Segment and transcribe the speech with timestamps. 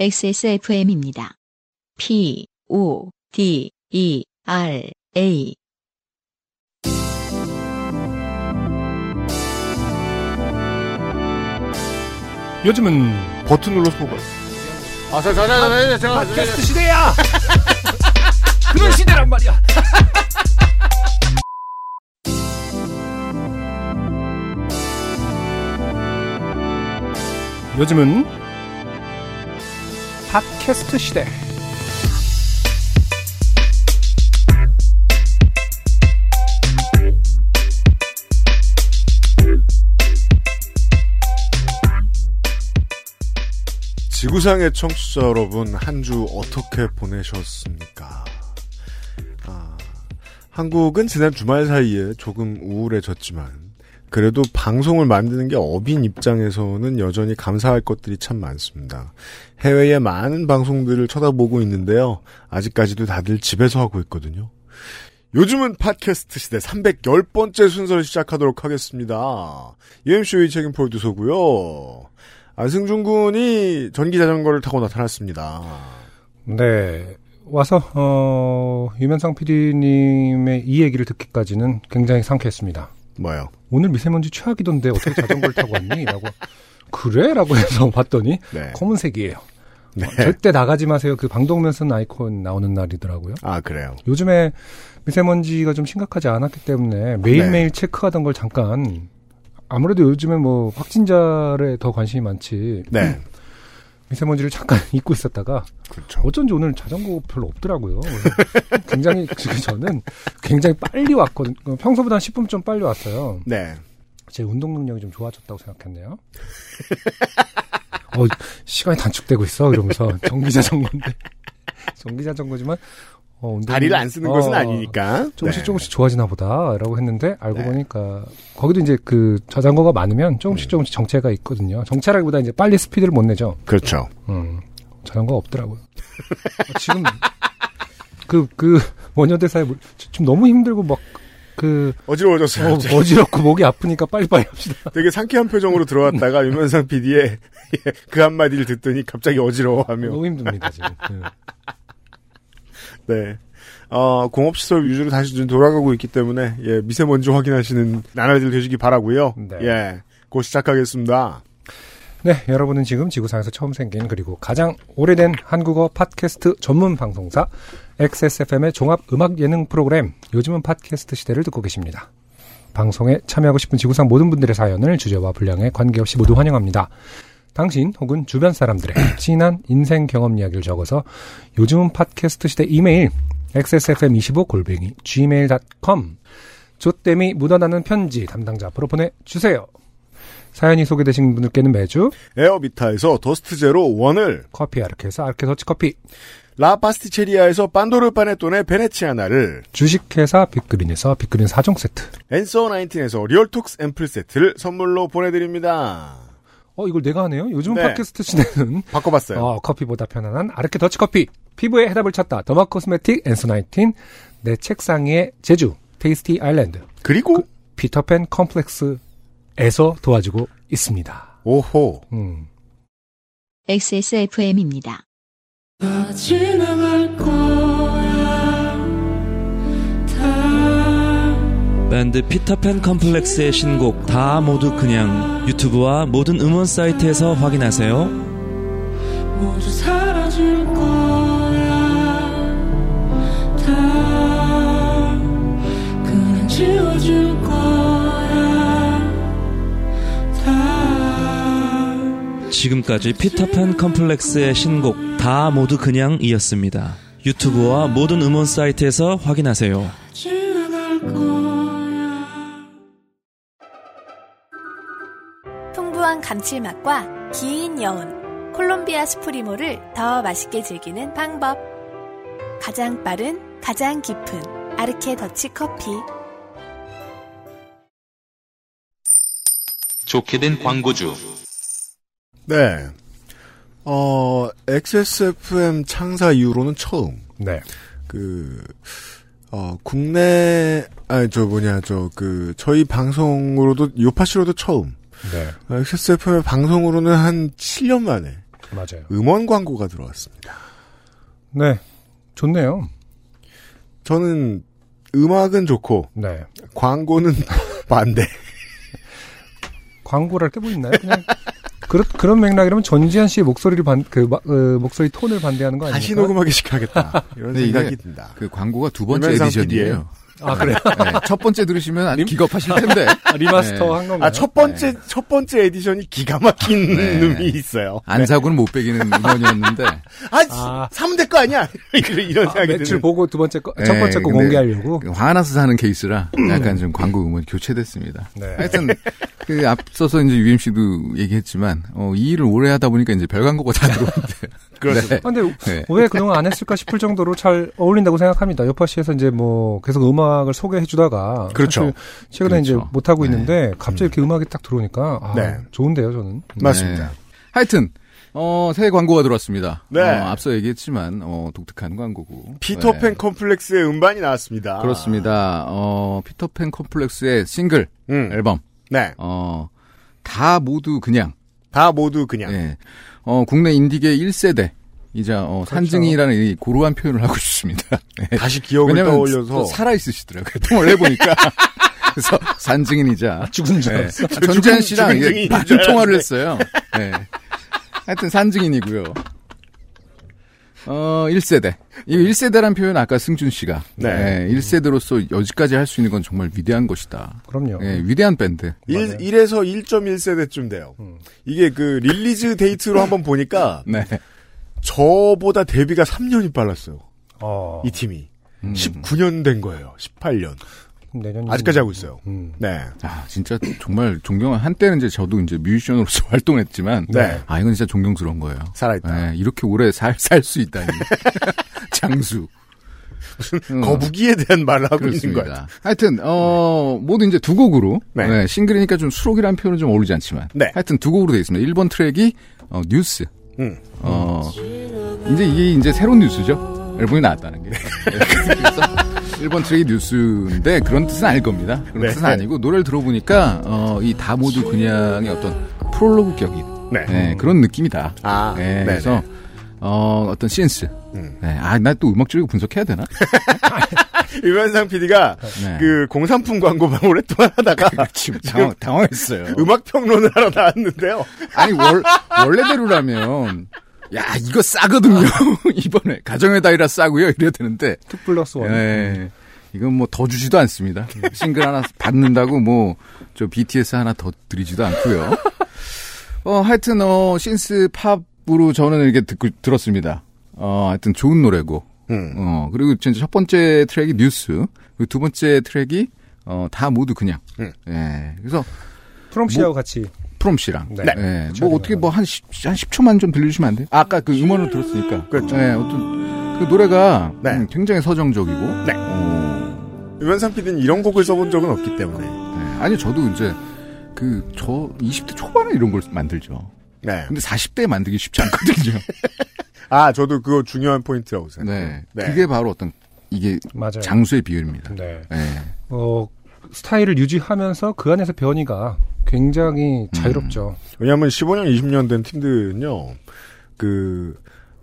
[0.00, 1.34] XSFM입니다.
[1.98, 5.54] P, O, D, E, R, A.
[12.64, 14.16] 요즘은 버튼 눌러서 보고
[15.12, 17.12] 아, 저, 저, 저, 저, 저, 저, 팟캐스트 시대야!
[18.72, 19.60] 그런 시대란 말이야!
[27.78, 28.49] 요즘은
[30.30, 31.26] 팟캐스트 시대.
[44.10, 48.24] 지구상의 청취자 여러분, 한 주 어떻게 보내셨습니까?
[49.46, 49.78] 아,
[50.50, 53.69] 한국은 지난 주말 사이에 조금 우울해졌지만,
[54.10, 59.12] 그래도 방송을 만드는 게 업인 입장에서는 여전히 감사할 것들이 참 많습니다.
[59.60, 62.20] 해외의 많은 방송들을 쳐다보고 있는데요.
[62.48, 64.50] 아직까지도 다들 집에서 하고 있거든요.
[65.34, 69.76] 요즘은 팟캐스트 시대 310번째 순서를 시작하도록 하겠습니다.
[70.06, 72.06] UMC의 책임 프로듀서고요.
[72.56, 75.62] 안승준 군이 전기 자전거를 타고 나타났습니다.
[76.44, 77.16] 네.
[77.44, 82.90] 와서, 어, 유면상 PD님의 이 얘기를 듣기까지는 굉장히 상쾌했습니다.
[83.18, 83.48] 뭐요?
[83.70, 86.04] 오늘 미세먼지 최악이던데 어떻게 자전거를 타고 왔니?
[86.04, 86.22] 라고.
[86.90, 87.32] 그래?
[87.34, 88.72] 라고 해서 봤더니 네.
[88.74, 89.36] 검은색이에요.
[89.94, 90.06] 네.
[90.16, 91.16] 절대 나가지 마세요.
[91.16, 93.34] 그 방독면 쓴 아이콘 나오는 날이더라고요.
[93.42, 93.96] 아, 그래요.
[94.06, 94.52] 요즘에
[95.04, 99.08] 미세먼지가 좀 심각하지 않았기 때문에 매일매일 체크하던 걸 잠깐
[99.68, 102.82] 아무래도 요즘에 뭐 확진자에 더 관심이 많지.
[102.90, 103.18] 네.
[104.10, 106.20] 미세먼지를 잠깐 잊고 있었다가 그렇죠.
[106.22, 108.00] 어쩐지 오늘 자전거 별로 없더라고요.
[108.88, 110.02] 굉장히 그 저는
[110.42, 111.76] 굉장히 빨리 왔거든요.
[111.76, 113.40] 평소보다 한 10분 좀 빨리 왔어요.
[113.46, 113.74] 네.
[114.28, 116.18] 제 운동 능력이 좀 좋아졌다고 생각했네요.
[118.16, 118.24] 어,
[118.64, 121.14] 시간이 단축되고 있어 이러면서 전기 자전거인데
[121.94, 122.76] 전기 자전거지만
[123.42, 125.30] 어, 다리를 안 쓰는 어, 것은 아니니까.
[125.36, 125.64] 조금씩 네.
[125.64, 127.64] 조금씩 좋아지나 보다라고 했는데 알고 네.
[127.64, 128.24] 보니까
[128.56, 130.70] 거기도 이제 그 자전거가 많으면 조금씩 음.
[130.70, 131.82] 조금씩 정체가 있거든요.
[131.84, 133.56] 정체라기보다 이제 빨리 스피드를 못 내죠.
[133.64, 134.08] 그렇죠.
[134.28, 134.60] 음,
[135.04, 135.78] 자전거가 없더라고요.
[135.78, 137.02] 어, 지금
[138.26, 138.78] 그그
[139.14, 140.98] 원효대사에 물- 좀 너무 힘들고 막
[141.56, 142.70] 그 어지러워졌어요.
[142.72, 142.94] 갑자기.
[142.96, 144.88] 어지럽고 목이 아프니까 빨리빨리 합시다.
[144.94, 147.36] 되게 상쾌한 표정으로 들어왔다가 유면상 PD의
[148.10, 150.08] 그 한마디를 듣더니 갑자기 어지러워하며.
[150.08, 150.88] 너무 힘듭니다 지금.
[151.10, 151.16] 네.
[153.06, 153.38] 네.
[153.88, 159.56] 어, 공업시설 위주로 다시 좀 돌아가고 있기 때문에, 예, 미세먼지 확인하시는 나날들 되시기 바라고요 네.
[159.62, 160.02] 예.
[160.28, 161.42] 곧 시작하겠습니다.
[162.22, 167.46] 네, 여러분은 지금 지구상에서 처음 생긴 그리고 가장 오래된 한국어 팟캐스트 전문 방송사
[167.98, 172.10] XSFM의 종합 음악 예능 프로그램 요즘은 팟캐스트 시대를 듣고 계십니다.
[172.74, 176.88] 방송에 참여하고 싶은 지구상 모든 분들의 사연을 주제와 분량에 관계없이 모두 환영합니다.
[177.60, 181.04] 당신 혹은 주변 사람들의 진한 인생 경험 이야기를 적어서
[181.58, 183.10] 요즘은 팟캐스트 시대 이메일
[183.54, 186.16] xsfm25 골뱅이 gmail.com
[186.78, 189.66] 조땜이 묻어나는 편지 담당자 앞으로 보내주세요.
[190.52, 195.92] 사연이 소개되신 분들께는 매주 에어비타에서 Dust Zero One을, 커피 아르케에서 아르케 더치커피
[196.56, 204.54] 라 파스티체리아에서 판도르 파네톤의 베네치아나를, 주식회사 빅그린에서 빅그린 4종 세트 Answer Nineteen에서 리얼톡스 앰플 세트를
[204.56, 206.29] 선물로 보내드립니다.
[206.76, 207.82] 어 이걸 내가 하네요 요즘 네.
[207.82, 209.38] 팟캐스트 시대는 바꿔봤어요.
[209.38, 211.26] 어, 커피보다 편안한 아르케 더치 커피
[211.56, 213.92] 피부에 해답을 찾다 derma cosmetic Answer Nineteen
[214.42, 222.02] 내 책상 위의 제주 Tasty Island 그리고, 피터팬 컴플렉스에서 도와주고 있습니다 오호.
[222.12, 222.46] 음.
[223.68, 225.04] XSFM입니다.
[231.90, 238.04] 밴드 피터팬 컴플렉스의 신곡 다 모두 그냥 유튜브와 모든 음원 사이트에서 확인하세요.
[239.40, 242.30] 모두 사라질 거야
[243.56, 245.18] 다
[246.04, 249.12] 그냥 지워질 거야
[250.44, 251.96] 다
[252.50, 256.94] 지금까지 피터팬 컴플렉스의 신곡 다 모두 그냥이었습니다.
[257.26, 259.90] 유튜브와 모든 음원 사이트에서 확인하세요.
[260.12, 261.59] 지나갈 거
[266.00, 271.58] 야 풍부한 감칠맛과 긴 여운, 콜롬비아 스프리모를 더 맛있게 즐기는 방법.
[272.60, 275.90] 가장 빠른, 가장 깊은 아르케 더치 커피.
[280.06, 281.14] 좋게 된 광고주.
[282.46, 282.88] 네.
[283.84, 287.60] 어, XSFM 창사 이후로는 처음, 네.
[288.06, 288.64] 그,
[289.50, 294.94] 어, 국내, 아니, 저 뭐냐, 저, 그, 저희 방송으로도, 요파시로도 처음,
[295.32, 295.48] 네.
[295.68, 298.38] 어, XSFM의 방송으로는 한 7년 만에,
[298.72, 299.04] 맞아요.
[299.12, 300.54] 음원 광고가 들어왔습니다.
[301.50, 301.78] 네.
[302.34, 302.88] 좋네요.
[304.04, 304.62] 저는
[305.14, 306.40] 음악은 좋고 네.
[306.74, 307.32] 광고는
[307.88, 308.26] 반대.
[310.04, 310.92] 광고를 할게 뭐 있나요?
[311.00, 311.22] 그냥
[311.88, 316.00] 그런 그런 맥락이라면 전지현 씨의 목소리를 반, 그 마- 어, 목소리 톤을 반대하는 거 아닙니까?
[316.00, 317.24] 다시 녹음하기 시작하겠다.
[317.36, 318.30] 이런 생각이 든다.
[318.36, 320.08] 그 광고가 두 번째 edition이에요.
[320.42, 320.76] 아 그래요?
[321.04, 323.06] 네, 첫 번째 들으시면 안 기겁하실 텐데.
[323.36, 323.92] remaster 네.
[323.92, 324.22] 한 건가요?
[324.22, 327.18] 아, 첫 번째, 첫 번째 edition이 기가 막힌 네.
[327.18, 328.00] 놈이 있어요.
[328.06, 329.84] 안 사고는 못 배기는 음원이었는데.
[330.30, 330.88] 아, 아.
[330.90, 331.68] 사면 될거 아니야?
[331.92, 333.00] 이런 아, 생각이 매출.
[333.00, 335.00] 보고 두 번째 거, 네, 첫 번째 거 공개하려고.
[335.12, 338.28] 화나서 사는 케이스라 약간 좀 광고 음원 교체됐습니다.
[338.34, 338.54] 네.
[338.56, 338.88] 하여튼
[339.46, 343.86] 그 앞서서 이제 UMC도 얘기했지만 어, 이 일을 오래 하다 보니까 이제 별 광고가 다
[343.88, 344.48] 들어오는데.
[344.80, 345.16] 그렇습니다.
[345.16, 345.20] 네.
[345.22, 345.84] 아, 근데 네.
[345.88, 348.66] 왜 그동안 안 했을까 싶을 정도로 잘 어울린다고 생각합니다.
[348.66, 351.92] 요파시에서 이제 뭐 계속 음악을 소개해 주다가 그렇죠.
[352.30, 352.78] 최근에 그렇죠.
[352.78, 353.30] 이제 못 하고 네.
[353.30, 355.58] 있는데 갑자기 이렇게 음악이 딱 들어오니까 아, 네.
[355.70, 356.42] 좋은데요, 저는.
[356.62, 357.08] 맞습니다.
[357.08, 357.14] 네.
[357.52, 357.90] 하여튼
[358.32, 359.84] 어, 새 광고가 들어왔습니다.
[359.88, 360.00] 네.
[360.00, 362.56] 어, 앞서 얘기했지만 어, 독특한 광고고.
[362.60, 363.14] 피터팬 네.
[363.14, 364.78] 컴플렉스의 음반이 나왔습니다.
[364.78, 365.64] 그렇습니다.
[365.68, 368.30] 어, 피터팬 컴플렉스의 싱글 음.
[368.32, 368.60] 앨범
[368.90, 369.12] 네.
[369.18, 369.68] 어,
[370.22, 371.32] 다 모두 그냥
[371.72, 372.52] 다 모두 그냥.
[372.52, 372.76] 예.
[373.22, 374.70] 어, 국내 인디계 1세대
[375.12, 375.74] 이자 어, 그렇죠.
[375.74, 377.98] 산증이라는 이 고루한 표현을 하고 싶습니다.
[378.32, 378.36] 예.
[378.36, 379.64] 다시 기억을 떠올려서.
[379.66, 380.54] 살아 있으시더라고요.
[380.68, 381.34] 통을 해보니까.
[382.14, 384.08] 그래서 산증인이자 죽은 줄 네.
[384.44, 385.18] 전지현 씨랑
[385.48, 386.16] 막줄 통화를 알았네.
[386.16, 386.58] 했어요.
[386.98, 387.12] 네.
[388.06, 389.04] 하여튼 산증인이고요.
[390.86, 391.74] 어, 1세대.
[392.06, 394.46] 이 1세대란 표현 아까 승준 씨가 네.
[394.48, 394.54] 네.
[394.54, 397.42] 1세대로서 여기까지 할 수 있는 건 정말 위대한 것이다.
[397.48, 397.78] 그럼요.
[397.82, 398.72] 예, 위대한 밴드.
[398.86, 399.18] 1, 맞아요.
[399.18, 400.94] 1에서 1.1세대쯤 돼요.
[401.00, 401.18] 음.
[401.44, 404.04] 이게 그 release date로 한번 보니까 네.
[404.82, 406.98] 저보다 데뷔가 3년이 빨랐어요.
[407.40, 408.28] 어, 이 팀이.
[408.64, 408.72] 음.
[408.74, 409.94] 19년 된 거예요.
[409.98, 410.54] 18년.
[411.12, 412.18] 내년 아직까지 하고 있어요.
[412.26, 412.52] 음.
[412.58, 412.80] 네.
[413.02, 417.40] 아, 진짜 정말 존경한 한때는 이제 저도 이제 뮤지션으로서 활동했지만 네.
[417.46, 418.58] 아, 이건 진짜 존경스러운 거예요.
[418.74, 419.30] 살아있다.
[419.30, 420.86] 네, 이렇게 오래 살 살 수 있다니.
[421.92, 422.46] 장수.
[423.72, 425.42] 어, 거북이에 대한 말을 하고 있는 그렇습니다.
[425.42, 425.66] 거예요.
[425.82, 428.26] 하여튼 어 모두 이제 두 곡으로 네.
[428.28, 430.70] 네, 싱글이니까 좀 수록이라는 표현은 좀 어울리지 않지만 네.
[430.74, 431.66] 하여튼 두 곡으로 되어 있습니다.
[431.72, 432.34] 1번 트랙이
[432.68, 433.24] 어, 뉴스.
[433.58, 433.76] 음.
[434.00, 434.50] 어
[435.32, 436.96] 이제 이게 이제 새로운 뉴스죠.
[437.00, 437.70] 앨범이 나왔다는 게.
[439.40, 439.48] 네.
[439.48, 441.82] 그래서 1번 트랙이 뉴스인데 그런 뜻은 아닐 겁니다.
[441.88, 442.08] 그런 네.
[442.12, 447.06] 뜻은 아니고 노래를 들어보니까 어, 이 다 모두 그냥의 어떤 프롤로그 격인 네.
[447.06, 448.14] 네, 그런 느낌이다.
[448.22, 448.84] 아, 네.
[448.84, 449.22] 그래서
[449.80, 450.88] 어, 어떤 센스.
[451.14, 451.36] 음.
[451.40, 453.04] 네, 아, 나 또 음악 줄이고 분석해야 되나?
[454.44, 455.76] 유현상 PD가 네.
[455.80, 459.54] 그 공산품 광고만 오랫동안 하다가 지금 당황, 당황했어요.
[459.58, 461.24] 음악 평론을 하러 나왔는데요.
[461.54, 462.02] 아니 월,
[462.46, 463.66] 원래대로라면
[464.14, 465.20] 야 이거 싸거든요.
[465.74, 466.20] 이번에.
[466.24, 467.30] 가정의 달이라 싸고요.
[467.30, 467.96] 이래야 되는데.
[468.08, 468.70] two plus one.
[468.72, 469.30] 예.
[469.72, 471.06] 이건 뭐 더 주지도 않습니다.
[471.32, 472.96] 싱글 하나 받는다고 뭐
[473.34, 475.36] 저 BTS 하나 더 드리지도 않고요.
[476.44, 480.22] 어 하여튼 어 synth pop으로 저는 이렇게 듣고 들었습니다.
[480.54, 481.84] 어 하여튼 좋은 노래고.
[482.10, 482.34] 음.
[482.36, 484.66] 어 그리고 진짜 첫 번째 트랙이 뉴스.
[484.96, 486.08] 그리고 두 번째 트랙이
[486.46, 487.38] 어 다 모두 그냥.
[487.60, 487.70] 음.
[487.88, 488.34] 예.
[488.40, 488.64] 그래서
[489.30, 490.04] 프롬 씨하고 같이.
[490.40, 490.88] 프롬 씨랑.
[490.90, 491.04] 네.
[491.16, 491.94] 예, 같이 뭐 어떻게.
[491.94, 493.86] 뭐한 10, 한 10초만 좀 들려주시면 안 돼요?
[493.90, 495.28] 아까 그 음원을 들었으니까.
[495.28, 495.56] 그렇죠.
[495.56, 497.50] 예, 어떤 그 노래가 네.
[497.52, 498.84] 음, 굉장히 서정적이고.
[498.86, 498.92] 네.
[498.96, 502.26] 어, 유현상 PD는 이런 곡을 써본 적은 없기 때문에.
[502.26, 503.52] 예, 아니 저도 이제
[504.14, 506.70] 그 저 20대 초반에 이런 걸 만들죠.
[507.02, 507.24] 네.
[507.28, 508.98] 근데 40대에 만들기 쉽지 않거든요.
[509.88, 512.00] 아, 저도 그거 중요한 포인트라고 생각해요.
[512.12, 512.26] 네.
[512.26, 512.92] 그게 바로 어떤
[513.30, 514.00] 이게 맞아요.
[514.02, 514.94] 장수의 비율입니다.
[514.94, 515.22] 네.
[515.32, 515.36] 예.
[515.88, 516.28] 어,
[516.72, 518.96] 스타일을 유지하면서 그 안에서 변이가
[519.30, 520.74] 굉장히 자유롭죠.
[520.98, 523.14] 왜냐하면 15년, 20년 된 팀들은요,
[523.76, 524.36] 그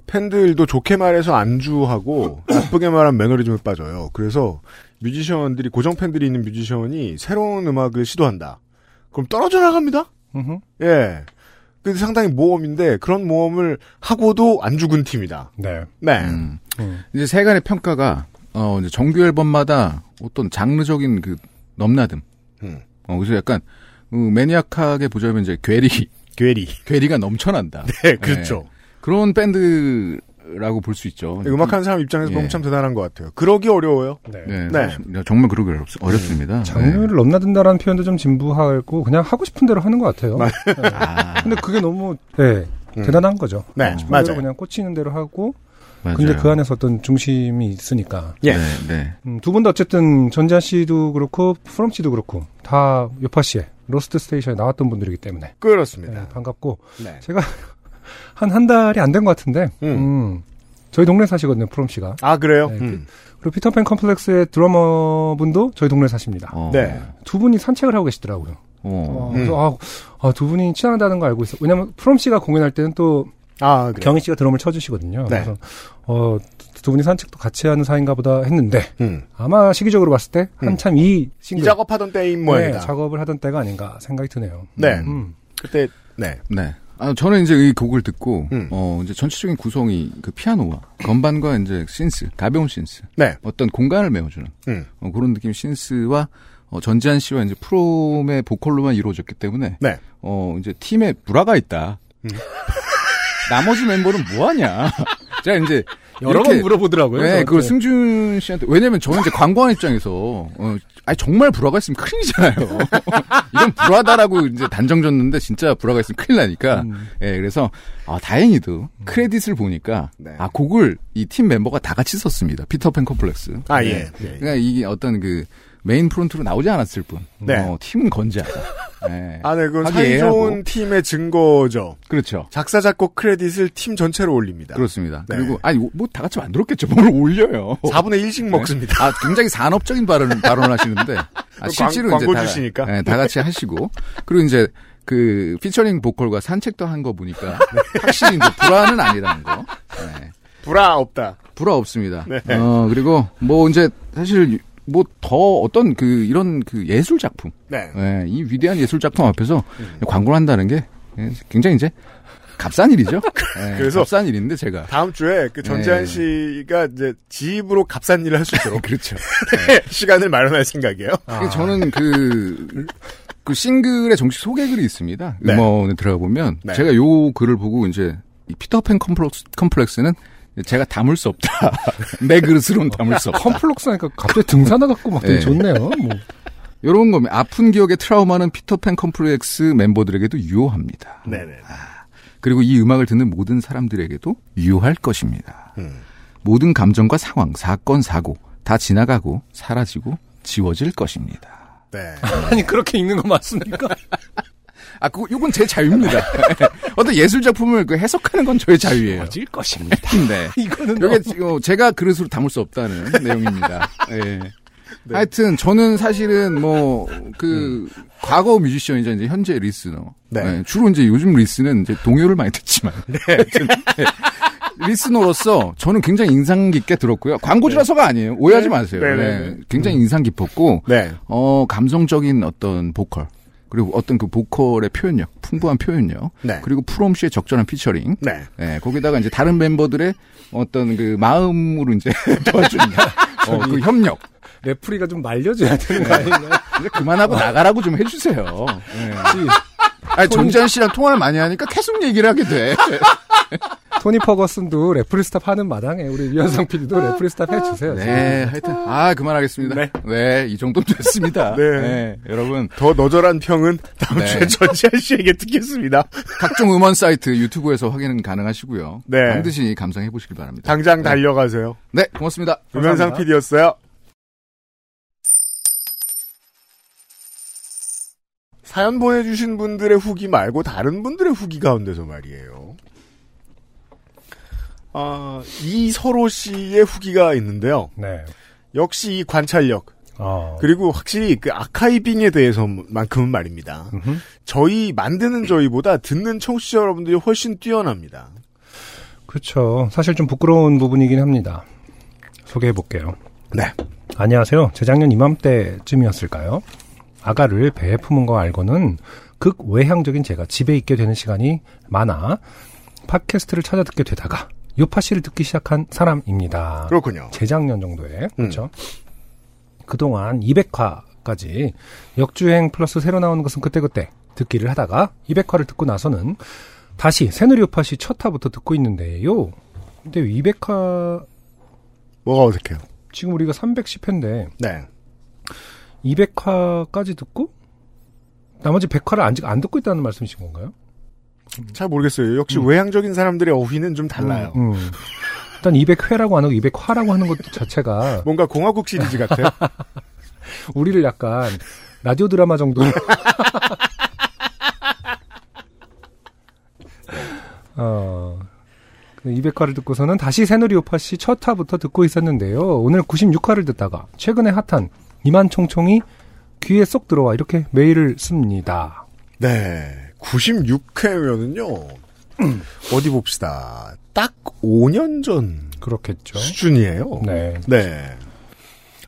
[0.08, 4.10] 팬들도 좋게 말해서 안주하고 나쁘게 말하면 매너리즘에 빠져요.
[4.14, 4.62] 그래서
[5.00, 8.60] 뮤지션들이 고정 팬들이 있는 뮤지션이 새로운 음악을 시도한다.
[9.12, 10.06] 그럼 떨어져 나갑니다.
[10.82, 11.26] 예.
[11.84, 15.52] 그 상당히 모험인데 그런 모험을 하고도 안 죽은 팀이다.
[15.58, 15.84] 네.
[16.00, 16.24] 네.
[16.24, 16.60] 음.
[16.80, 17.04] 음.
[17.14, 21.36] 이제 세간의 평가가 어 이제 정규 앨범마다 어떤 장르적인 그
[21.78, 22.22] 넘나듦.
[22.64, 22.80] 음.
[23.08, 23.60] 어 그래서 약간
[24.12, 25.90] 어, 매니악하게 보자면 이제 괴리
[26.36, 26.68] 괴리.
[26.86, 27.86] 괴리가 넘쳐난다.
[28.04, 28.66] 네, 그렇죠.
[29.02, 31.42] 그런 밴드라고 볼 수 있죠.
[31.46, 32.36] 음악하는 사람 입장에서 예.
[32.36, 33.32] 보면 참 대단한 것 같아요.
[33.36, 34.20] 그러기 어려워요.
[34.30, 34.44] 네.
[34.48, 34.68] 네,
[35.06, 35.22] 네.
[35.26, 36.64] 정말 그러기 어렵, 어렵습니다.
[36.64, 40.38] 장르를 넘나든다라는 표현도 좀 진부하고 그냥 하고 싶은 대로 하는 것 같아요.
[40.38, 40.74] 맞- 네.
[40.74, 40.90] 네.
[40.94, 42.66] 아, 근데 그게 너무 네,
[42.98, 43.04] 음.
[43.04, 43.64] 대단한 거죠.
[43.76, 44.36] 네, 싶은 맞아요.
[44.36, 45.54] 그냥 꽂히는 대로 하고
[46.04, 46.18] 맞아요.
[46.18, 48.54] 근데 그 안에서 어떤 중심이 있으니까 예.
[48.54, 49.14] 네, 네.
[49.26, 55.18] 음, 두분다 어쨌든 전지현 씨도 그렇고 프롬 씨도 그렇고 다 요파시의 로스트 스테이션에 나왔던 분들이기
[55.18, 56.22] 때문에 그렇습니다.
[56.22, 57.20] 네, 반갑고 네.
[57.22, 57.42] 제가
[58.36, 59.88] 한한 달이 안 된 것 같은데 음.
[59.88, 60.44] 음,
[60.92, 62.70] 저희 동네 사시거든요 프롬 씨가 아, 그래요?
[62.70, 63.08] 네, 음.
[63.40, 66.50] 그리고 피터팬 컴플렉스의 드러머 분도 저희 동네 사십니다.
[66.54, 67.00] 어, 네.
[67.24, 68.54] 두 분이 산책을 하고 계시더라고요.
[68.84, 69.78] 어, 어, 그래서
[70.22, 71.58] 아, 아, 두 분이 친하다는 거 알고 있어.
[71.62, 73.28] 왜냐면 프롬 씨가 공연할 때는 또
[73.60, 74.04] 아, 그래.
[74.04, 75.24] 경희 씨가 드럼을 쳐주시거든요.
[75.30, 75.44] 네.
[75.44, 75.56] 그래서
[76.06, 76.38] 어,
[76.88, 79.24] 두 분이 산책도 같이 하는 사이인가 보다 했는데 음.
[79.36, 82.80] 아마 시기적으로 봤을 때 한참 이이 싱글 작업하던 때인 네, 모양이다.
[82.80, 84.68] 작업을 하던 때가 아닌가 생각이 드네요.
[84.76, 84.94] 네.
[85.00, 85.36] 음.
[85.62, 86.40] 그때 네.
[86.50, 86.74] 네.
[86.98, 88.70] 아, 저는 이제 이 곡을 듣고, 음.
[88.72, 93.36] 어, 이제 전체적인 구성이 그 피아노와 건반과 이제 신스, 가벼운 신스, 네.
[93.44, 94.86] 어떤 공간을 메워주는, 음.
[95.02, 96.30] 어, 그런 느낌 신스와,
[96.70, 100.00] 어, 전지한 씨와 이제 프롬의 보컬로만 이루어졌기 때문에, 네.
[100.22, 102.00] 어, 이제 팀에 불화가 있다.
[102.24, 102.30] 음.
[103.52, 104.90] 나머지 멤버는 뭐하냐.
[105.44, 105.84] 제가 이제,
[106.22, 107.22] 여러 번 물어보더라고요.
[107.22, 107.46] 네, 저한테.
[107.46, 110.10] 그걸 승준 씨한테 왜냐면 저는 이제 광고하는 입장에서
[110.58, 112.56] 어, 아니 정말 불화가 있으면 큰일이잖아요.
[113.54, 116.82] 이건 불화다라고 이제 단정 줬는데 진짜 불화가 있으면 큰일 나니까.
[116.82, 117.08] 음.
[117.22, 117.70] 예, 그래서
[118.06, 120.32] 아, 다행히도 credit을 보니까 네.
[120.38, 122.66] 아 곡을 이 팀 멤버가 다 같이 썼습니다.
[122.70, 123.60] 피터팬 컴플렉스.
[123.68, 123.88] 아, 네.
[123.90, 124.00] 예.
[124.22, 124.28] 예.
[124.40, 125.46] 그러니까 이게 어떤 그
[125.84, 127.20] main front로 나오지 않았을 뿐.
[127.40, 127.56] 네.
[127.58, 128.60] 어, 팀은 건재하다.
[129.10, 129.40] 예.
[129.44, 129.68] 아, 네.
[129.68, 130.32] 그건 하기 사이 예하고.
[130.34, 131.96] 좋은 팀의 증거죠.
[132.10, 132.48] 그렇죠.
[132.52, 134.76] 작사, 작곡 credit을 팀 전체로 올립니다.
[134.76, 135.24] 그렇습니다.
[135.30, 135.38] 네.
[135.38, 136.88] 그리고 아니 뭐 다 같이 만들었겠죠.
[136.94, 137.78] 뭘 올려요.
[137.84, 139.04] 4분의 1씩 먹습니다.
[139.06, 141.16] 아, 굉장히 산업적인 발언, 발언을 하시는데.
[141.60, 142.98] 아, 실제로 광- 이제 다, 주시니까.
[142.98, 143.90] 예, 다 같이 하시고.
[144.26, 144.68] 그리고 이제
[145.06, 147.58] 그 피처링 보컬과 산책도 한 거 보니까
[148.02, 149.66] 확실히 이제 불화는 아니라는 거.
[150.02, 150.32] 예,
[150.64, 151.38] 불화 없다.
[151.56, 152.26] 불화 없습니다.
[152.28, 152.42] 네.
[152.56, 157.52] 어, 그리고 뭐 이제 사실 뭐 더 어떤 그 이런 그 예술 작품.
[157.68, 157.90] 네.
[157.98, 159.98] 예, 이 위대한 예술 작품 앞에서 음.
[160.08, 160.86] 광고를 한다는 게
[161.20, 161.90] 예, 굉장히 이제
[162.58, 163.22] 값싼 일이죠.
[163.60, 164.86] 예, 그래서 값싼 일인데 제가.
[164.88, 166.60] 다음 주에 그 전재한 네.
[166.64, 169.16] 씨가 이제 집으로 값싼 일을 할 수 있도록 그렇죠.
[169.90, 171.12] 시간을 마련할 생각이에요.
[171.26, 172.88] 그 저는 그,
[173.44, 175.38] 그 싱글의 정식 소개 글이 있습니다.
[175.42, 175.54] 네.
[175.54, 176.74] 음원에 들어가 보면 네.
[176.74, 178.18] 제가 요 글을 보고 이제
[178.48, 180.14] 이 피터팬 컴플렉스, 컴플렉스는
[180.66, 181.72] 제가 담을 수 없다.
[182.22, 183.44] 내 그릇으로는 담을 수 없다.
[183.44, 185.40] 컴플렉스 하니까 갑자기 등산화 갖고 막 되게 네.
[185.40, 185.74] 좋네요.
[185.74, 186.10] 뭐.
[186.82, 187.38] 이런 겁니다.
[187.38, 191.24] 아픈 기억의 트라우마는 피터팬 컴플렉스 멤버들에게도 유효합니다.
[191.26, 191.54] 네네.
[192.40, 195.74] 그리고 이 음악을 듣는 모든 사람들에게도 유효할 것입니다.
[195.80, 196.02] 음.
[196.44, 201.82] 모든 감정과 상황, 사건, 사고 다 지나가고 사라지고 지워질 것입니다.
[201.92, 202.16] 네.
[202.52, 203.88] 아니 그렇게 읽는 거 맞습니까?
[205.00, 206.20] 아, 그거, 요건 제 자유입니다.
[206.96, 209.24] 어떤 예술 작품을 그 해석하는 건 저의 자유예요.
[209.24, 209.98] 어질 것입니다.
[210.28, 210.50] 네.
[210.58, 213.90] 이거는 요게 어, 제가 그릇으로 담을 수 없다는 내용입니다.
[214.12, 214.40] 예.
[215.12, 217.90] 하여튼 저는 사실은 뭐그
[218.22, 220.14] 과거 뮤지션이자 이제 현재 리스너.
[220.30, 220.42] 네.
[220.46, 222.94] 예, 주로 이제 요즘 리스는 이제 동요를 많이 듣지만.
[223.26, 223.68] 하여튼,
[224.00, 224.06] 예.
[224.86, 227.38] 리스너로서 저는 굉장히 인상 깊게 들었고요.
[227.40, 228.36] 광고주라서가 아니에요.
[228.38, 229.02] 오해하지 마세요.
[229.02, 229.58] 네, 네, 예, 네.
[229.70, 231.12] 굉장히 인상 깊었고 네.
[231.26, 233.28] 어, 감성적인 어떤 보컬.
[233.70, 236.32] 그리고 어떤 그 보컬의 표현력, 풍부한 표현력.
[236.42, 236.60] 네.
[236.64, 238.18] 그리고 프롬 씨의 적절한 피처링.
[238.22, 238.44] 네.
[238.60, 240.14] 예, 거기다가 이제 다른 멤버들의
[240.52, 242.12] 어떤 그 마음으로 이제
[242.52, 242.86] 도와주는
[243.50, 244.20] 어, 그 협력.
[244.64, 246.50] 레프리가 좀 말려줘야 되는 거 아닌가요?
[246.80, 248.66] 이제 그만하고 나가라고 좀 해주세요.
[248.96, 249.14] 예.
[250.16, 252.76] 아니, 전지현 씨랑 통화를 많이 하니까 계속 얘기를 하게 돼.
[254.02, 257.96] 토니 퍼거슨도 referee stop 하는 마당에 우리 유현상 PD도 referee stop 해주세요.
[257.96, 258.74] 네, 하여튼.
[258.86, 259.76] 아, 그만하겠습니다.
[259.76, 259.92] 네.
[260.06, 260.48] 네.
[260.48, 261.56] 이 정도면 됐습니다.
[261.58, 261.82] 네.
[261.82, 262.70] 네, 여러분.
[262.76, 264.26] 더 너절한 평은 다음 네.
[264.26, 266.04] 주에 전지현 씨에게 듣겠습니다.
[266.40, 269.04] 각종 음원 사이트 유튜브에서 확인은 가능하시고요.
[269.08, 269.34] 네.
[269.34, 270.68] 반드시 감상해 보시길 바랍니다.
[270.68, 271.04] 당장 네.
[271.04, 271.76] 달려가세요.
[271.92, 272.62] 네, 고맙습니다.
[272.76, 273.74] 유현상 PD였어요.
[278.78, 282.57] 사연 보내주신 분들의 후기 말고 다른 분들의 후기 가운데서 말이에요.
[284.94, 287.90] 아, 이서로 씨의 후기가 있는데요.
[287.96, 288.24] 네.
[288.76, 289.86] 역시 이 관찰력,
[290.20, 290.58] 어.
[290.60, 293.90] 그리고 확실히 그 아카이빙에 대해서만큼은 말입니다.
[293.94, 294.18] 음흠.
[294.46, 298.30] 저희 만드는 저희보다 듣는 청취자 여러분들이 훨씬 뛰어납니다.
[299.26, 299.90] 그렇죠.
[299.92, 301.64] 사실 좀 부끄러운 부분이긴 합니다.
[302.46, 303.16] 소개해 볼게요.
[303.54, 303.72] 네.
[304.16, 304.72] 안녕하세요.
[304.74, 306.62] 재작년 이맘때쯤이었을까요?
[307.22, 308.98] 아가를 배에 품은 거 알고는
[309.38, 312.40] 극 외향적인 제가 집에 있게 되는 시간이 많아
[313.08, 314.48] 팟캐스트를 찾아 듣게 되다가
[314.80, 316.86] 요파 씨를 듣기 시작한 사람입니다.
[316.90, 317.30] 그렇군요.
[317.32, 318.70] 재작년 정도에 그렇죠.
[319.86, 321.74] 그동안 200화까지
[322.18, 326.36] 역주행 플러스 새로 나오는 것은 그때그때 듣기를 하다가 200화를 듣고 나서는
[326.96, 329.52] 다시 새누리 요파 씨 첫 화부터 듣고 있는데요.
[330.04, 331.26] 근데 200화
[332.24, 332.80] 뭐가 어색해요?
[333.12, 334.86] 지금 우리가 310회인데 네.
[336.06, 337.52] 200화까지 듣고
[338.62, 340.74] 나머지 100화를 아직 안 듣고 있다는 말씀이신 건가요?
[341.74, 342.38] 잘 모르겠어요.
[342.38, 344.52] 역시 외향적인 사람들의 어휘는 좀 달라요.
[344.56, 344.92] 음, 음.
[345.56, 349.48] 일단 200회라고 안 하고 200화라고 하는 것 자체가 뭔가 공화국 시리즈 같아요.
[350.76, 351.50] 우리를 약간
[352.04, 352.82] 라디오 드라마 정도
[357.76, 358.40] 어
[359.26, 362.60] 200화를 듣고서는 다시 새누리 오파 씨 첫 화부터 듣고 있었는데요.
[362.82, 364.90] 오늘 96화를 듣다가 최근에 핫한
[365.24, 366.02] 이만총총이
[366.62, 369.06] 귀에 쏙 들어와 이렇게 메일을 씁니다.
[369.40, 370.07] 네.
[370.32, 371.88] 96회면은요.
[372.94, 373.96] 어디 봅시다.
[374.14, 376.38] 딱 5년 전 그렇겠죠.
[376.38, 377.22] 수준이에요.
[377.26, 377.60] 네.
[377.68, 378.18] 네.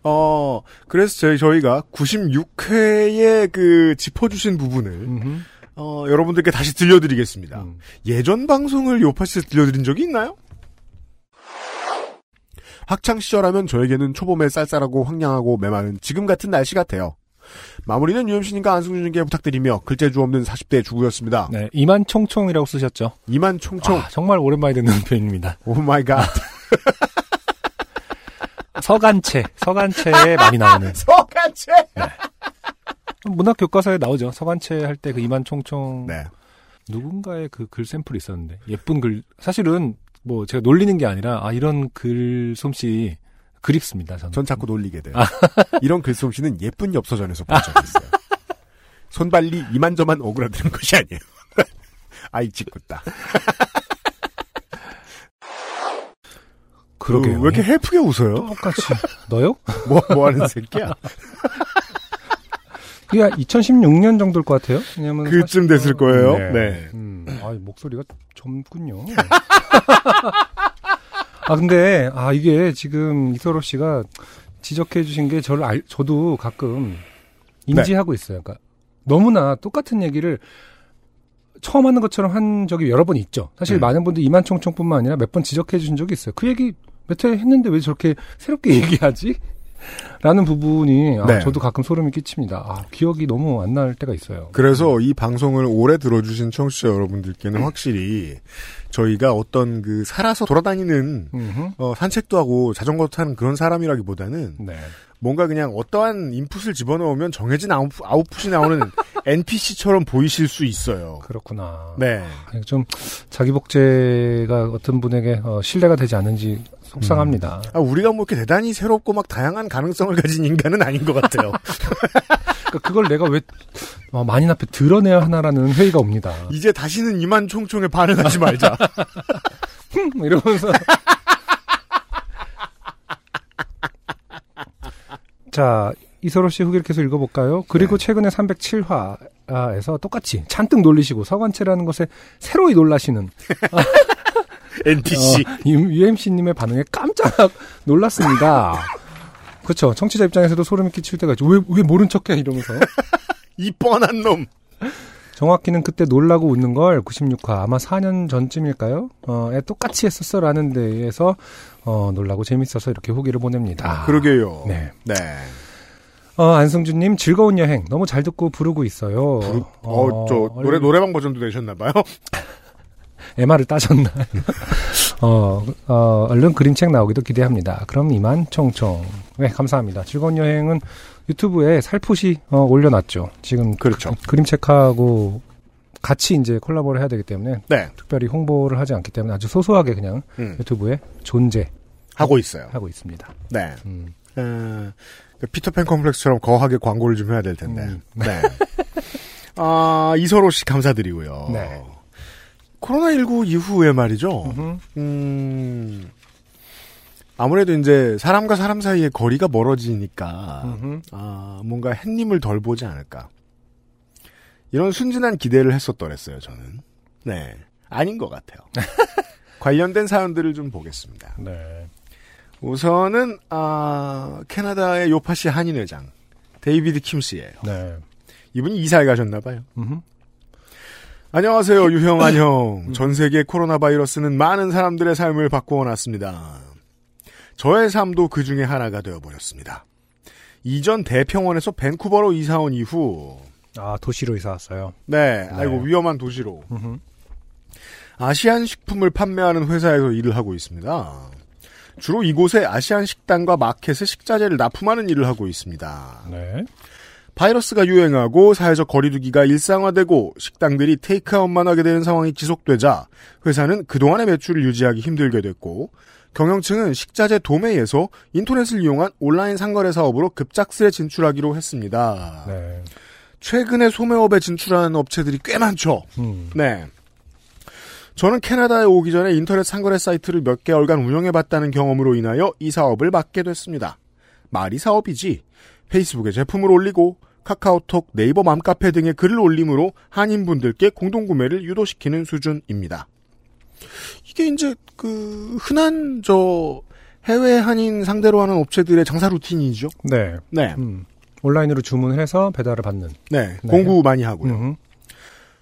[0.03, 5.39] 어, 그래서 저희, 저희가 96회에 그 짚어주신 부분을, 음흠.
[5.75, 7.61] 어, 여러분들께 다시 들려드리겠습니다.
[7.61, 7.77] 음.
[8.05, 10.35] 예전 방송을 요파시에서 들려드린 적이 있나요?
[12.87, 17.15] 학창 시절하면 저에게는 초봄에 쌀쌀하고 황량하고 메마른 지금 같은 날씨 같아요.
[17.85, 21.49] 마무리는 유엠씨님과 안승준님께 부탁드리며 글재주 없는 40대 주부였습니다.
[21.51, 23.13] 네, 이만 총총이라고 쓰셨죠.
[23.27, 25.57] 이만 총총, 아, 정말 오랜만에 듣는 표현입니다.
[25.65, 26.25] Oh my god.
[28.81, 30.91] 서간체, 서간체에 많이 나오는.
[30.95, 31.71] 서가채!
[33.25, 34.31] 문학 교과서에 나오죠.
[34.31, 36.05] 서간체 할 때 그 이만 총총.
[36.07, 36.23] 네.
[36.89, 41.89] 누군가의 그 글 샘플이 있었는데 예쁜 글 사실은 뭐 제가 놀리는 게 아니라 아 이런
[41.93, 43.17] 글 솜씨
[43.61, 44.17] 그립습니다.
[44.17, 44.31] 저는.
[44.31, 45.15] 전 자꾸 놀리게 돼요.
[45.81, 48.09] 이런 글솜씨는 예쁜 엽서전에서 본 적이 있어요.
[49.09, 51.19] 손발리 이만저만 오그라드는 것이 아니에요.
[52.31, 53.01] 아이 짓궂다.
[56.99, 57.39] 그러게요.
[57.39, 58.35] 왜 이렇게 해프게 웃어요?
[58.35, 58.81] 똑같이
[59.29, 59.55] 너요?
[59.87, 60.93] 뭐, 뭐 하는 새끼야?
[63.11, 64.81] 이게 2016년 정도일 것 같아요.
[64.97, 66.37] 왜냐면 그쯤 됐을 거예요.
[66.53, 66.89] 네.
[66.93, 68.03] 음, 아 목소리가
[68.35, 69.05] 젊군요.
[71.49, 74.03] 아 근데 아 이게 지금 이서로 씨가
[74.61, 76.95] 지적해 주신 게 저를 알, 저도 가끔
[77.65, 78.41] 인지하고 있어요.
[78.41, 78.63] 그러니까
[79.03, 80.37] 너무나 똑같은 얘기를
[81.61, 83.49] 처음 하는 것처럼 한 적이 여러 번 있죠.
[83.57, 83.79] 사실 음.
[83.81, 86.33] 많은 분들이 이만총총뿐만 아니라 몇 번 지적해 주신 적이 있어요.
[86.35, 86.73] 그 얘기
[87.07, 89.35] 몇 회 했는데 왜 저렇게 새롭게 얘기하지?
[90.21, 91.39] 라는 부분이 아, 네.
[91.39, 92.57] 저도 가끔 소름이 끼칩니다.
[92.57, 94.49] 아, 기억이 너무 안 날 때가 있어요.
[94.51, 98.35] 그래서 이 방송을 오래 들어주신 청취자 여러분들께는 확실히
[98.89, 101.29] 저희가 어떤 그 살아서 돌아다니는.
[101.77, 104.73] 어, 산책도 하고 자전거 타는 그런 사람이라기보다는 네.
[105.19, 108.79] 뭔가 그냥 어떠한 input을 집어넣으면 정해진 아웃, 아웃풋이 나오는
[109.25, 111.19] NPC처럼 보이실 수 있어요.
[111.25, 111.93] 그렇구나.
[111.97, 112.23] 네.
[112.65, 112.85] 좀
[113.29, 117.61] 자기 복제가 어떤 분에게 어, 신뢰가 되지 않는지 속상합니다.
[117.73, 121.51] 아, 우리가 뭐 이렇게 대단히 새롭고 막 다양한 가능성을 가진 인간은 아닌 것 같아요.
[122.69, 123.41] 그러니까 그걸 내가 왜
[124.11, 126.33] 어, 만인 앞에 드러내야 하나라는 회의가 옵니다.
[126.51, 128.75] 이제 다시는 이만 총총에 반응하지 말자.
[130.15, 130.71] 뭐 이러면서
[135.51, 137.63] 자 이서로 씨 후기를 계속 읽어볼까요?
[137.67, 138.05] 그리고 네.
[138.05, 142.07] 최근에 307화에서 똑같이 잔뜩 놀리시고 서관체라는 것에
[142.39, 143.29] 새로이 놀라시는
[144.85, 145.41] NPC.
[145.41, 147.51] 어, UMC님의 반응에 깜짝
[147.83, 148.79] 놀랐습니다.
[149.63, 149.93] 그렇죠.
[149.93, 151.45] 청취자 입장에서도 소름이 끼칠 때가 있죠.
[151.45, 152.39] 왜, 왜 모른 척해?
[152.39, 152.73] 이러면서.
[153.57, 154.45] 이 뻔한 놈.
[155.35, 159.09] 정확히는 그때 놀라고 웃는 걸 96화 아마 4년 전쯤일까요?
[159.27, 161.37] 어, 에 똑같이 했었어 라는 데에서
[161.85, 164.03] 어, 놀라고 재밌어서 이렇게 후기를 보냅니다.
[164.05, 164.65] 그러게요.
[164.67, 164.91] 네.
[165.05, 165.15] 네.
[166.35, 169.39] 어, 안승준님 즐거운 여행 너무 잘 듣고 부르고 있어요.
[169.39, 171.91] 부르, 어, 저, 노래, 노래방 버전도 내셨나봐요.
[173.39, 174.11] MR을 따셨나?
[175.21, 177.85] 어, 어, 얼른 그림책 나오기도 기대합니다.
[177.87, 179.05] 그럼 이만 총총.
[179.37, 180.03] 네, 감사합니다.
[180.03, 180.79] 즐거운 여행은
[181.29, 183.29] 유튜브에 살포시 어, 올려놨죠.
[183.41, 184.13] 지금 그렇죠.
[184.27, 185.41] 그, 림책하고
[186.01, 187.89] 같이 이제 콜라보를 해야 되기 때문에 네.
[187.95, 191.69] 특별히 홍보를 하지 않기 때문에 아주 소소하게 그냥 음, 유튜브에 존재
[192.15, 192.69] 하고 하고 있어요.
[192.87, 193.33] 있습니다.
[193.49, 193.75] 네.
[193.85, 194.13] 음.
[194.35, 194.91] 어,
[195.39, 197.81] 그 피터팬 컴플렉스처럼 거하게 광고를 좀 해야 될 텐데.
[197.83, 198.01] 음.
[198.13, 198.41] 네.
[199.55, 201.49] 아, 이서로 씨 감사드리고요.
[201.53, 201.81] 네.
[202.81, 204.77] 코로나19 이후에 말이죠.
[204.97, 206.09] 음,
[207.37, 210.77] 아무래도 이제 사람과 사람 사이의 거리가 멀어지니까.
[211.11, 213.29] 아, 뭔가 햇님을 덜 보지 않을까.
[214.71, 216.81] 이런 순진한 기대를 했었더랬어요, 저는.
[217.23, 217.55] 네.
[217.89, 218.59] 아닌 것 같아요.
[219.59, 221.35] 관련된 사연들을 좀 보겠습니다.
[221.39, 221.87] 네.
[222.61, 226.11] 우선은, 아, 캐나다의 요파시 한인회장,
[226.61, 227.95] 데이비드 킴 씨예요 네.
[228.53, 229.63] 이분이 이사를 가셨나봐요.
[231.31, 232.91] 안녕하세요, 유형 안녕.
[232.93, 236.57] 전 세계 코로나 바이러스는 많은 사람들의 삶을 바꾸어 놨습니다.
[237.55, 239.85] 저의 삶도 그 중에 하나가 되어버렸습니다.
[240.63, 243.37] 이전 대평원에서 밴쿠버로 이사 온 이후,
[243.77, 244.93] 아, 도시로 이사 왔어요.
[245.05, 246.63] 네, 아이고, 위험한 도시로.
[248.17, 251.29] Asian 식품을 판매하는 회사에서 일을 하고 있습니다.
[251.99, 256.23] 주로 이곳에 아시안 식당과 마켓에 식자재를 납품하는 일을 하고 있습니다.
[256.31, 256.65] 네.
[257.39, 263.07] 바이러스가 유행하고 사회적 거리두기가 일상화되고 식당들이 테이크아웃만 하게 되는 상황이 지속되자
[263.45, 265.89] 회사는 그동안의 매출을 유지하기 힘들게 됐고
[266.33, 272.43] 경영층은 식자재 도매에서 인터넷을 이용한 온라인 상거래 사업으로 급작스레 진출하기로 했습니다.
[272.45, 272.83] 네.
[273.39, 276.03] 최근에 소매업에 진출하는 업체들이 꽤 많죠.
[276.17, 276.49] 음.
[276.53, 276.87] 네.
[278.15, 283.43] 저는 캐나다에 오기 전에 인터넷 상거래 사이트를 몇 개월간 운영해봤다는 경험으로 인하여 이 사업을 맡게
[283.43, 283.97] 됐습니다.
[284.49, 285.43] 말이 사업이지.
[285.87, 293.07] 페이스북에 제품을 올리고 카카오톡, 네이버 맘카페 등의 글을 올림으로 한인분들께 공동구매를 유도시키는 수준입니다.
[294.25, 296.81] 이게 이제 그 흔한 저
[297.25, 299.89] 해외 한인 상대로 하는 업체들의 장사 루틴이죠.
[300.03, 300.37] 네.
[300.49, 300.75] 네.
[300.77, 301.05] 음.
[301.41, 303.09] 온라인으로 주문해서 배달을 받는.
[303.31, 303.57] 네.
[303.63, 303.69] 네.
[303.69, 304.53] 공구 많이 하고요.
[304.53, 304.75] 음.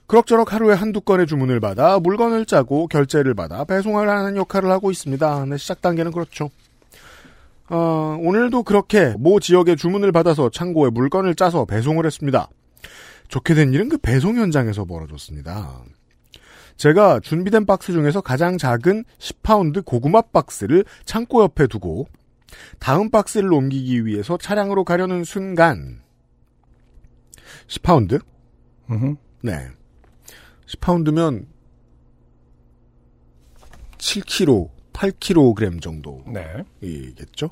[0.07, 5.45] 그럭저럭 하루에 한두 건의 주문을 받아 물건을 짜고 결제를 받아 배송을 하는 역할을 하고 있습니다.
[5.45, 6.49] 네, 시작 단계는 그렇죠.
[7.69, 12.49] 어, 오늘도 그렇게 모 지역의 주문을 받아서 창고에 물건을 짜서 배송을 했습니다.
[13.27, 15.83] 좋게 된 일은 그 배송 현장에서 벌어졌습니다.
[16.77, 22.07] 제가 준비된 박스 중에서 가장 작은 10파운드 고구마 박스를 창고 옆에 두고
[22.79, 26.01] 다음 박스를 옮기기 위해서 차량으로 가려는 순간
[27.67, 28.21] 10파운드?
[28.91, 29.17] 음.
[29.41, 29.67] 네.
[30.67, 31.47] 10파운드면
[33.97, 37.49] 7kg, 8kg 정도이겠죠?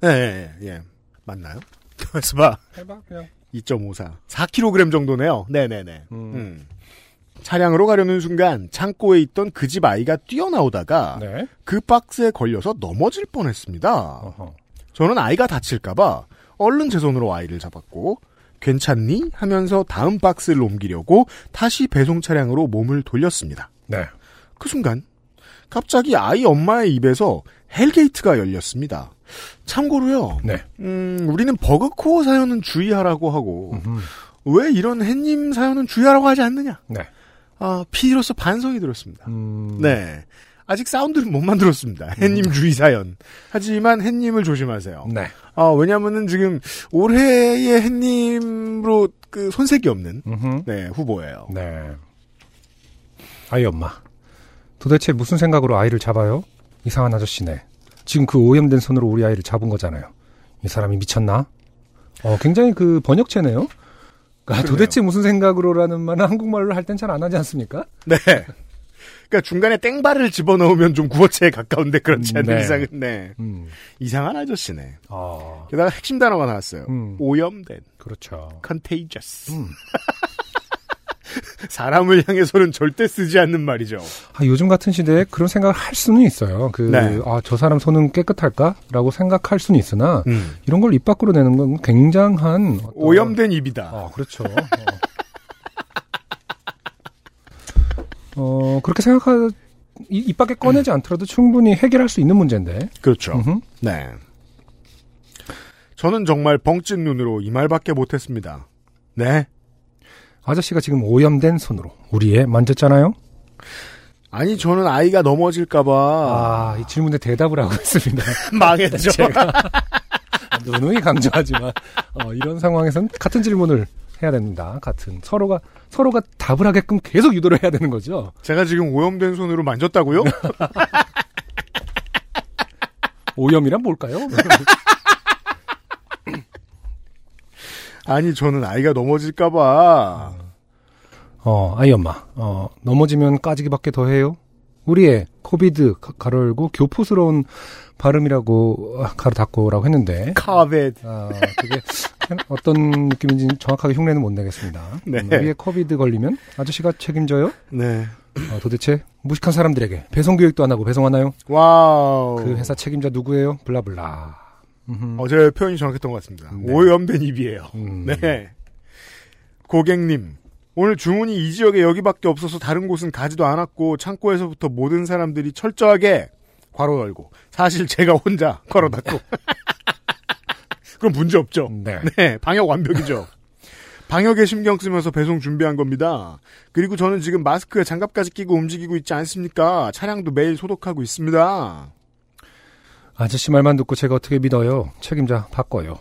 [0.00, 0.08] 네.
[0.08, 0.82] 네, 예, 예.
[1.24, 1.58] 맞나요?
[1.96, 2.58] 가만있어 봐.
[2.76, 3.26] 해봐, 그냥.
[3.54, 4.16] 2.54.
[4.28, 5.46] 4kg 정도네요.
[5.48, 6.04] 네네네.
[6.12, 6.34] 음.
[6.34, 6.66] 음.
[7.42, 11.46] 차량으로 가려는 순간 창고에 있던 그 집 아이가 뛰어나오다가 네.
[11.64, 13.92] 그 박스에 걸려서 넘어질 뻔했습니다.
[13.94, 14.54] 어허.
[14.92, 16.26] 저는 아이가 다칠까봐
[16.58, 18.20] 얼른 제 손으로 아이를 잡았고
[18.60, 19.30] 괜찮니?
[19.32, 23.70] 하면서 다음 박스를 옮기려고 다시 배송 차량으로 몸을 돌렸습니다.
[23.86, 24.04] 네.
[24.58, 25.02] 그 순간
[25.70, 27.42] 갑자기 아이 엄마의 입에서
[27.76, 29.10] hell gate가 열렸습니다.
[29.64, 30.40] 참고로요.
[30.44, 30.62] 네.
[30.80, 34.00] 음, 우리는 버그코어 사연은 주의하라고 하고 음.
[34.44, 36.80] 왜 이런 햇님 사연은 주의하라고 하지 않느냐?
[36.88, 37.06] 네.
[37.58, 39.24] 아, PD로서 반성이 들었습니다.
[39.28, 39.78] 음.
[39.80, 40.24] 네.
[40.66, 42.14] 아직 사운드를 못 만들었습니다.
[42.20, 43.16] 햇님 주의 사연.
[43.50, 45.08] 하지만 햇님을 조심하세요.
[45.12, 45.26] 네.
[45.54, 46.60] 아, 왜냐면은 지금
[46.92, 50.62] 올해의 햇님으로 그 손색이 없는 음흠.
[50.66, 51.48] 네, 후보예요.
[51.52, 51.90] 네.
[53.50, 53.92] 아이 엄마.
[54.80, 56.42] 도대체 무슨 생각으로 아이를 잡아요?
[56.84, 57.62] 이상한 아저씨네.
[58.04, 60.02] 지금 그 오염된 손으로 우리 아이를 잡은 거잖아요.
[60.64, 61.46] 이 사람이 미쳤나?
[62.24, 63.68] 어, 굉장히 그 번역체네요.
[64.44, 67.84] 그러니까 도대체 무슨 생각으로라는 말은 한국말로 할 땐 잘 안 하지 않습니까?
[68.06, 68.16] 네.
[69.28, 72.60] 그러니까 중간에 땡발을 집어넣으면 좀 구어체에 가까운데 그렇지 않은 네.
[72.62, 73.32] 이상은 네.
[73.38, 73.68] 음.
[74.00, 74.96] 이상한 아저씨네.
[75.08, 76.86] 아, 게다가 핵심 단어가 나왔어요.
[76.88, 77.16] 음.
[77.20, 78.48] 오염된, 그렇죠.
[78.66, 79.52] contagious.
[79.52, 79.68] 음.
[81.68, 83.98] 사람을 향해서는 절대 쓰지 않는 말이죠.
[84.34, 86.70] 아, 요즘 같은 시대에 그런 생각을 할 수는 있어요.
[86.72, 87.20] 그, 네.
[87.24, 90.56] 아, 저 사람 손은 깨끗할까 라고 생각할 수는 있으나, 음.
[90.66, 92.80] 이런 걸 입 밖으로 내는 건 굉장한.
[92.82, 93.82] 어떤- 오염된 입이다.
[93.84, 94.44] 아, 그렇죠.
[94.44, 94.56] 어,
[98.36, 99.50] 어, 그렇게 생각할,
[100.08, 102.88] 이- 입 밖에 꺼내지 않더라도 충분히 해결할 수 있는 문제인데.
[103.00, 103.32] 그렇죠.
[103.34, 103.60] 음흠.
[103.80, 104.08] 네.
[105.96, 108.66] 저는 정말 벙찐 눈으로 이 말밖에 못했습니다.
[109.14, 109.46] 네.
[110.50, 113.14] 아저씨가 지금 오염된 손으로 우리 애 만졌잖아요?
[114.32, 118.22] 아니 저는 아이가 넘어질까봐 아, 이 질문에 대답을 하고 있습니다.
[118.58, 119.10] 망했죠.
[119.12, 119.52] 제가
[120.64, 121.72] 누누이 강조하지만
[122.14, 123.86] 어, 이런 상황에선 같은 질문을
[124.22, 124.78] 해야 됩니다.
[124.82, 128.32] 같은 서로가 서로가 답을 하게끔 계속 유도를 해야 되는 거죠.
[128.42, 130.24] 제가 지금 오염된 손으로 만졌다고요?
[133.36, 134.18] 오염이란 뭘까요?
[138.06, 140.34] 아니 저는 아이가 넘어질까봐
[141.42, 144.36] 어, 아이 엄마, 어, 넘어지면 까지기밖에 더 해요?
[144.84, 147.44] 우리의 코비드 가- 가로 열고 교포스러운
[147.98, 151.80] 발음이라고 아, 가로 닫고라고 했는데 카벳 아, 그게
[152.48, 152.74] 어떤
[153.08, 154.82] 느낌인지 정확하게 흉내는 못 내겠습니다.
[155.06, 155.20] 네.
[155.20, 157.52] 음, 우리 애 COVID 걸리면 아저씨가 책임져요?
[157.70, 158.04] 네.
[158.52, 161.34] 어, 도대체 무식한 사람들에게 배송 교육도 안 하고 배송하나요?
[161.48, 162.36] Wow.
[162.36, 163.58] 그 회사 책임자 누구예요?
[163.64, 164.38] Blah blah.
[164.88, 165.16] 음흠.
[165.20, 166.50] 어제 표현이 정확했던 것 같습니다.
[166.54, 166.72] 네.
[166.72, 167.66] 오염된 입이에요.
[167.74, 168.06] 음.
[168.06, 168.50] 네.
[169.68, 170.36] 고객님,
[170.74, 176.30] 오늘 주문이 이 지역에 여기밖에 없어서 다른 곳은 가지도 않았고 창고에서부터 모든 사람들이 철저하게
[176.72, 179.18] 괄호 열고 사실 제가 혼자 걸어 닫고
[181.00, 181.68] 그럼 문제 없죠.
[181.70, 181.98] 네.
[182.16, 183.26] 네, 방역 완벽이죠.
[184.08, 186.40] 방역에 신경 쓰면서 배송 준비한 겁니다.
[186.72, 189.90] 그리고 저는 지금 마스크에 장갑까지 끼고 움직이고 있지 않습니까?
[189.92, 191.92] 차량도 매일 소독하고 있습니다.
[193.16, 194.92] 아저씨 말만 듣고 제가 어떻게 믿어요?
[195.00, 195.98] 책임자 바꿔요.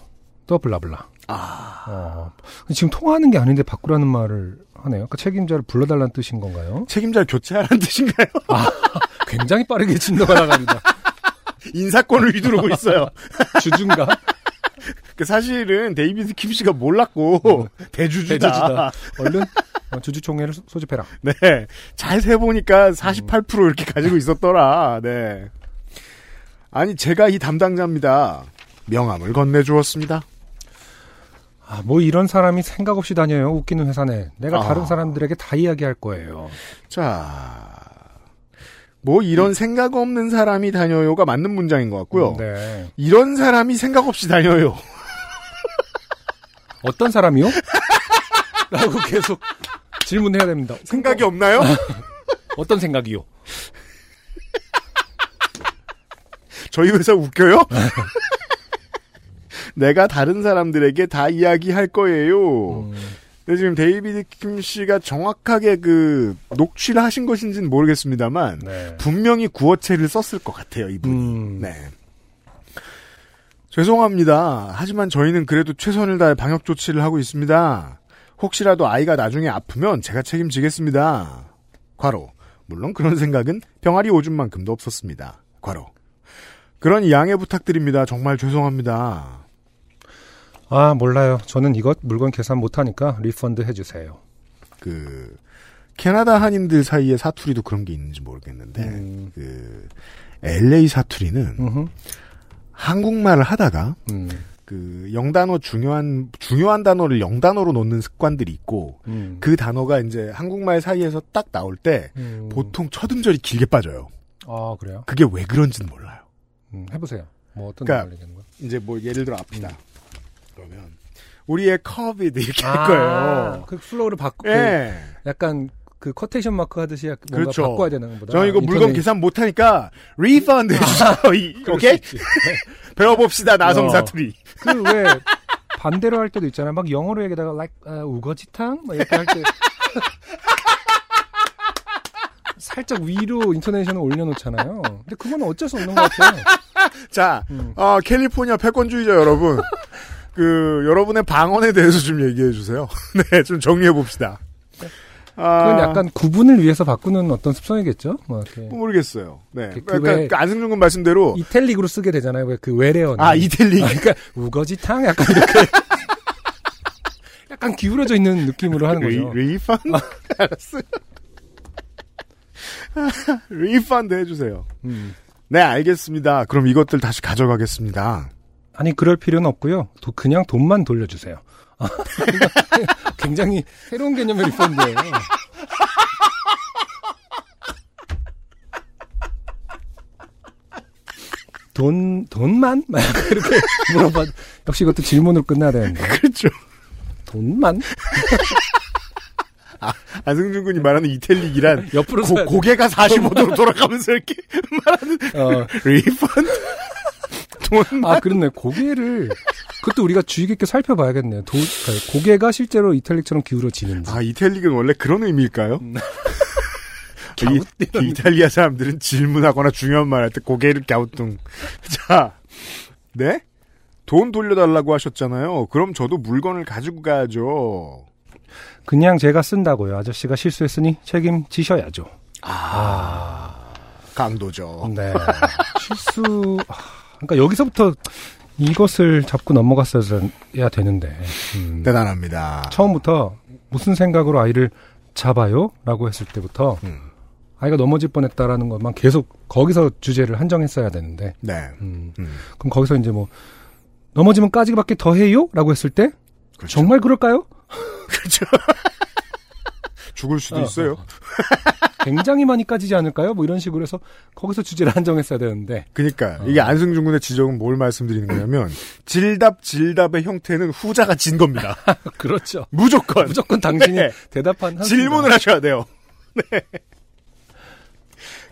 [0.48, 1.08] 또 블라블라.
[1.34, 1.84] 아.
[1.88, 2.32] 어,
[2.74, 5.08] 지금 통화하는 게 아닌데 바꾸라는 말을 하네요.
[5.08, 6.86] 그 책임자를 불러달라는 뜻인 건가요?
[6.88, 8.28] 책임자를 교체하라는 뜻인가요?
[9.28, 10.82] 굉장히 빠르게 진도가 나갑니다.
[11.74, 13.08] 인사권을 휘두르고 있어요.
[13.62, 14.08] 주준가?
[15.16, 18.38] 그 사실은 데이비드 킴 씨가 몰랐고 대주주다.
[18.38, 18.92] 대주주다.
[19.20, 19.44] 얼른
[19.92, 21.04] 어, 주주총회를 소- 소집해라.
[21.22, 21.34] 네,
[21.96, 25.02] 잘 세보니까 48% 이렇게 가지고 있었더라.
[25.04, 25.50] 네.
[26.72, 28.44] 아니 제가 이 담당자입니다.
[28.86, 30.22] 명함을 건네주었습니다.
[31.72, 33.52] 아, 뭐 이런 사람이 생각 없이 다녀요.
[33.52, 34.32] 웃기는 회사네.
[34.38, 34.64] 내가 아.
[34.64, 36.50] 다른 사람들에게 다 이야기할 거예요.
[36.88, 37.70] 자,
[39.02, 42.36] 뭐 이런 생각 없는 사람이 다녀요가 맞는 문장인 것 같고요.
[42.40, 42.90] 네.
[42.98, 44.76] 이런 사람이 생각 없이 다녀요.
[46.82, 47.46] 어떤 사람이요?
[48.72, 49.40] 라고 계속
[50.08, 50.76] 질문해야 됩니다.
[50.86, 51.62] 생각이 없나요?
[52.58, 53.24] 어떤 생각이요?
[56.72, 57.64] 저희 회사 웃겨요?
[59.80, 62.82] 내가 다른 사람들에게 다 이야기할 거예요.
[62.82, 62.94] 음,
[63.46, 68.98] 근데 지금 데이비드 킴 씨가 정확하게 그 녹취를 하신 것인지는 모르겠습니다만 네.
[68.98, 71.14] 분명히 구어체를 썼을 것 같아요, 이분이.
[71.14, 71.74] 음, 네.
[73.70, 74.72] 죄송합니다.
[74.74, 78.00] 하지만 저희는 그래도 최선을 다해 방역 조치를 하고 있습니다.
[78.42, 81.46] 혹시라도 아이가 나중에 아프면 제가 책임지겠습니다.
[81.98, 82.32] 괄호.
[82.66, 85.44] 물론 그런 생각은 병아리 오줌만큼도 없었습니다.
[85.62, 85.88] 괄호.
[86.80, 88.06] 그러니 양해 부탁드립니다.
[88.06, 89.49] 정말 죄송합니다.
[90.70, 91.40] 아 몰라요.
[91.46, 94.18] 저는 이것 물건 계산 못하니까 리펀드 해주세요.
[94.80, 95.36] 그
[95.98, 99.32] 캐나다 한인들 사이에 사투리도 그런 게 있는지 모르겠는데 음.
[99.34, 99.88] 그
[100.44, 101.86] LA 사투리는 음흠.
[102.72, 104.30] 한국말을 하다가 음,
[104.64, 111.22] 그 영단어 중요한 중요한 단어를 영단어로 놓는 습관들이 있고 음, 그 단어가 이제 한국말 사이에서
[111.34, 112.48] 딱 나올 때 음.
[112.50, 114.08] 보통 첫 음절이 길게 빠져요.
[114.48, 115.04] 아 그래요?
[115.08, 116.20] 그게 왜 그런지는 몰라요.
[116.74, 117.26] 음, 해보세요.
[117.54, 118.26] 뭐 어떤 그러니까?
[118.60, 119.76] 이제 뭐 예를 들어 앞이다.
[120.64, 120.68] 음.
[120.70, 120.92] 그러면
[121.48, 123.64] 우리의 커비드 이렇게 아, 할 거예요.
[123.68, 124.44] 그 플로우를 바꾸.
[124.44, 124.94] 그 예.
[125.26, 125.70] 약간
[126.00, 127.64] 그 커테이션 마크 하듯이 약- 뭔가 그렇죠.
[127.72, 128.32] 바꿔야 되는 것보다.
[128.32, 131.10] 저 이거 물건 인터넷- 계산 못 하니까 리펀드 해주세요.
[131.74, 132.00] 오케이?
[132.96, 133.90] 배워봅시다 나성 어.
[133.90, 134.34] 사투리.
[134.62, 135.06] 그왜
[135.80, 136.74] 반대로 할 때도 있잖아요.
[136.74, 139.42] 막 영어로 얘기다가 like 아, 우거지탕 막 이렇게 할 때.
[142.58, 144.82] 살짝 위로 인터네이션을 올려놓잖아요.
[144.82, 146.44] 근데 그건 어쩔 수 없는 것 같아요.
[147.10, 147.74] 자, 음.
[147.76, 149.62] 어, 캘리포니아 패권주의자 여러분.
[150.40, 152.88] 그, 여러분의 방언에 대해서 좀 얘기해 주세요.
[153.32, 154.40] 네, 좀 정리해 봅시다.
[155.36, 158.18] 아, 그건 약간 구분을 위해서 바꾸는 어떤 습성이겠죠.
[158.28, 159.42] 뭐 모르겠어요.
[159.52, 159.70] 네.
[159.74, 161.36] 그 약간 왜- 그 안승준 군 말씀대로.
[161.38, 162.46] 이탈릭으로 쓰게 되잖아요.
[162.46, 163.16] 왜 그 외래어.
[163.20, 163.80] 아, 이탈릭.
[163.86, 165.54] 그러니까 우거지탕 약간 이렇게
[167.52, 169.34] 약간 기울어져 있는 느낌으로 하는 거죠.
[169.34, 169.78] 리, 리펀?
[170.38, 170.82] 알았어요.
[173.50, 174.66] refund 해주세요.
[174.86, 175.14] 음.
[175.50, 176.46] 네, 알겠습니다.
[176.46, 178.30] 그럼 이것들 다시 가져가겠습니다.
[178.80, 179.90] 아니 그럴 필요는 없고요.
[180.02, 181.42] 도- 그냥 돈만 돌려주세요.
[181.80, 181.88] 아,
[183.18, 184.96] 굉장히 새로운 개념의 refund예요.
[191.74, 192.84] 돈 돈만
[193.32, 193.50] 이렇게
[193.94, 194.26] 물어봐.
[194.68, 196.50] 역시 이것도 질문으로 끝나야 되는데 그렇죠.
[197.26, 197.82] 돈만
[200.26, 202.46] 안승준 군이 말하는 이탈릭이란 옆으로 고.
[202.46, 204.36] 고개가 45도로 돌아가면서 이렇게
[204.86, 206.50] 말하는 어, 리펀드?
[207.70, 208.06] 돈?
[208.06, 209.30] 아 그렇네 고개를
[209.82, 211.44] 그것도 우리가 주의 깊게 살펴봐야겠네요.
[211.44, 211.54] 도,
[211.86, 214.12] 그러니까 고개가 실제로 이탈릭처럼 기울어지는지.
[214.12, 215.76] 아, 이탈릭은 원래 그런 의미일까요?
[215.82, 215.96] 음.
[217.42, 217.56] 이,
[218.04, 221.38] 이 이탈리아 사람들은 질문하거나 중요한 말 할 때 고개를 갸우뚱.
[222.08, 222.34] 자,
[223.14, 223.40] 네?
[224.06, 225.68] 돈 돌려달라고 하셨잖아요.
[225.68, 228.06] 그럼 저도 물건을 가지고 가야죠.
[228.86, 229.96] 그냥 제가 쓴다고요.
[230.00, 232.06] 아저씨가 실수했으니 책임지셔야죠.
[234.16, 234.92] 강도죠.
[234.96, 235.14] 네.
[235.80, 236.58] 실수.
[236.68, 236.74] 아,
[237.20, 237.94] 그러니까 여기서부터
[238.58, 240.30] 이것을 잡고 넘어갔어야
[240.72, 241.18] 되는데.
[241.56, 241.84] 음.
[241.84, 242.70] 대단합니다.
[242.72, 243.36] 처음부터
[243.70, 244.70] 무슨 생각으로 아이를
[245.14, 245.72] 잡아요?
[245.86, 247.10] 라고 했을 때부터 음.
[247.60, 251.34] 아이가 넘어질 뻔했다라는 것만 계속 거기서 주제를 한정했어야 되는데.
[251.42, 251.70] 네.
[251.82, 252.14] 음.
[252.20, 253.28] 음, 그럼 거기서 이제 뭐
[254.14, 255.48] 넘어지면 까지밖에 더 해요?
[255.54, 256.12] 라고 했을 때
[256.58, 256.80] 그렇죠.
[256.80, 257.46] 정말 그럴까요?
[258.08, 258.46] 그렇죠.
[260.16, 260.92] 죽을 수도 어, 있어요.
[260.92, 261.06] 어, 어.
[262.04, 263.34] 굉장히 많이 까지지 않을까요?
[263.34, 264.00] 뭐 이런 식으로 해서
[264.36, 265.86] 거기서 주제를 한정했어야 되는데.
[265.94, 266.46] 그러니까 어.
[266.48, 268.70] 이게 안승준 군의 지적은 뭘 말씀드리는 거냐면
[269.06, 271.76] 질답 질답의 형태는 후자가 진 겁니다.
[272.18, 272.66] 그렇죠.
[272.70, 274.12] 무조건 무조건 당신이 네.
[274.30, 275.86] 대답한 한 질문을 하셔야 돼요.
[276.52, 276.62] 네.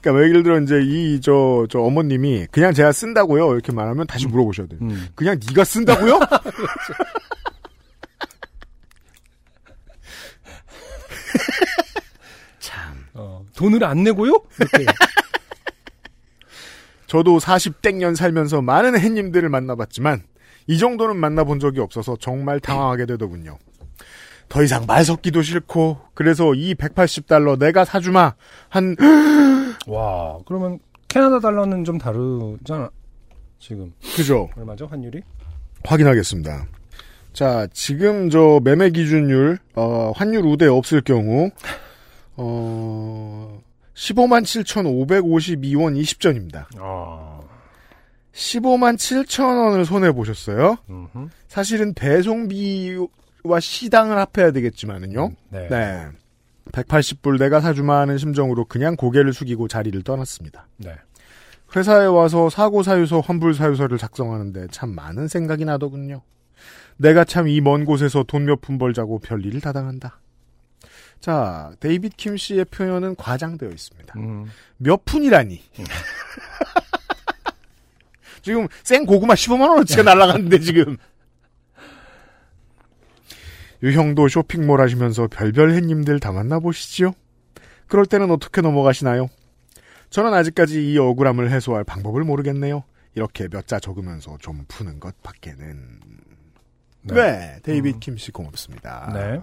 [0.01, 4.27] 그러니까 뭐 예를 들어 이제 이 저 저 어머님이 그냥 제가 쓴다고요 이렇게 말하면 다시
[4.27, 4.79] 물어보셔야 돼요.
[4.81, 5.07] 음.
[5.15, 6.19] 그냥 네가 쓴다고요?
[13.19, 14.41] 어, 돈을 안 내고요?
[14.59, 14.85] 이렇게.
[17.07, 20.23] 저도 40땡년 살면서 많은 햇님들을 만나봤지만
[20.67, 23.57] 이 정도는 만나본 적이 없어서 정말 당황하게 되더군요.
[24.49, 28.33] 더 이상 말 섞기도 싫고 그래서 이 180달러 내가 사주마
[28.69, 28.95] 한
[29.87, 32.89] 와, 그러면 캐나다 달러는 좀 다르잖아.
[33.59, 35.21] 지금 그죠 얼마죠 환율이?
[35.83, 36.67] 확인하겠습니다.
[37.33, 41.49] 자 지금 저 매매 기준율 어, 환율 우대 없을 경우
[42.37, 43.61] 어
[43.95, 46.65] 15만 7,552원 20전입니다.
[46.77, 47.39] 아,
[48.33, 50.77] 15만 7천 원을 손해 보셨어요.
[50.89, 51.29] 음흠.
[51.47, 55.31] 사실은 배송비와 시당을 합해야 되겠지만은요.
[55.49, 55.67] 네.
[55.69, 56.05] 네.
[56.71, 60.67] 180불 내가 사주마 하는 심정으로 그냥 고개를 숙이고 자리를 떠났습니다.
[60.77, 60.93] 네.
[61.75, 66.21] 회사에 와서 사고 사유서, 환불 사유서를 작성하는데 참 많은 생각이 나더군요.
[66.97, 70.19] 내가 참 이 먼 곳에서 돈 몇 푼 벌자고 별일을 다 당한다.
[71.19, 74.13] 자, 데이빗 킴 씨의 표현은 과장되어 있습니다.
[74.17, 74.45] 음.
[74.77, 75.61] 몇 푼이라니.
[78.41, 80.97] 지금 생 고구마 15만 원어치가 날라갔는데 지금.
[83.83, 87.13] 유형도 쇼핑몰 하시면서 별별 햇님들 다 만나보시지요?
[87.87, 89.29] 그럴 때는 어떻게 넘어가시나요?
[90.09, 92.83] 저는 아직까지 이 억울함을 해소할 방법을 모르겠네요.
[93.15, 95.99] 이렇게 몇 자 적으면서 좀 푸는 것 밖에는.
[97.03, 99.11] 네, 데이빗 킴씨 고맙습니다.
[99.13, 99.41] 네.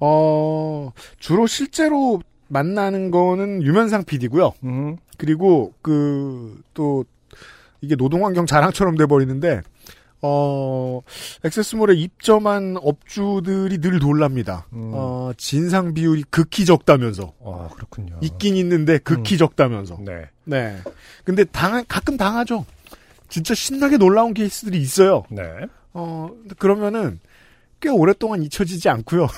[0.00, 4.52] 어, 주로 실제로 만나는 거는 유면상 PD고요.
[4.64, 4.96] 음.
[5.16, 7.04] 그리고 그 또
[7.80, 9.62] 이게 노동환경 자랑처럼 돼 버리는데
[10.22, 11.00] 어
[11.44, 14.66] 액세스몰에 입점한 업주들이 늘 놀랍니다.
[14.72, 14.90] 음.
[14.94, 18.16] 어 진상 비율이 극히 적다면서 아, 그렇군요.
[18.22, 19.38] 있긴 있는데 극히 음.
[19.38, 20.26] 적다면서 네.
[20.44, 20.76] 네.
[21.24, 22.64] 근데 당 가끔 당하죠.
[23.28, 25.24] 진짜 신나게 놀라운 케이스들이 있어요.
[25.28, 25.42] 네.
[25.92, 27.20] 어 그러면은
[27.84, 29.28] 꽤 오랫동안 잊혀지지 않고요.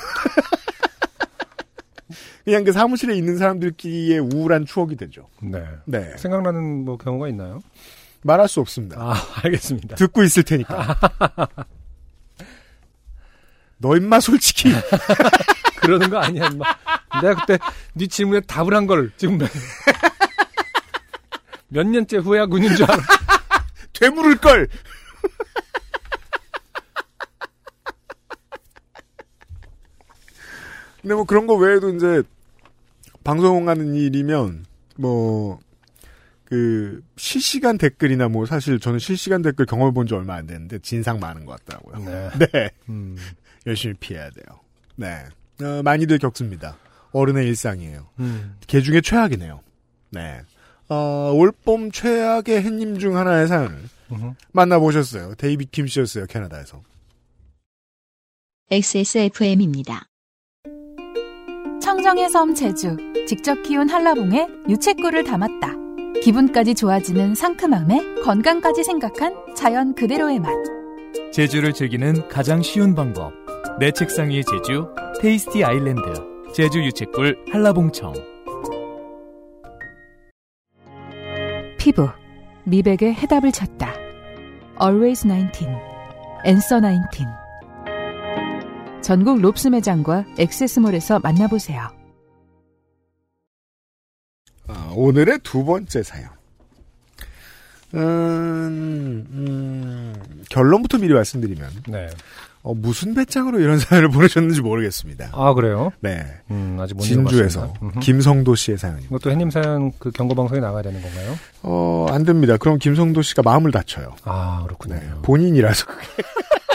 [2.45, 5.27] 그냥 그 사무실에 있는 사람들끼리의 우울한 추억이 되죠.
[5.43, 5.65] 네.
[5.85, 6.17] 네.
[6.17, 7.59] 생각나는 뭐 경우가 있나요?
[8.23, 9.01] 말할 수 없습니다.
[9.01, 9.97] 아, 알겠습니다.
[9.97, 10.97] 듣고 있을 테니까.
[13.79, 14.73] 너 임마 솔직히
[15.81, 16.65] 그러는 거 아니야, 임마.
[17.21, 17.59] 내가 그때
[17.95, 19.51] 네 질문에 답을 한 걸 지금 몇,
[21.67, 23.03] 몇 년째 후회하고 있는 줄 알아.
[23.93, 24.69] 되물을 걸.
[31.07, 32.23] 근데 뭐 그런 거 외에도 이제
[33.25, 34.65] 방송하는 일이면
[34.97, 35.61] 뭐
[36.47, 41.19] 그 실시간 댓글이나 뭐 사실 저는 실시간 댓글 경험해 본 지 얼마 안 됐는데 진상
[41.19, 42.05] 많은 것 같더라고요.
[42.05, 42.31] 네.
[42.53, 42.71] 네.
[42.89, 43.17] 음.
[43.67, 44.61] 열심히 피해야 돼요.
[44.95, 45.25] 네.
[45.61, 46.77] 어, 많이들 겪습니다.
[47.11, 48.07] 어른의 일상이에요.
[48.21, 48.55] 음.
[48.69, 49.61] 개 중에 최악이네요.
[50.11, 50.41] 네.
[50.89, 53.83] 어, 올봄 최악의 햇님 중 하나의 사연을.
[54.53, 55.35] 만나보셨어요.
[55.35, 56.81] 데이빗 킴 씨였어요, 캐나다에서.
[58.71, 60.07] XSFM입니다.
[61.87, 62.97] 청정의 섬 제주,
[63.29, 65.73] 직접 키운 한라봉에 유채꿀을 담았다.
[66.21, 70.51] 기분까지 좋아지는 상큼함에 건강까지 생각한 자연 그대로의 맛.
[71.33, 73.33] 제주를 즐기는 가장 쉬운 방법.
[73.79, 74.89] 내 책상 위의 제주,
[75.21, 76.03] 테이스티 아일랜드,
[76.53, 78.15] 제주 유채꿀 한라봉청.
[81.79, 82.09] 피부,
[82.65, 83.95] 미백의 해답을 찾다.
[84.83, 85.69] Always 19,
[86.45, 87.46] Answer 19.
[89.03, 91.89] 전국 롭스 매장과 액세스몰에서 만나보세요.
[94.69, 96.29] 아, 오늘의 두 번째 사연.
[97.95, 100.15] 음, 음,
[100.51, 102.09] 결론부터 미리 말씀드리면, 네.
[102.63, 105.31] 어, 무슨 배짱으로 이런 사연을 보내셨는지 모르겠습니다.
[105.33, 105.93] 아, 그래요?
[106.01, 106.27] 네.
[106.51, 107.73] 음, 아직 못 진주에서.
[108.01, 109.09] 김성도 씨의 사연입니다.
[109.15, 111.37] 이것도 해님 사연 그 경고 방송에 나가야 되는 건가요?
[111.63, 112.57] 어, 안 됩니다.
[112.57, 114.17] 그럼 김성도 씨가 마음을 다쳐요.
[114.25, 114.97] 아, 그렇군요.
[114.97, 115.09] 네.
[115.23, 115.87] 본인이라서.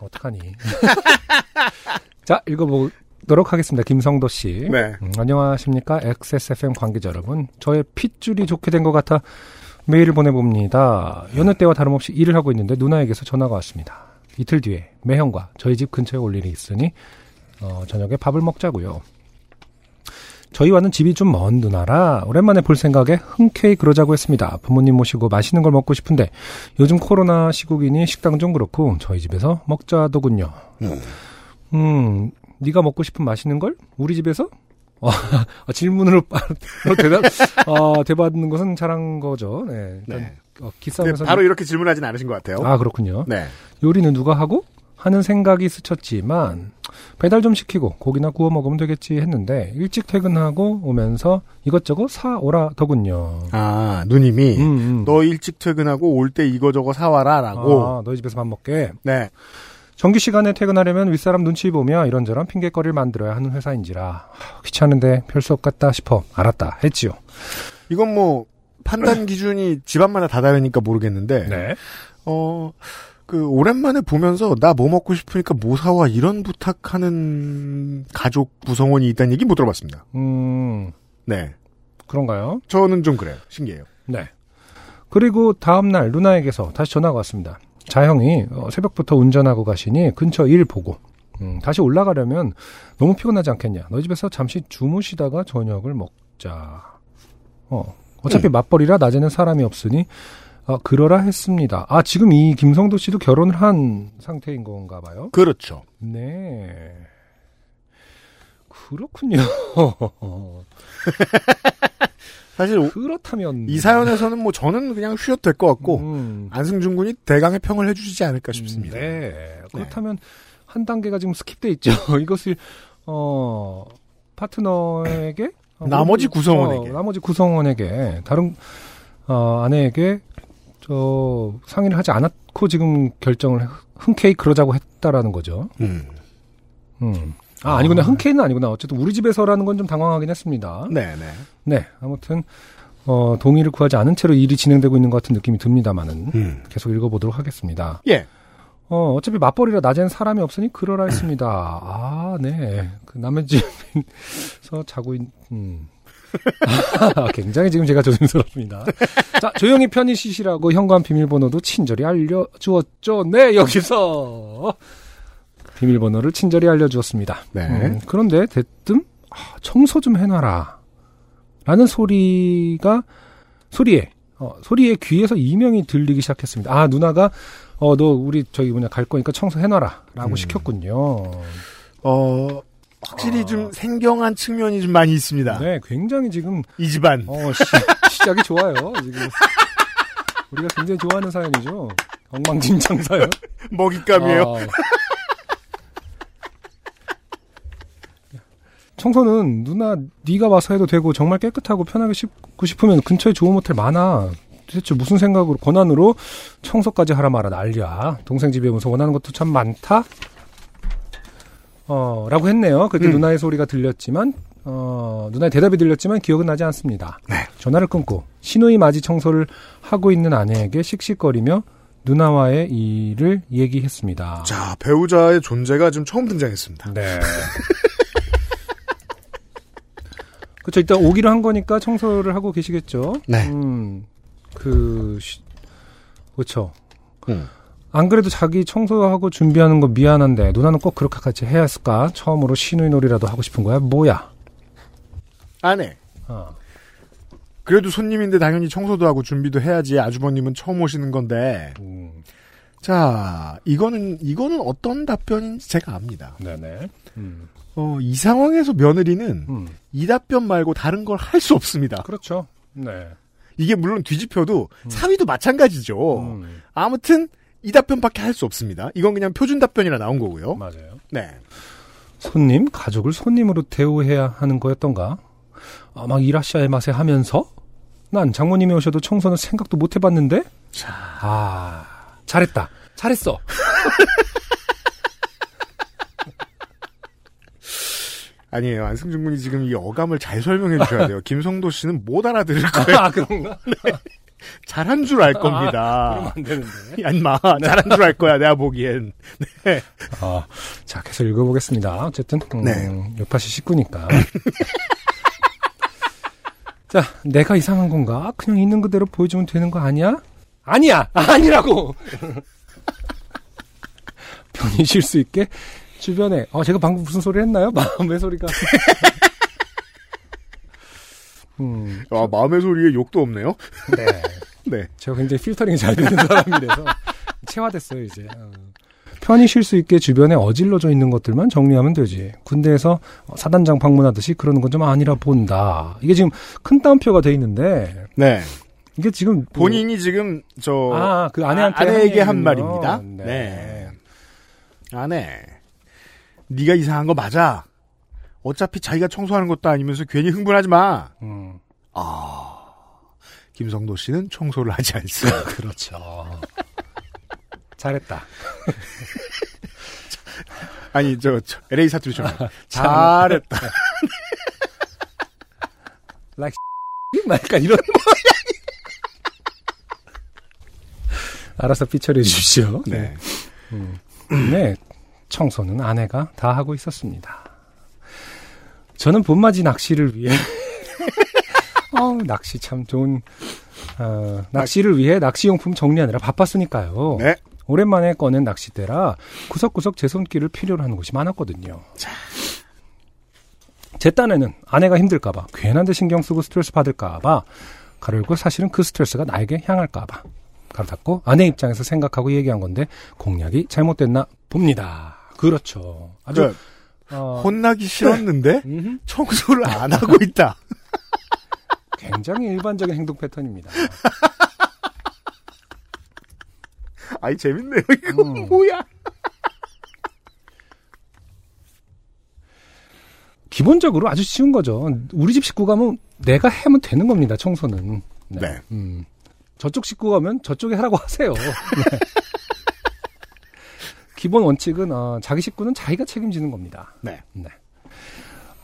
[0.00, 0.38] 어떡하니.
[2.24, 3.82] 자, 읽어보도록 하겠습니다.
[3.84, 4.68] 김성도 씨.
[4.70, 4.94] 네.
[5.02, 6.00] 음, 안녕하십니까.
[6.02, 7.48] XSFM 관계자 여러분.
[7.58, 9.20] 저의 핏줄이 좋게 된 것 같아
[9.86, 11.26] 메일을 보내봅니다.
[11.36, 14.04] 여느 때와 다름없이 일을 하고 있는데 누나에게서 전화가 왔습니다.
[14.36, 16.92] 이틀 뒤에 매형과 저희 집 근처에 올 일이 있으니
[17.60, 19.00] 어, 저녁에 밥을 먹자고요.
[20.52, 24.58] 저희와는 집이 좀 먼 누나라 오랜만에 볼 생각에 흔쾌히 그러자고 했습니다.
[24.62, 26.30] 부모님 모시고 맛있는 걸 먹고 싶은데
[26.80, 30.50] 요즘 코로나 시국이니 식당 좀 그렇고 저희 집에서 먹자더군요.
[31.74, 34.48] 음, 네가 먹고 싶은 맛있는 걸 우리 집에서?
[35.00, 36.22] 어, 아, 질문으로
[36.98, 37.22] 대답
[37.66, 39.64] 어, 대받는 것은 잘한 거죠.
[39.66, 40.00] 네.
[40.06, 40.36] 일단, 네.
[40.60, 42.58] 어, 기싸움에서 바로 이렇게 질문하진 않으신 것 같아요.
[42.66, 43.24] 아 그렇군요.
[43.26, 43.46] 네.
[43.82, 44.64] 요리는 누가 하고
[44.96, 46.72] 하는 생각이 스쳤지만
[47.18, 53.40] 배달 좀 시키고 고기나 구워 먹으면 되겠지 했는데 일찍 퇴근하고 오면서 이것저것 사 오라더군요.
[53.52, 55.04] 아, 누님이, 음, 음.
[55.04, 57.84] 너 일찍 퇴근하고 올 때 이거 저거 사 와라, 라고.
[57.86, 58.92] 아, 너희 집에서 밥 먹게.
[59.02, 59.30] 네.
[59.96, 65.52] 정규 시간에 퇴근하려면 윗사람 눈치 보며 이런저런 핑계거리를 만들어야 하는 회사인지라 하, 귀찮은데 별 수
[65.52, 67.10] 없겠다 싶어 알았다 했지요.
[67.90, 68.46] 이건 뭐,
[68.84, 71.74] 판단 기준이 집안마다 다 다르니까 모르겠는데, 네.
[72.24, 72.72] 어,
[73.30, 79.44] 그, 오랜만에 보면서, 나 뭐 먹고 싶으니까 뭐 사와, 이런 부탁하는 가족 구성원이 있다는 얘기
[79.44, 80.04] 못 들어봤습니다.
[80.16, 80.90] 음
[81.26, 81.54] 네.
[82.06, 82.60] 그런가요?
[82.66, 83.36] 저는 좀 그래요.
[83.48, 83.84] 신기해요.
[84.06, 84.28] 네.
[85.08, 87.58] 그리고 다음날 누나에게서 다시 전화가 왔습니다.
[87.88, 90.96] 자형이 어, 새벽부터 운전하고 가시니 근처 일 보고
[91.40, 92.52] 음, 다시 올라가려면
[92.98, 93.86] 너무 피곤하지 않겠냐.
[93.90, 96.98] 너희 집에서 잠시 주무시다가 저녁을 먹자.
[97.68, 100.06] 어, 어차피 맞벌이라 낮에는 사람이 없으니
[100.74, 101.86] 아, 그러라 했습니다.
[101.88, 105.28] 아 지금 이 김성도 씨도 결혼을 한 상태인 건가 봐요.
[105.32, 105.82] 그렇죠.
[105.98, 106.92] 네.
[108.68, 109.38] 그렇군요.
[112.56, 116.48] 사실, 그렇다면 이 사연에서는 뭐 저는 그냥 쉬어도 될 것 같고, 음.
[116.52, 118.98] 안승준 군이 대강의 평을 해주시지 않을까 싶습니다.
[118.98, 119.60] 네.
[119.72, 120.18] 그렇다면
[120.66, 121.90] 한 단계가 지금 skip돼 있죠.
[122.20, 122.56] 이것을
[123.06, 123.84] 어
[124.36, 126.90] 파트너에게 어, 나머지 구성원에게.
[126.90, 128.54] 어, 나머지 구성원에게 다른
[129.26, 130.20] 어, 아내에게
[130.80, 133.66] 저 상의를 하지 않았고 지금 결정을
[133.96, 135.68] 흔쾌히 그러자고 했다라는 거죠.
[135.80, 136.06] 음.
[137.02, 137.34] 음.
[137.62, 138.02] 아, 아니구나.
[138.02, 138.70] 흔쾌히는 아니구나.
[138.70, 140.86] 어쨌든 우리 집에서라는 건 좀 당황하긴 했습니다.
[140.90, 141.26] 네, 네.
[141.64, 141.86] 네.
[142.00, 142.42] 아무튼
[143.06, 146.62] 어, 동의를 구하지 않은 채로 일이 진행되고 있는 것 같은 느낌이 듭니다만은 음.
[146.68, 148.02] 계속 읽어보도록 하겠습니다.
[148.08, 148.26] 예.
[148.88, 151.46] 어, 어차피 맞벌이라 낮엔 사람이 없으니 그러라 했습니다.
[151.82, 152.90] 아, 네.
[153.04, 155.22] 그 남의 집에서 자고 있,
[155.52, 155.88] 음.
[157.16, 158.84] 아, 굉장히 지금 제가 조심스럽습니다.
[159.40, 163.24] 자, 조용히 편히 쉬시라고 현관 비밀번호도 친절히 알려주었죠.
[163.30, 164.74] 네, 여기서.
[165.78, 167.38] 비밀번호를 친절히 알려주었습니다.
[167.52, 167.66] 네.
[167.66, 170.78] 음, 그런데 대뜸, 아, 청소 좀 해놔라.
[171.64, 173.02] 라는 소리가,
[173.70, 176.72] 소리에, 어, 소리에 귀에서 이명이 들리기 시작했습니다.
[176.72, 177.30] 아, 누나가,
[177.76, 180.04] 어, 너 우리 저기 뭐냐, 갈 거니까 청소 해놔라.
[180.14, 180.36] 라고 음.
[180.36, 181.30] 시켰군요.
[182.02, 182.62] 어,
[183.02, 185.54] 확실히 좀 생경한 측면이 좀 많이 있습니다.
[185.54, 185.58] 아.
[185.58, 187.24] 네, 굉장히 지금, 이 집안.
[187.26, 187.64] 어, 시,
[188.10, 188.74] 시작이 좋아요.
[189.02, 189.28] 지금.
[190.50, 191.88] 우리가 굉장히 좋아하는 사연이죠.
[192.30, 193.30] 엉망진창 사연.
[193.70, 194.42] 먹잇감이에요.
[194.42, 194.66] 아.
[198.96, 204.30] 청소는 누나 네가 와서 해도 되고 정말 깨끗하고 편하게 씻고 싶으면 근처에 좋은 모텔 많아.
[204.66, 206.14] 도대체 무슨 생각으로 권한으로
[206.60, 208.18] 청소까지 하라 마라 난리야.
[208.26, 210.04] 동생 집에 오면서 원하는 것도 참 많다.
[211.92, 212.88] 어, 라고 했네요.
[212.88, 213.12] 그때 음.
[213.12, 214.32] 누나의 소리가 들렸지만
[214.64, 217.18] 어, 누나의 대답이 들렸지만 기억은 나지 않습니다.
[217.28, 217.34] 네.
[217.58, 219.48] 전화를 끊고 신호위 맞이 청소를
[219.80, 221.64] 하고 있는 아내에게 씩씩거리며
[222.04, 224.44] 누나와의 일을 얘기했습니다.
[224.46, 226.94] 자, 배우자의 존재가 지금 처음 등장했습니다.
[226.94, 227.18] 네.
[230.62, 230.78] 그렇죠.
[230.80, 233.14] 일단 오기로 한 거니까 청소를 하고 계시겠죠.
[233.26, 233.48] 네.
[233.48, 234.04] 음,
[234.54, 235.40] 그 시-
[236.36, 236.72] 그렇죠.
[237.28, 237.48] 음.
[237.92, 242.10] 안 그래도 자기 청소하고 준비하는 거 미안한데 누나는 꼭 그렇게 같이 해야 했을까?
[242.14, 243.80] 처음으로 시누이놀이라도 하고 싶은 거야?
[243.80, 244.30] 뭐야?
[245.62, 245.96] 아내.
[246.28, 246.54] 어.
[247.64, 251.74] 그래도 손님인데 당연히 청소도 하고 준비도 해야지 아주버님은 처음 오시는 건데.
[251.80, 252.22] 음,
[252.80, 256.36] 자, 이거는, 이거는 어떤 답변인지 제가 압니다.
[256.38, 256.88] 네네.
[257.16, 262.02] 음, 어, 이 상황에서 며느리는 음, 이 답변 말고 다른 걸 할 수 없습니다.
[262.02, 262.46] 그렇죠.
[262.72, 263.08] 네.
[263.56, 266.20] 이게 물론 뒤집혀도 사위도 마찬가지죠.
[266.20, 267.28] 음, 아무튼
[267.62, 268.90] 이 답변밖에 할 수 없습니다.
[268.94, 270.54] 이건 그냥 표준 답변이라 나온 거고요.
[270.54, 270.98] 맞아요.
[271.10, 271.30] 네.
[272.18, 275.18] 손님, 가족을 손님으로 대우해야 하는 거였던가?
[275.94, 277.50] 아, 막 이라시아의 맛에 하면서?
[278.10, 280.42] 난 장모님이 오셔도 청소는 생각도 못 해봤는데?
[280.72, 280.88] 자,
[281.20, 281.86] 아,
[282.26, 282.68] 잘했다.
[282.96, 283.38] 잘했어.
[288.52, 288.84] 아니에요.
[288.86, 291.20] 안승준 군이 지금 이 어감을 잘 설명해 주셔야 돼요.
[291.24, 292.98] 김성도 씨는 못 알아들을 거예요.
[292.98, 293.58] 아, 그런가?
[294.66, 296.32] 잘한 줄알 그러면 겁니다.
[296.34, 296.66] 안 되는데.
[297.02, 297.38] 야, 인마.
[297.62, 299.12] 잘한 줄 알 거야, 내가 보기엔.
[300.20, 300.46] 아,
[300.84, 302.06] 자, 계속 읽어보겠습니다.
[302.06, 303.14] 어쨌든, 음, 네.
[303.20, 304.08] 요파시 식구니까.
[306.88, 308.32] 자, 내가 이상한 건가?
[308.36, 310.16] 그냥 있는 그대로 보여주면 되는 거 아니야?
[310.64, 311.08] 아니야!
[311.12, 311.94] 아니라고!
[314.52, 315.46] 편히 쉴 수 있게
[316.00, 317.70] 주변에, 어, 제가 방금 무슨 소리 했나요?
[317.70, 318.46] 마음의 소리가.
[321.60, 323.54] 음, 아, 마음의 소리에 욕도 없네요.
[323.96, 324.06] 네.
[324.66, 324.88] 네.
[324.96, 326.84] 제가 굉장히 필터링이 잘 되는 사람이라서
[327.46, 328.26] 체화됐어요 이제.
[328.36, 328.50] 어.
[329.20, 332.32] 편히 쉴 수 있게 주변에 어질러져 있는 것들만 정리하면 되지.
[332.44, 335.96] 군대에서 어, 사단장 방문하듯이 그러는 건 좀 아니라 본다.
[336.00, 336.30] 이게 지금
[336.62, 338.40] 큰 따옴표가 돼 있는데 네.
[338.96, 342.42] 이게 지금 뭐- 본인이 지금, 저, 아, 그 아내한테 아내에게 한.
[342.42, 343.00] 말입니다.
[343.02, 343.24] 네.
[343.24, 343.88] 네.
[344.92, 345.40] 아내,
[346.48, 347.64] 네가 이상한 거 맞아.
[348.42, 351.10] 어차피 자기가 청소하는 것도 아니면서 괜히 흥분하지 마.
[351.22, 351.58] 음,
[351.92, 352.72] 아,
[353.52, 355.44] 김성도 씨는 청소를 하지 않습니다.
[355.56, 356.40] 그렇죠.
[357.76, 358.24] 잘했다.
[360.92, 362.32] 아니, 저, 저 LA 사투리처럼.
[362.40, 363.58] 아, 잘했다.
[367.30, 367.78] 약간 이런.
[371.58, 372.82] 알아서 피처리해 주십시오.
[372.86, 373.14] 네.
[374.50, 374.74] 네,
[375.28, 377.49] 청소는 아내가 다 하고 있었습니다.
[379.00, 380.30] 저는 봄맞이 낚시를 위해
[381.98, 383.22] 어, 낚시 참 좋은
[383.98, 387.16] 어, 낚시를 위해 낚시용품 정리하느라 바빴으니까요.
[387.18, 387.36] 네.
[387.66, 389.16] 오랜만에 꺼낸 낚싯대라
[389.48, 391.80] 구석구석 제 손길을 필요로 하는 곳이 많았거든요.
[393.98, 397.44] 제 딴에는 아내가 힘들까봐 괜한 데 신경 쓰고 스트레스 받을까봐
[398.00, 400.24] 가르고 사실은 그 스트레스가 나에게 향할까봐
[400.74, 402.86] 가로 닫고 아내 입장에서 생각하고 얘기한 건데
[403.16, 405.16] 공략이 잘못됐나 봅니다.
[405.38, 406.16] 그렇죠.
[406.24, 406.60] 아주 그러니까
[407.12, 407.40] 어.
[407.44, 408.98] 혼나기 싫었는데 네.
[409.06, 410.56] 청소를 안 하고 있다.
[411.98, 413.70] 굉장히 일반적인 행동 패턴입니다.
[417.20, 417.82] 아이 재밌네요.
[418.08, 418.46] 이거 음.
[418.48, 418.82] 뭐야?
[423.50, 424.88] 기본적으로 아주 쉬운 거죠.
[425.12, 427.36] 우리 집 식구 가면 내가 하면 되는 겁니다.
[427.36, 428.02] 청소는.
[428.28, 428.40] 네.
[428.40, 428.60] 네.
[428.70, 429.04] 음.
[429.58, 431.34] 저쪽 식구 가면 저쪽에 하라고 하세요.
[431.34, 431.98] 네.
[434.20, 436.92] 기본 원칙은 어, 자기 식구는 자기가 책임지는 겁니다.
[437.00, 437.22] 네.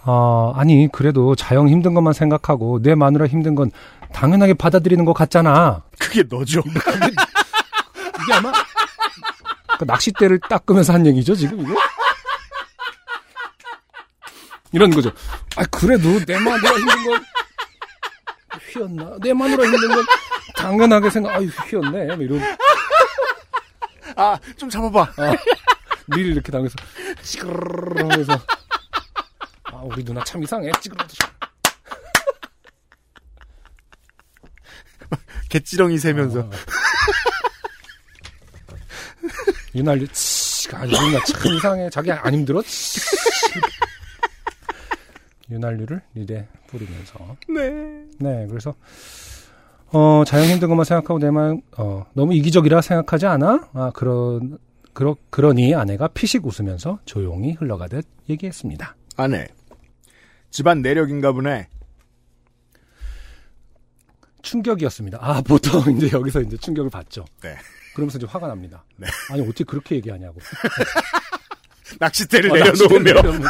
[0.04, 3.70] 어, 아니 그래도 자영 힘든 것만 생각하고 내 마누라 힘든 건
[4.12, 5.82] 당연하게 받아들이는 것 같잖아.
[5.98, 6.60] 그게 너죠.
[6.68, 8.52] 이게 아마
[9.78, 11.72] 그 낚싯대를 닦으면서 한 얘기죠 지금 이게?
[14.72, 15.10] 이런 거죠.
[15.56, 17.24] 아 그래도 내 마누라 힘든 건
[18.72, 19.16] 휘었나?
[19.22, 20.04] 내 마누라 힘든 건
[20.54, 21.34] 당연하게 생각.
[21.34, 22.14] 아유 휘었네.
[22.14, 22.42] 뭐 이런
[24.16, 25.12] 아, 좀 잡아봐.
[26.06, 26.74] 밀 이렇게 당해서
[27.22, 28.32] 시끄르르 하면서
[29.64, 30.70] 아 우리 누나 참 이상해.
[30.80, 31.14] 찌그러져.
[35.48, 36.40] 개찌렁이 세면서.
[36.40, 36.50] 어.
[39.74, 41.90] 유난히 치가 아니 누나 참 이상해.
[41.90, 42.62] 자기 안 힘들어?
[42.62, 43.00] 치.
[45.50, 47.70] 윤활유를 릴에 뿌리면서 네.
[48.18, 48.74] 네 그래서
[49.96, 53.70] 어 자연 힘든 것만 생각하고 내만 어 너무 이기적이라 생각하지 않아?
[53.72, 54.58] 아 그런
[54.92, 58.94] 그러 그러니 아내가 피식 웃으면서 조용히 흘러가듯 얘기했습니다.
[59.16, 59.48] 아내.
[60.50, 61.68] 집안 내력인가 보네.
[64.42, 65.16] 충격이었습니다.
[65.18, 67.24] 아 보통 이제 여기서 이제 충격을 받죠.
[67.42, 67.56] 네.
[67.94, 68.84] 그러면서 이제 화가 납니다.
[68.96, 69.06] 네.
[69.30, 70.38] 아니 어떻게 그렇게 얘기하냐고.
[71.98, 73.48] 낚싯대를 어, 내려놓으며.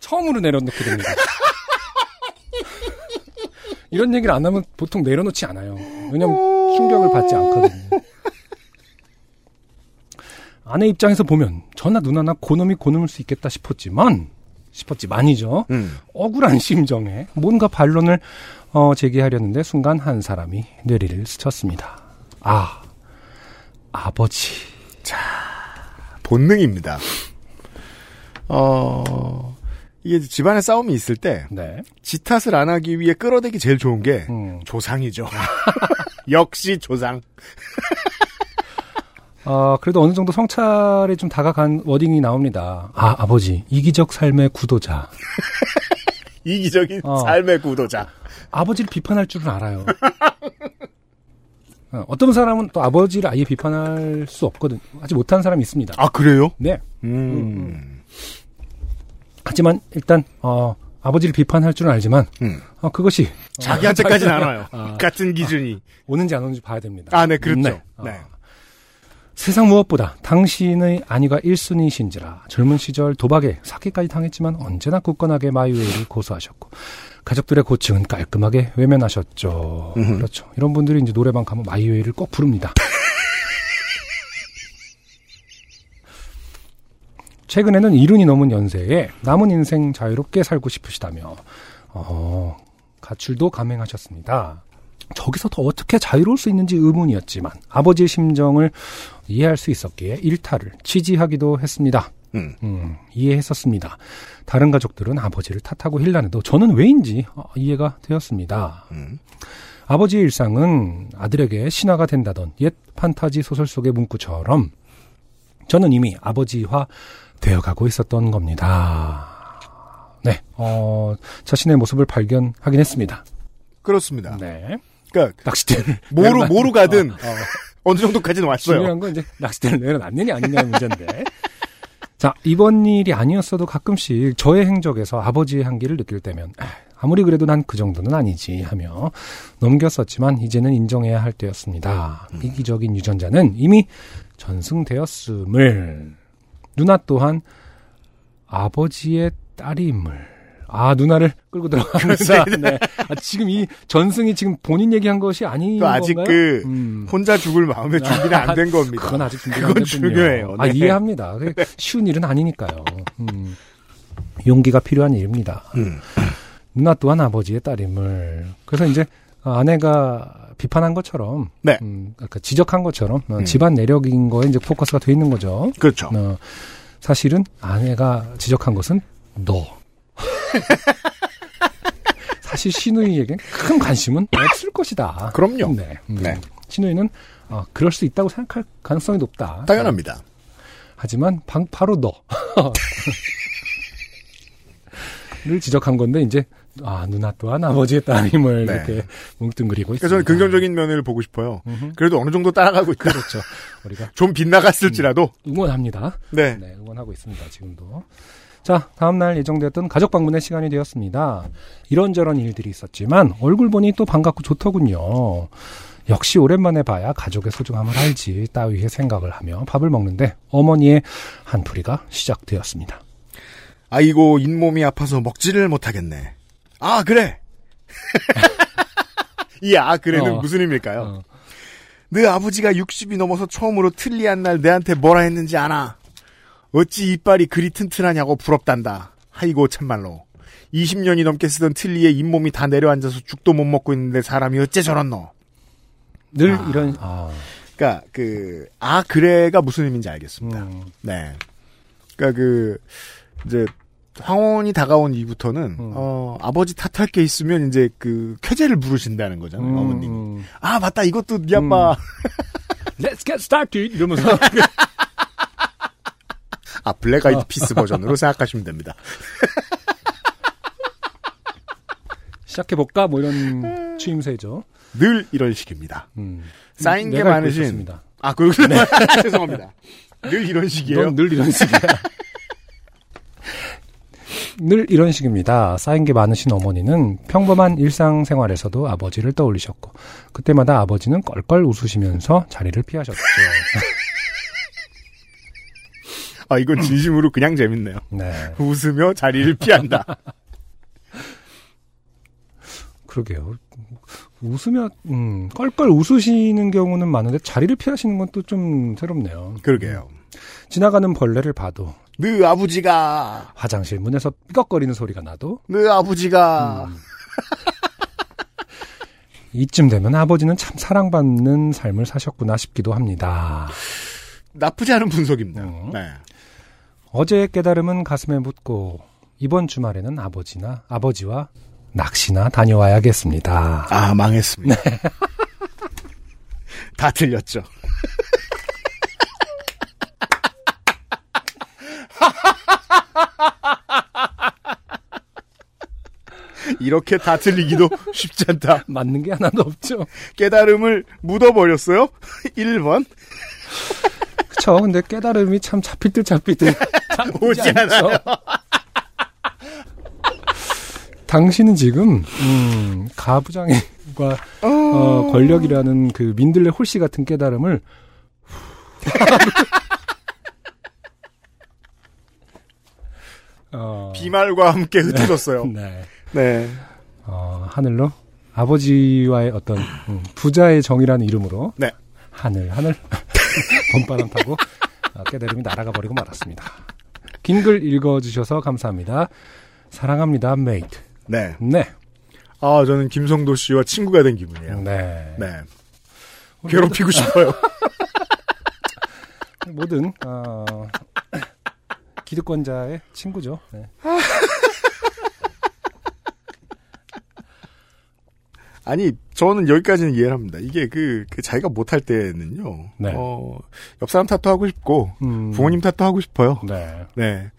[0.00, 1.10] 처음으로 내려놓게 됩니다.
[3.94, 5.76] 이런 얘기를 안 하면 보통 내려놓지 않아요.
[6.12, 6.36] 왜냐면
[6.76, 8.00] 충격을 받지 않거든요.
[10.64, 14.28] 아내 입장에서 보면 저나 누나나 고놈이 고놈일 수 있겠다 싶었지만
[14.72, 15.66] 싶었지만이죠.
[15.70, 15.96] 음.
[16.12, 18.18] 억울한 심정에 뭔가 반론을
[18.72, 22.02] 어, 제기하려는데 순간 한 사람이 뇌리를 스쳤습니다.
[22.40, 22.82] 아
[23.92, 24.74] 아버지.
[26.24, 26.98] 본능입니다.
[28.48, 29.53] 어,
[30.04, 31.82] 이게 집안에 싸움이 있을 때, 네.
[32.02, 34.60] 지 탓을 안 하기 위해 끌어대기 제일 좋은 게, 음.
[34.64, 35.26] 조상이죠.
[36.30, 37.22] 역시 조상.
[39.46, 42.90] 어, 그래도 어느 정도 성찰에 좀 다가간 워딩이 나옵니다.
[42.94, 45.08] 아, 아버지, 이기적 삶의 구도자.
[46.44, 47.18] 이기적인 어.
[47.20, 48.06] 삶의 구도자.
[48.50, 49.86] 아버지를 비판할 줄은 알아요.
[51.92, 54.78] 어, 어떤 사람은 또 아버지를 아예 비판할 수 없거든.
[55.00, 55.94] 하지 못한 사람이 있습니다.
[55.96, 56.50] 아, 그래요?
[56.58, 56.78] 네.
[57.04, 57.93] 음.
[59.44, 62.60] 하지만 일단, 어, 아버지를 비판할 줄은 알지만, 음.
[62.80, 63.28] 어, 그것이.
[63.58, 64.66] 자기한테까지는 안 와요.
[64.72, 64.96] 아.
[64.98, 65.80] 같은 기준이.
[66.06, 67.16] 오는지 안 오는지 봐야 됩니다.
[67.16, 67.80] 아, 네, 그렇죠.
[67.96, 68.04] 어.
[68.04, 68.18] 네.
[69.34, 76.70] 세상 무엇보다 당신의 안위가 1순위신지라 젊은 시절 도박에 사기까지 당했지만 언제나 굳건하게 my way를 고수하셨고
[77.24, 79.94] 가족들의 고충은 깔끔하게 외면하셨죠.
[79.96, 80.16] 음흠.
[80.18, 80.46] 그렇죠.
[80.56, 82.72] 이런 분들이 이제 노래방 가면 My Way를 꼭 부릅니다.
[87.46, 91.36] 최근에는 이른이 넘은 연세에 남은 인생 자유롭게 살고 싶으시다며
[91.90, 92.56] 어,
[93.00, 94.62] 가출도 감행하셨습니다.
[95.14, 98.70] 저기서 더 어떻게 자유로울 수 있는지 의문이었지만 아버지의 심정을
[99.28, 102.10] 이해할 수 있었기에 일탈을 취지하기도 했습니다.
[102.34, 102.54] 음.
[102.62, 103.96] 음, 이해했었습니다.
[104.44, 108.86] 다른 가족들은 아버지를 탓하고 힐난해도 저는 왜인지 어, 이해가 되었습니다.
[108.92, 109.18] 음.
[109.86, 114.70] 아버지의 일상은 아들에게 신화가 된다던 옛 판타지 소설 속의 문구처럼
[115.68, 116.86] 저는 이미 아버지화
[117.44, 119.28] 되어가고 있었던 겁니다.
[120.24, 121.14] 네, 어,
[121.44, 123.24] 자신의 모습을 발견하긴 했습니다.
[123.82, 124.36] 그렇습니다.
[124.38, 124.76] 네.
[125.12, 127.34] 그러니까, 낚싯대를 모루, 모루 가든, 어, 어.
[127.84, 128.78] 어느 정도까지는 왔어요.
[128.78, 131.24] 중요한 건 이제 낚싯대를 내려놨느냐 아니냐의 문제인데.
[132.16, 136.64] 자, 이번 일이 아니었어도 가끔씩 저의 행적에서 아버지의 한기를 느낄 때면 아,
[136.98, 139.10] 아무리 그래도 난 그 정도는 아니지 하며
[139.60, 142.28] 넘겼었지만 이제는 인정해야 할 때였습니다.
[142.42, 143.86] 이기적인 유전자는 이미
[144.38, 146.14] 전승되었음을
[146.76, 147.40] 누나 또한
[148.46, 150.34] 아버지의 딸임을
[150.66, 152.44] 아 누나를 끌고 들어갑니다.
[152.60, 152.78] 네.
[153.08, 156.26] 아, 지금 이 전승이 지금 본인 얘기한 것이 아닌 그 아직 건가요?
[156.26, 157.06] 그, 음.
[157.10, 159.04] 혼자 죽을 마음의 준비는 안 된 겁니다.
[159.04, 159.84] 그건 아직 준비가 그건.
[159.84, 160.56] 중요해요.
[160.58, 160.72] 아, 네.
[160.74, 161.34] 이해합니다.
[161.38, 162.84] 그게 쉬운 일은 아니니까요.
[163.20, 163.56] 음.
[164.46, 165.62] 용기가 필요한 일입니다.
[165.76, 165.98] 음.
[166.74, 168.46] 누나 또한 아버지의 딸임을.
[168.64, 169.04] 그래서 이제
[169.44, 171.78] 아내가 비판한 것처럼, 네.
[171.82, 173.44] 음, 아까 지적한 것처럼 어, 음.
[173.44, 175.72] 집안 내력인 거에 이제 포커스가 돼 있는 거죠.
[175.78, 176.10] 그렇죠.
[176.14, 176.36] 어,
[177.00, 179.00] 사실은 아내가 지적한 것은
[179.34, 179.66] 너.
[182.40, 185.32] 사실 신우이에게 큰 관심은 없을 것이다.
[185.34, 185.74] 그럼요.
[185.74, 185.98] 네.
[186.08, 186.18] 음.
[186.22, 186.40] 네.
[186.68, 187.08] 신우이는
[187.48, 189.64] 어, 그럴 수 있다고 생각할 가능성이 높다.
[189.66, 190.18] 당연합니다.
[190.96, 192.12] 하지만 방, 바로 너.
[195.44, 196.46] 를 지적한 건데 이제
[196.82, 198.72] 아 누나 또한 아버지의 딸임을 네.
[198.72, 199.06] 이렇게
[199.38, 200.08] 뭉뚱그리고 있습니다.
[200.08, 201.62] 저는 긍정적인 면을 보고 싶어요.
[201.66, 201.92] 음흠.
[201.96, 203.10] 그래도 어느 정도 따라가고 있다.
[203.10, 203.40] 그렇죠.
[203.84, 205.30] 우리가 좀 빗나갔을지라도.
[205.46, 206.18] 응원합니다.
[206.30, 206.56] 네.
[206.56, 207.48] 네, 응원하고 있습니다.
[207.50, 208.02] 지금도.
[208.62, 211.48] 자, 다음 날 예정되었던 가족 방문의 시간이 되었습니다.
[211.90, 215.48] 이런저런 일들이 있었지만 얼굴 보니 또 반갑고 좋더군요.
[216.08, 221.02] 역시 오랜만에 봐야 가족의 소중함을 알지 따위의 생각을 하며 밥을 먹는데 어머니의
[221.44, 223.00] 한풀이가 시작되었습니다.
[223.90, 226.33] 아이고 잇몸이 아파서 먹지를 못하겠네.
[226.84, 227.38] 아 그래.
[229.62, 230.40] 이 아 그래는 어.
[230.40, 231.00] 무슨 의미일까요?
[231.00, 231.22] 어.
[232.10, 235.96] 네 아버지가 60이 넘어서 처음으로 틀리한 날 내한테 뭐라 했는지 아나?
[236.72, 239.12] 어찌 이빨이 그리 튼튼하냐고 부럽단다.
[239.32, 240.24] 아이고 참말로.
[240.74, 245.30] 20년이 넘게 쓰던 틀리에 잇몸이 다 내려앉아서 죽도 못 먹고 있는데 사람이 어째 저렇노?
[246.32, 246.66] 늘 아.
[246.68, 247.30] 이런 아,
[247.76, 250.62] 그러니까 그 아 그래가 무슨 의미인지 알겠습니다.
[250.64, 251.32] 음, 네.
[252.16, 252.76] 그러니까 그
[253.46, 253.64] 이제
[254.20, 255.92] 황혼이 다가온 이후부터는 음.
[255.94, 259.68] 어 아버지 탓할 게 있으면 이제 그 쾌재를 부르신다는 거잖아요.
[259.68, 260.06] 음, 어머님이.
[260.06, 260.44] 음.
[260.60, 261.96] 아 맞다 이것도 네 아빠.
[263.00, 264.38] Let's get started 이러면서
[266.84, 267.44] 아 블랙 아이드 어.
[267.48, 268.94] 피스 버전으로 생각하시면 됩니다.
[272.46, 274.62] 시작해 볼까 뭐 이런 추임새죠.
[274.94, 276.08] 늘 이런 식입니다.
[276.18, 276.44] 음.
[276.76, 277.62] 쌓인 게 많으신.
[277.62, 278.02] 있었습니다.
[278.20, 278.76] 아 그렇군요.
[279.22, 279.72] 죄송합니다.
[280.22, 281.10] 늘 이런 식이에요.
[281.10, 281.78] 넌늘 이런 식이야.
[284.58, 285.76] 늘 이런 식입니다.
[285.78, 289.92] 쌓인 게 많으신 어머니는 평범한 일상생활에서도 아버지를 떠올리셨고
[290.32, 293.18] 그때마다 아버지는 껄껄 웃으시면서 자리를 피하셨죠.
[296.48, 297.96] 아 이건 진심으로 그냥 재밌네요.
[298.10, 300.04] 네, 웃으며 자리를 피한다.
[303.06, 303.54] 그러게요.
[304.42, 309.56] 웃으며 음, 껄껄 웃으시는 경우는 많은데 자리를 피하시는 건 또 좀 새롭네요.
[309.62, 310.08] 그러게요.
[310.68, 316.96] 지나가는 벌레를 봐도 네 아버지가 화장실 문에서 삐걱거리는 소리가 나도 네 아버지가 음.
[319.52, 323.68] 이쯤 되면 아버지는 참 사랑받는 삶을 사셨구나 싶기도 합니다.
[324.52, 325.62] 나쁘지 않은 분석입니다.
[325.62, 325.90] 음.
[325.92, 326.10] 네.
[327.12, 329.00] 어제의 깨달음은 가슴에 묻고
[329.38, 331.48] 이번 주말에는 아버지나 아버지와
[331.92, 333.86] 낚시나 다녀와야겠습니다.
[333.88, 334.74] 아 망했습니다.
[336.96, 337.62] 다 틀렸죠.
[346.80, 348.84] 이렇게 다 틀리기도 쉽지 않다.
[348.86, 350.06] 맞는 게 하나도 없죠.
[350.36, 352.08] 깨달음을 묻어버렸어요.
[352.56, 353.04] 1번.
[354.48, 354.80] 그쵸.
[354.80, 356.74] 근데 깨달음이 참 잡힐 듯 잡힐 듯
[357.40, 357.70] 오지.
[357.70, 358.10] 않아요.
[361.26, 367.80] 당신은 지금 음, 가부장과 어, 권력이라는 그 민들레 홀씨 같은 깨달음을
[373.72, 375.64] 어, 비말과 함께 흩어졌어요.
[375.66, 375.72] 네.
[375.82, 376.02] 네.
[377.26, 378.12] 어, 하늘로
[378.54, 379.78] 아버지와의 어떤
[380.08, 381.90] 음, 부자의 정이라는 이름으로 네.
[382.30, 382.94] 하늘 하늘
[383.92, 384.56] 봄바람 타고
[385.14, 386.64] 어, 깨달음이 날아가 버리고 말았습니다.
[387.42, 389.28] 긴 글 읽어주셔서 감사합니다.
[389.90, 390.98] 사랑합니다, mate.
[391.28, 391.54] 네.
[391.60, 391.84] 네,
[392.60, 394.80] 아, 저는 김성도 씨와 친구가 된 기분이에요.
[394.80, 395.34] 네.
[395.38, 395.60] 네.
[396.68, 397.52] 괴롭히고 싶어요.
[399.68, 400.64] 모든 어,
[402.24, 403.60] 기득권자의 친구죠.
[403.70, 403.86] 네.
[408.84, 410.58] 아니, 저는 여기까지는 이해를 합니다.
[410.60, 412.90] 이게 그, 그 자기가 못할 때는요.
[412.98, 413.12] 네.
[413.14, 413.58] 어,
[414.02, 416.60] 옆 사람 탓도 하고 싶고, 음, 부모님 탓도 하고 싶어요.
[416.66, 417.06] 네.
[417.14, 417.50] 네.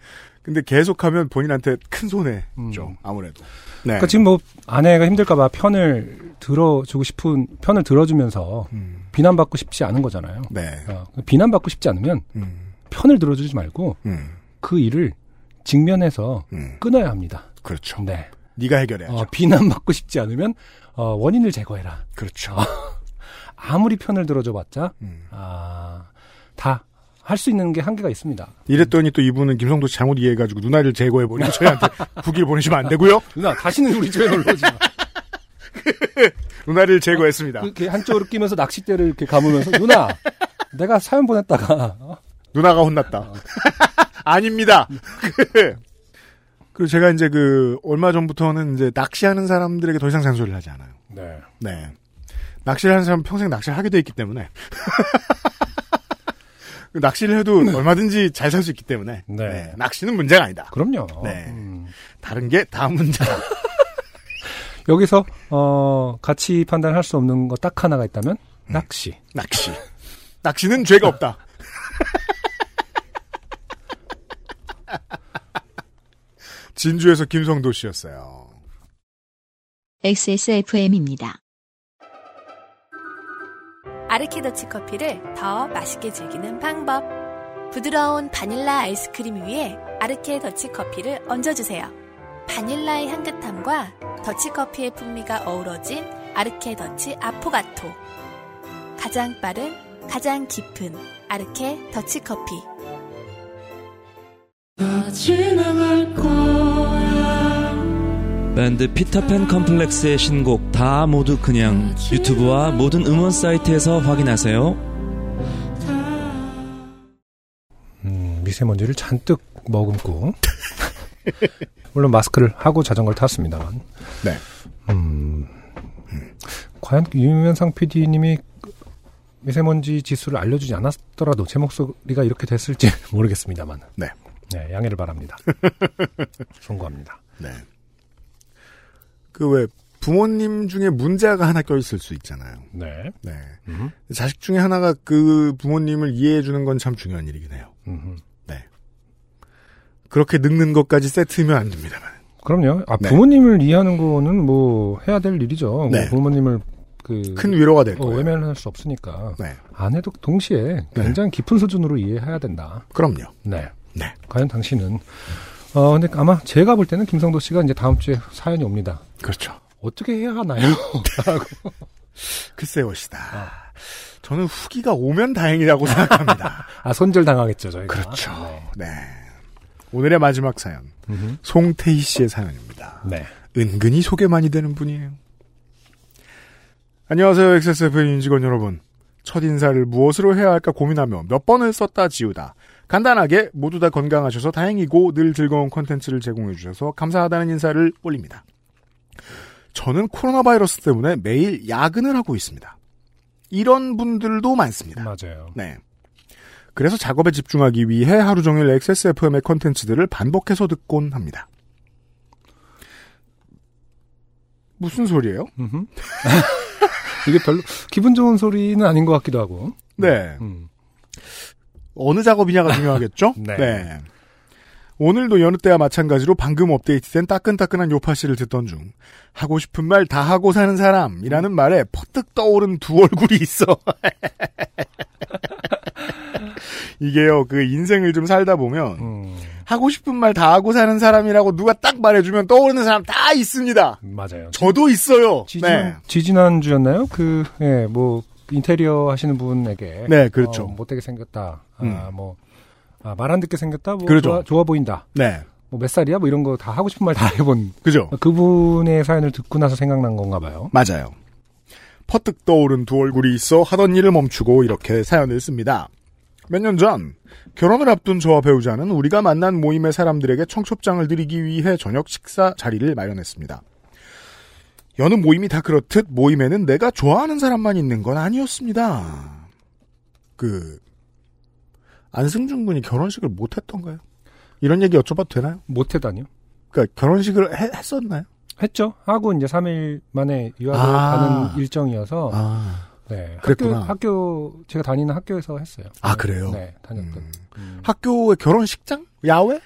[0.46, 2.44] 근데 계속하면 본인한테 큰 손해죠.
[2.58, 2.96] 음.
[3.02, 3.42] 아무래도.
[3.82, 3.94] 네.
[3.94, 9.06] 그러니까 지금 뭐 아내가 힘들까봐 편을 들어주고 싶은 편을 들어주면서 음.
[9.10, 10.42] 비난받고 싶지 않은 거잖아요.
[10.50, 10.84] 네.
[10.88, 12.74] 어, 비난받고 싶지 않으면 음.
[12.90, 14.28] 편을 들어주지 말고 음.
[14.60, 15.12] 그 일을
[15.64, 16.76] 직면해서 음.
[16.78, 17.46] 끊어야 합니다.
[17.62, 18.02] 그렇죠.
[18.02, 18.28] 네.
[18.54, 19.16] 네가 해결해야죠.
[19.16, 20.54] 어, 비난받고 싶지 않으면
[20.96, 22.04] 어, 원인을 제거해라.
[22.14, 22.56] 그렇죠.
[23.56, 25.26] 아무리 편을 들어줘봤자 음.
[25.30, 26.04] 아,
[26.56, 26.82] 다
[27.22, 28.46] 할 수 있는 게 한계가 있습니다.
[28.68, 31.88] 이랬더니 또 이분은 김성도 씨 잘못 이해해가지고 누나를 제거해버리고 저희한테
[32.22, 33.20] 국일 보내시면 안 되고요.
[33.34, 34.70] 누나 다시는 우리 집에 놀러 오지 마.
[36.68, 37.62] 누나를 제거했습니다.
[37.62, 40.06] 이렇게 한쪽으로 끼면서 낚싯대를 이렇게 감으면서 누나
[40.74, 42.16] 내가 사연 보냈다가 어?
[42.54, 43.32] 누나가 혼났다.
[44.24, 44.86] 아닙니다.
[46.76, 50.90] 그리고 제가 이제 그 얼마 전부터는 이제 낚시하는 사람들에게 더 이상 잔소리를 하지 않아요.
[51.08, 51.38] 네.
[51.58, 51.90] 네.
[52.64, 54.50] 낚시를 하는 사람은 평생 낚시를 하게 돼 있기 때문에.
[56.92, 59.22] 낚시를 해도 얼마든지 잘 살 수 있기 때문에.
[59.26, 59.48] 네.
[59.48, 60.64] 네, 낚시는 문제가 아니다.
[60.70, 61.06] 그럼요.
[61.24, 61.46] 네.
[61.48, 61.86] 음.
[62.20, 63.24] 다른 게 다 문제다.
[64.88, 69.16] 여기서 어 가치 판단할 수 없는 거 딱 하나가 있다면 낚시.
[69.34, 69.70] 낚시.
[70.42, 71.38] 낚시는 죄가 없다.
[76.76, 78.50] 진주에서 김성도 씨였어요.
[80.04, 81.40] XSFM입니다.
[84.08, 87.02] 아르케더치 커피를 더 맛있게 즐기는 방법.
[87.72, 91.90] 부드러운 바닐라 아이스크림 위에 아르케 더치 커피를 얹어주세요.
[92.46, 96.04] 바닐라의 향긋함과 더치 커피의 풍미가 어우러진
[96.34, 97.88] 아르케 더치 아포가토.
[98.98, 99.74] 가장 빠른,
[100.08, 100.94] 가장 깊은
[101.28, 102.75] 아르케 더치 커피.
[104.76, 107.72] 다 지나갈 거야
[108.54, 114.72] 밴드 피터팬 컴플렉스의 신곡 다 모두 그냥 유튜브와 모든 음원 사이트에서 확인하세요.
[118.04, 120.32] 음, 미세먼지를 잔뜩 머금고
[121.94, 123.80] 물론 마스크를 하고 자전거를 탔습니다만.
[124.24, 124.36] 네.
[124.90, 125.48] 음,
[126.82, 128.36] 과연 유면상 PD님이
[129.40, 133.80] 미세먼지 지수를 알려주지 않았더라도 제 목소리가 이렇게 됐을지 모르겠습니다만.
[133.96, 134.10] 네.
[134.52, 135.36] 네, 양해를 바랍니다.
[136.60, 137.20] 송구합니다.
[137.38, 137.48] 네.
[139.32, 139.66] 그 왜
[140.00, 142.56] 부모님 중에 문제가 하나 껴있을 수 있잖아요.
[142.72, 143.10] 네.
[143.22, 143.32] 네.
[143.68, 147.72] 음, 자식 중에 하나가 그 부모님을 이해해 주는 건 참 중요한 일이긴 해요.
[147.88, 148.18] 음.
[150.08, 152.08] 그렇게 늙는 것까지 세트면 안 됩니다만.
[152.44, 152.84] 그럼요.
[152.86, 153.08] 아, 네.
[153.08, 155.88] 부모님을 이해하는 거는 뭐 해야 될 일이죠.
[155.90, 156.02] 네.
[156.02, 156.60] 뭐 부모님을
[157.02, 158.16] 그큰 위로가 될 어, 거예요.
[158.18, 159.34] 외면할 수 없으니까.
[159.40, 159.54] 네.
[159.74, 162.86] 아내도 동시에 굉장히 깊은 수준으로 이해해야 된다.
[162.94, 163.16] 그럼요.
[163.42, 163.68] 네.
[163.96, 164.12] 네.
[164.28, 164.98] 과연 당신은
[165.74, 169.00] 어 근데 아마 제가 볼 때는 김성도 씨가 이제 다음 주에 사연이 옵니다.
[169.22, 169.58] 그렇죠.
[169.82, 170.62] 어떻게 해야 하나요?
[171.26, 171.44] 라고.
[172.56, 173.18] 글쎄요시다.
[173.18, 173.50] 아.
[174.22, 176.66] 저는 후기가 오면 다행이라고 생각합니다.
[176.82, 177.94] 아 손절 당하겠죠 저희가.
[177.94, 178.32] 그렇죠.
[178.76, 178.86] 네.
[178.86, 178.90] 네.
[179.92, 180.80] 오늘의 마지막 사연.
[181.08, 181.36] 음흠.
[181.42, 183.02] 송태희 씨의 사연입니다.
[183.04, 183.24] 네.
[183.56, 185.10] 은근히 소개 많이 되는 분이에요.
[187.08, 188.80] 안녕하세요, XSFM 임직원 여러분.
[189.22, 192.54] 첫 인사를 무엇으로 해야 할까 고민하며 몇 번을 썼다 지우다.
[192.88, 198.44] 간단하게 모두 다 건강하셔서 다행이고 늘 즐거운 콘텐츠를 제공해 주셔서 감사하다는 인사를 올립니다.
[199.72, 202.78] 저는 코로나 바이러스 때문에 매일 야근을 하고 있습니다.
[203.50, 205.04] 이런 분들도 많습니다.
[205.04, 205.50] 맞아요.
[205.54, 205.76] 네.
[206.74, 211.48] 그래서 작업에 집중하기 위해 하루 종일 XSFM의 콘텐츠들을 반복해서 듣곤 합니다.
[214.78, 215.46] 무슨 소리예요?
[217.28, 219.72] 이게 별로 기분 좋은 소리는 아닌 것 같기도 하고.
[219.96, 220.36] 네.
[220.40, 220.68] 음.
[221.96, 223.34] 어느 작업이냐가 중요하겠죠?
[223.46, 223.98] 네.
[224.98, 228.92] 오늘도 여느 때와 마찬가지로 방금 업데이트된 따끈따끈한 요파씨를 듣던 중
[229.34, 233.66] 하고 싶은 말 다 하고 사는 사람이라는 말에 퍼뜩 떠오른 두 얼굴이 있어.
[237.00, 239.36] 이게요, 그 인생을 좀 살다 보면 음,
[239.66, 244.00] 하고 싶은 말 다 하고 사는 사람이라고 누가 딱 말해주면 떠오르는 사람 다 있습니다.
[244.02, 244.50] 맞아요.
[244.52, 245.44] 저도 있어요.
[245.46, 245.94] 지지난, 네.
[246.06, 247.06] 지지난 주였나요?
[247.10, 250.06] 그, 예, 뭐, 인테리어 하시는 분에게.
[250.08, 250.64] 네, 그렇죠.
[250.64, 251.62] 어, 못되게 생겼다.
[251.78, 252.14] 아, 음.
[252.14, 252.36] 뭐,
[253.02, 253.96] 아, 말 안 듣게 생겼다?
[253.96, 254.28] 뭐, 그렇죠.
[254.30, 255.06] 좋아, 좋아 보인다.
[255.14, 255.40] 네.
[255.68, 256.18] 뭐, 몇 살이야?
[256.18, 257.74] 뭐, 이런 거 다 하고 싶은 말 다 해본.
[257.82, 258.08] 그죠.
[258.20, 260.70] 그분의 사연을 듣고 나서 생각난 건가 봐요.
[260.72, 261.12] 맞아요.
[262.06, 265.88] 퍼뜩 떠오른 두 얼굴이 있어 하던 일을 멈추고 이렇게 사연을 씁니다.
[266.48, 267.14] 몇 년 전
[267.56, 273.60] 결혼을 앞둔 저와 배우자는 우리가 만난 모임의 사람들에게 청첩장을 드리기 위해 저녁 식사 자리를 마련했습니다.
[275.00, 279.46] 여느 모임이 다 그렇듯 모임에는 내가 좋아하는 사람만 있는 건 아니었습니다.
[280.36, 280.78] 그
[282.20, 283.98] 안승준 군이 결혼식을 못 했던가요?
[284.62, 285.60] 이런 얘기 여쭤봐도 되나요?
[285.66, 286.24] 못해다니요?
[286.70, 288.22] 그러니까 결혼식을 해- 했었나요?
[288.62, 288.94] 했죠.
[289.04, 291.16] 하고 이제 3일 만에 유학을 아.
[291.16, 292.30] 가는 일정이어서.
[292.32, 293.34] 아, 네.
[293.36, 293.80] 학교, 그랬구나.
[293.82, 295.86] 학교, 제가 다니는 학교에서 했어요.
[296.00, 296.16] 아, 네.
[296.16, 296.50] 그래요?
[296.52, 297.12] 네, 다녔던.
[297.18, 297.32] 음.
[297.58, 299.04] 음, 학교의 결혼식장?
[299.26, 299.60] 야외?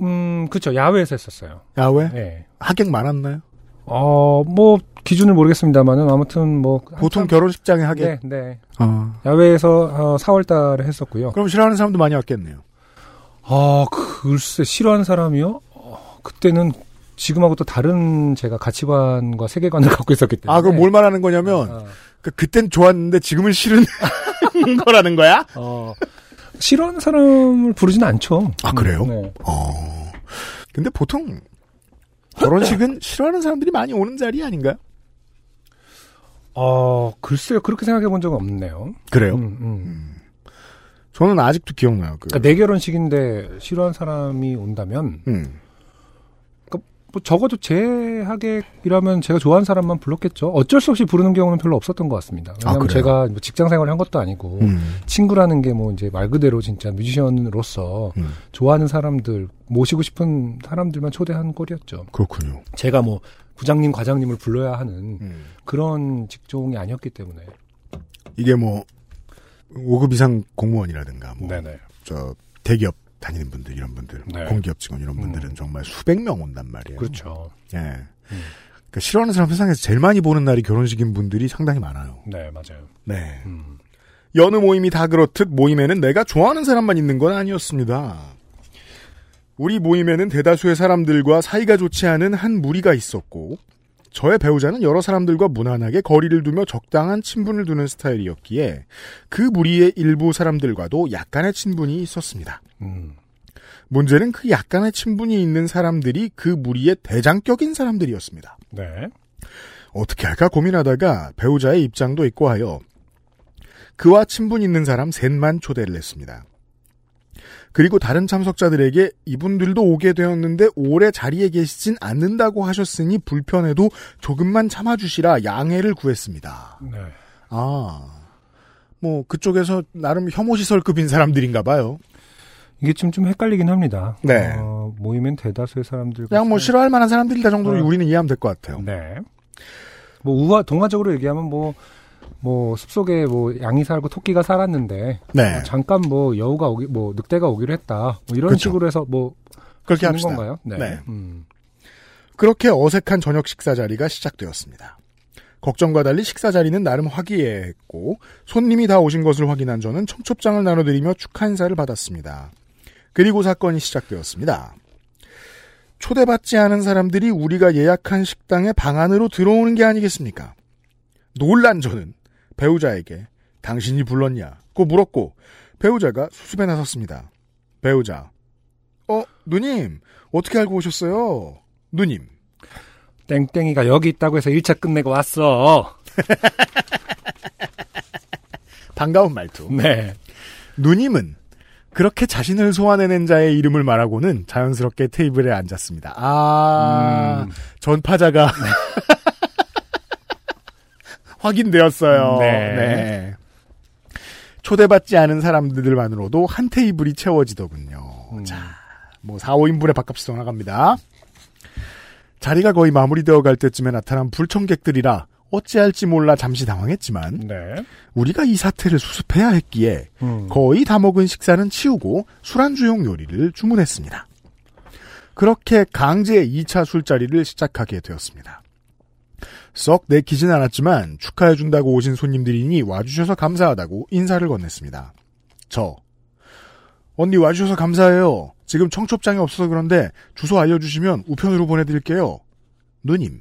[0.00, 0.74] 음, 그쵸.
[0.74, 1.60] 야외에서 했었어요.
[1.78, 2.08] 야외?
[2.10, 2.46] 네.
[2.58, 3.42] 하객 많았나요?
[3.84, 6.80] 어, 뭐, 기준을 모르겠습니다만은 아무튼 뭐.
[6.98, 8.20] 보통 결혼식장에 하객.
[8.22, 8.58] 네, 네.
[8.78, 9.14] 아.
[9.26, 11.32] 야외에서 어, 4월 달에 했었고요.
[11.32, 12.58] 그럼 싫어하는 사람도 많이 왔겠네요.
[13.44, 13.84] 아,
[14.22, 15.60] 글쎄, 싫어하는 사람이요?
[15.74, 16.72] 어, 그때는
[17.16, 20.56] 지금하고 또 다른 제가 가치관과 세계관을 갖고 있었기 때문에.
[20.56, 21.82] 아, 그럼 뭘 말하는 거냐면, 아,
[22.20, 23.84] 그, 그땐 좋았는데 지금은 싫은
[24.86, 25.44] 거라는 거야?
[25.56, 25.94] 어,
[26.60, 28.52] 싫어하는 사람을 부르진 않죠.
[28.62, 29.02] 아, 그래요?
[29.02, 29.32] 음, 네.
[29.44, 30.12] 어.
[30.72, 31.40] 근데 보통,
[32.38, 34.74] 결혼식은 싫어하는 사람들이 많이 오는 자리 아닌가요?
[36.54, 37.60] 어, 글쎄요.
[37.60, 38.94] 그렇게 생각해 본 적은 없네요.
[39.10, 39.34] 그래요?
[39.34, 40.16] 음, 음.
[41.12, 42.16] 저는 아직도 기억나요.
[42.18, 45.60] 그, 그러니까 내 결혼식인데 싫어하는 사람이 온다면, 음.
[47.12, 50.48] 뭐 적어도 제 하객이라면 제가 좋아하는 사람만 불렀겠죠.
[50.48, 52.54] 어쩔 수 없이 부르는 경우는 별로 없었던 것 같습니다.
[52.64, 52.92] 왜냐하면 아?
[52.92, 54.96] 제가 뭐 직장 생활을 한 것도 아니고, 음.
[55.06, 58.30] 친구라는 게 뭐 이제 말 그대로 진짜 뮤지션으로서 음.
[58.52, 62.06] 좋아하는 사람들, 모시고 싶은 사람들만 초대한 꼴이었죠.
[62.12, 62.62] 그렇군요.
[62.76, 63.20] 제가 뭐
[63.56, 65.44] 부장님, 과장님을 불러야 하는 음.
[65.64, 67.42] 그런 직종이 아니었기 때문에.
[68.36, 68.84] 이게 뭐,
[69.74, 71.78] 5급 이상 공무원이라든가, 뭐, 네네.
[72.04, 72.34] 저,
[72.64, 74.44] 대기업 다니는 분들, 이런 분들, 네.
[74.44, 75.54] 공기업 직원 이런 분들은 음.
[75.54, 76.98] 정말 수백 명 온단 말이에요.
[76.98, 77.50] 그렇죠.
[77.72, 77.78] 예.
[77.78, 78.42] 음.
[78.92, 82.18] 그러니까 싫어하는 사람 세상에서 제일 많이 보는 날이 결혼식인 분들이 상당히 많아요.
[82.26, 82.86] 네, 맞아요.
[83.04, 83.40] 네.
[83.46, 83.78] 음.
[84.34, 88.18] 여느 모임이 다 그렇듯 모임에는 내가 좋아하는 사람만 있는 건 아니었습니다.
[89.56, 93.58] 우리 모임에는 대다수의 사람들과 사이가 좋지 않은 한 무리가 있었고
[94.12, 98.84] 저의 배우자는 여러 사람들과 무난하게 거리를 두며 적당한 친분을 두는 스타일이었기에
[99.28, 102.62] 그 무리의 일부 사람들과도 약간의 친분이 있었습니다.
[102.82, 103.14] 음.
[103.88, 108.56] 문제는 그 약간의 친분이 있는 사람들이 그 무리의 대장격인 사람들이었습니다.
[108.70, 109.08] 네.
[109.92, 112.80] 어떻게 할까 고민하다가 배우자의 입장도 있고 하여
[113.96, 116.44] 그와 친분 있는 사람 셋만 초대를 했습니다.
[117.72, 125.94] 그리고 다른 참석자들에게 이분들도 오게 되었는데 오래 자리에 계시진 않는다고 하셨으니 불편해도 조금만 참아주시라 양해를
[125.94, 126.78] 구했습니다.
[126.92, 126.98] 네.
[127.48, 128.06] 아,
[129.00, 131.98] 뭐 그쪽에서 나름 혐오시설급인 사람들인가 봐요.
[132.80, 134.16] 이게 좀, 좀 헷갈리긴 합니다.
[134.22, 134.54] 네.
[134.58, 136.28] 어, 모이면 대다수의 사람들과.
[136.28, 137.84] 그냥 뭐 싫어할 만한 사람들이다 정도로 어.
[137.84, 138.82] 우리는 이해하면 될 것 같아요.
[138.84, 139.16] 네.
[140.22, 141.74] 뭐, 우화, 동화적으로 얘기하면 뭐,
[142.40, 145.20] 뭐, 숲속에 뭐, 양이 살고 토끼가 살았는데.
[145.32, 145.52] 네.
[145.52, 148.20] 뭐 잠깐 뭐, 여우가 오기, 뭐, 늑대가 오기로 했다.
[148.26, 148.70] 뭐 이런 그렇죠.
[148.70, 149.34] 식으로 해서 뭐,
[149.84, 150.28] 그렇게 합시다.
[150.28, 150.58] 건가요?
[150.64, 150.78] 네.
[150.78, 150.98] 네.
[151.08, 151.44] 음.
[152.36, 154.98] 그렇게 어색한 저녁 식사 자리가 시작되었습니다.
[155.60, 161.46] 걱정과 달리 식사 자리는 나름 화기애애했고 손님이 다 오신 것을 확인한 저는 청첩장을 나눠드리며 축하
[161.46, 162.50] 인사를 받았습니다.
[163.12, 164.74] 그리고 사건이 시작되었습니다.
[166.00, 170.54] 초대받지 않은 사람들이 우리가 예약한 식당에 방 안으로 들어오는 게 아니겠습니까?
[171.38, 172.14] 놀란 저는
[172.56, 173.26] 배우자에게
[173.60, 175.34] 당신이 불렀냐고 물었고
[175.78, 177.30] 배우자가 수습에 나섰습니다.
[177.80, 178.30] 배우자,
[179.08, 181.58] 어 누님 어떻게 알고 오셨어요?
[181.90, 182.28] 누님
[183.26, 185.96] 땡땡이가 여기 있다고 해서 1차 끝내고 왔어.
[188.94, 189.68] 반가운 말투.
[189.72, 190.14] 네.
[190.76, 191.36] 누님은
[191.92, 196.14] 그렇게 자신을 소환해낸 자의 이름을 말하고는 자연스럽게 테이블에 앉았습니다.
[196.16, 197.52] 아, 음.
[197.80, 198.50] 전파자가
[201.42, 202.38] 확인되었어요.
[202.40, 202.74] 네.
[202.76, 203.34] 네.
[204.62, 208.28] 초대받지 않은 사람들만으로도 한 테이블이 채워지더군요.
[208.32, 208.44] 음.
[208.44, 208.56] 자,
[209.20, 210.96] 뭐 4, 5인분의 밥값이 더 나갑니다.
[212.40, 217.74] 자리가 거의 마무리되어 갈 때쯤에 나타난 불청객들이라 어찌할지 몰라 잠시 당황했지만 네.
[218.14, 220.48] 우리가 이 사태를 수습해야 했기에 음.
[220.48, 224.26] 거의 다 먹은 식사는 치우고 술안주용 요리를 주문했습니다.
[225.34, 228.61] 그렇게 강제 2차 술자리를 시작하게 되었습니다.
[229.74, 235.10] 썩 내키진 않았지만 축하해준다고 오신 손님들이니 와주셔서 감사하다고 인사를 건넸습니다.
[235.68, 235.96] 저,
[237.16, 238.52] 언니 와주셔서 감사해요.
[238.66, 242.40] 지금 청첩장이 없어서 그런데 주소 알려주시면 우편으로 보내드릴게요.
[243.02, 243.40] 누님,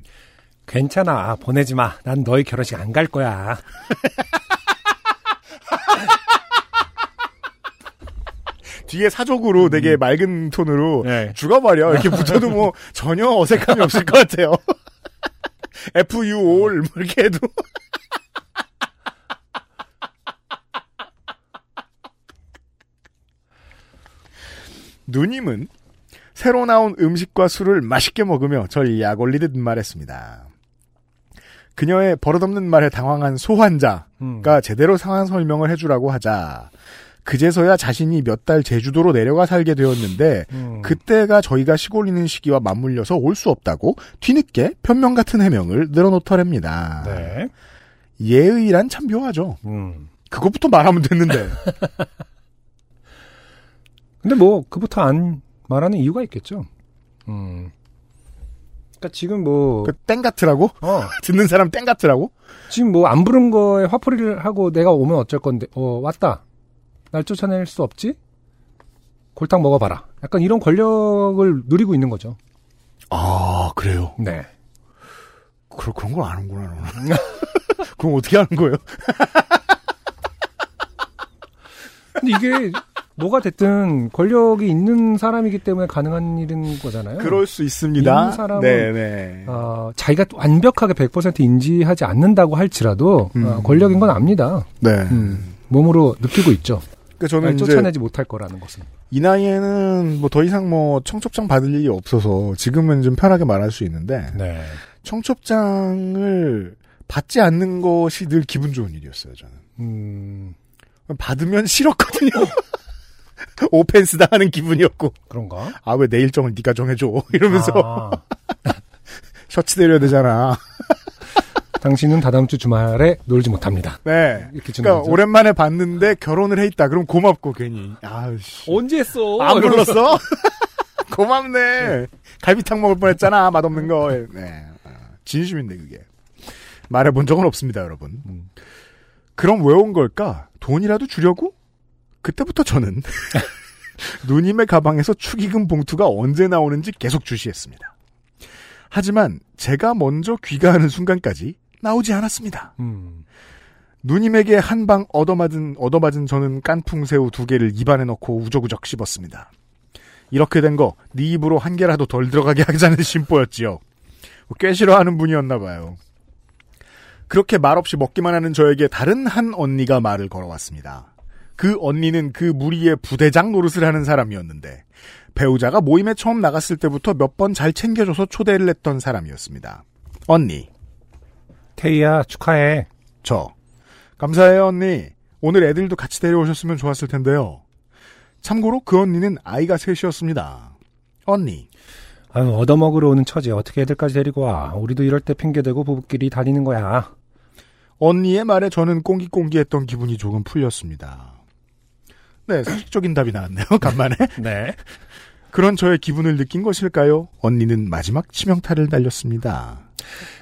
[0.68, 1.36] 괜찮아.
[1.36, 1.96] 보내지 마.
[2.04, 3.58] 난 너희 결혼식 안 갈 거야.
[8.88, 11.32] 뒤에 사족으로 되게 맑은 톤으로 네.
[11.34, 11.94] 죽어버려.
[11.94, 14.54] 이렇게 붙여도 뭐 전혀 어색함이 없을 것 같아요.
[15.96, 17.40] FU all 뭐 이렇게 해도.
[25.08, 25.68] 누님은
[26.34, 30.48] 새로 나온 음식과 술을 맛있게 먹으며 절 약 올리듯 말했습니다.
[31.76, 34.42] 그녀의 버릇없는 말에 당황한 소환자가 음.
[34.64, 36.70] 제대로 상황 설명을 해주라고 하자
[37.32, 40.82] 그제서야 자신이 몇 달 제주도로 내려가 살게 되었는데 음.
[40.82, 47.04] 그때가 저희가 시골이는 시기와 맞물려서 올 수 없다고 뒤늦게 변명 같은 해명을 늘어놓더랍니다.
[47.06, 47.48] 네.
[48.20, 49.56] 예의란 참 묘하죠.
[49.66, 50.10] 음.
[50.30, 51.48] 그것부터 말하면 됐는데.
[54.22, 56.66] 근데 뭐 그부터 안 말하는 이유가 있겠죠.
[57.30, 57.72] 음.
[59.00, 60.66] 그러니까 지금 뭐 그 땡 같으라고?
[60.82, 62.32] 어, 듣는 사람 땡 같으라고?
[62.70, 66.44] 지금 뭐 안 부른 거에 화풀이를 하고 내가 오면 어쩔 건데 어 왔다.
[67.12, 68.16] 날 쫓아낼 수 없지?
[69.34, 70.06] 골탕 먹어봐라.
[70.24, 72.36] 약간 이런 권력을 누리고 있는 거죠.
[73.10, 74.14] 아, 그래요.
[74.18, 74.46] 네.
[75.70, 76.84] 그, 그런 걸 아는구나, 너는.
[77.98, 78.76] 그럼 어떻게 하는 거예요?
[82.14, 82.72] 근데 이게
[83.16, 87.18] 뭐가 됐든 권력이 있는 사람이기 때문에 가능한 일인 거잖아요.
[87.20, 88.22] 그럴 수 있습니다.
[88.24, 89.46] 있는 사람은- 네네.
[89.48, 93.46] 어, 자기가 완벽하게 100% 인지하지 않는다고 할지라도 음.
[93.46, 94.66] 어, 권력인 건 압니다.
[94.82, 94.90] 네.
[94.92, 96.82] 음, 몸으로 느끼고 있죠.
[97.22, 98.84] 그 저는 쫓아내지 못할 거라는 것은.
[99.12, 103.84] 이 나이에는 뭐 더 이상 뭐 청첩장 받을 일이 없어서 지금은 좀 편하게 말할 수
[103.84, 104.62] 있는데 네.
[105.04, 106.76] 청첩장을
[107.08, 109.54] 받지 않는 것이 늘 기분 좋은 일이었어요, 저는.
[109.80, 110.54] 음,
[111.18, 112.32] 받으면 싫었거든요.
[113.72, 115.14] 오펜스 당하는 기분이었고.
[115.28, 115.74] 그런가?
[115.84, 117.12] 아, 왜 내 일정을 네가 정해줘.
[117.34, 118.12] 이러면서 아,
[119.50, 120.58] 셔츠 내려야 되잖아.
[121.82, 123.98] 당신은 다다음 주 주말에 놀지 못합니다.
[124.04, 124.48] 네.
[124.54, 125.12] 이렇게 주는 그러니까 거죠.
[125.12, 126.88] 오랜만에 봤는데 결혼을 해 있다.
[126.88, 127.94] 그럼 고맙고 괜히.
[128.02, 128.72] 아씨.
[128.72, 129.40] 언제 했어?
[129.42, 130.18] 안 불렀어?
[131.16, 132.06] 고맙네.
[132.44, 133.50] 갈비탕 먹을 뻔했잖아.
[133.52, 134.10] 맛없는 거.
[134.32, 134.66] 네.
[134.84, 134.90] 아,
[135.26, 136.02] 진심인데 그게.
[136.90, 138.22] 말해본 적은 없습니다, 여러분.
[138.28, 138.50] 음.
[139.36, 140.50] 그럼 왜 온 걸까?
[140.60, 141.54] 돈이라도 주려고?
[142.22, 143.02] 그때부터 저는
[144.28, 147.96] 누님의 가방에서 축의금 봉투가 언제 나오는지 계속 주시했습니다.
[148.90, 152.74] 하지만 제가 먼저 귀가하는 순간까지 나오지 않았습니다.
[152.80, 153.26] 음.
[154.04, 159.52] 누님에게 한 방 얻어맞은 얻어맞은 저는 깐풍새우 두 개를 입안에 넣고 우적우적 씹었습니다.
[160.32, 163.80] 이렇게 된 거 네 입으로 한 개라도 덜 들어가게 하자는 심보였지요.
[164.60, 165.96] 꽤 싫어하는 분이었나 봐요.
[167.28, 171.14] 그렇게 말없이 먹기만 하는 저에게 다른 한 언니가 말을 걸어왔습니다.
[171.56, 174.84] 그 언니는 그 무리의 부대장 노릇을 하는 사람이었는데
[175.36, 179.84] 배우자가 모임에 처음 나갔을 때부터 몇 번 잘 챙겨줘서 초대를 했던 사람이었습니다.
[180.28, 180.70] 언니,
[181.82, 182.88] 태희야 축하해.
[183.24, 183.50] 저.
[184.20, 185.08] 감사해요, 언니.
[185.42, 187.64] 오늘 애들도 같이 데려오셨으면 좋았을 텐데요.
[188.42, 190.78] 참고로 그 언니는 아이가 셋이었습니다.
[191.26, 191.68] 언니,
[192.34, 194.74] 아유 얻어먹으러 오는 처지 어떻게 애들까지 데리고 와.
[194.76, 197.14] 우리도 이럴 때 핑계대고 부부끼리 다니는 거야.
[197.98, 201.34] 언니의 말에 저는 꽁기꽁기했던 기분이 조금 풀렸습니다.
[202.48, 204.16] 네, 상식적인 답이 나왔네요, 간만에.
[204.40, 204.76] 네.
[205.52, 207.28] 그런 저의 기분을 느낀 것일까요?
[207.40, 209.80] 언니는 마지막 치명타를 날렸습니다.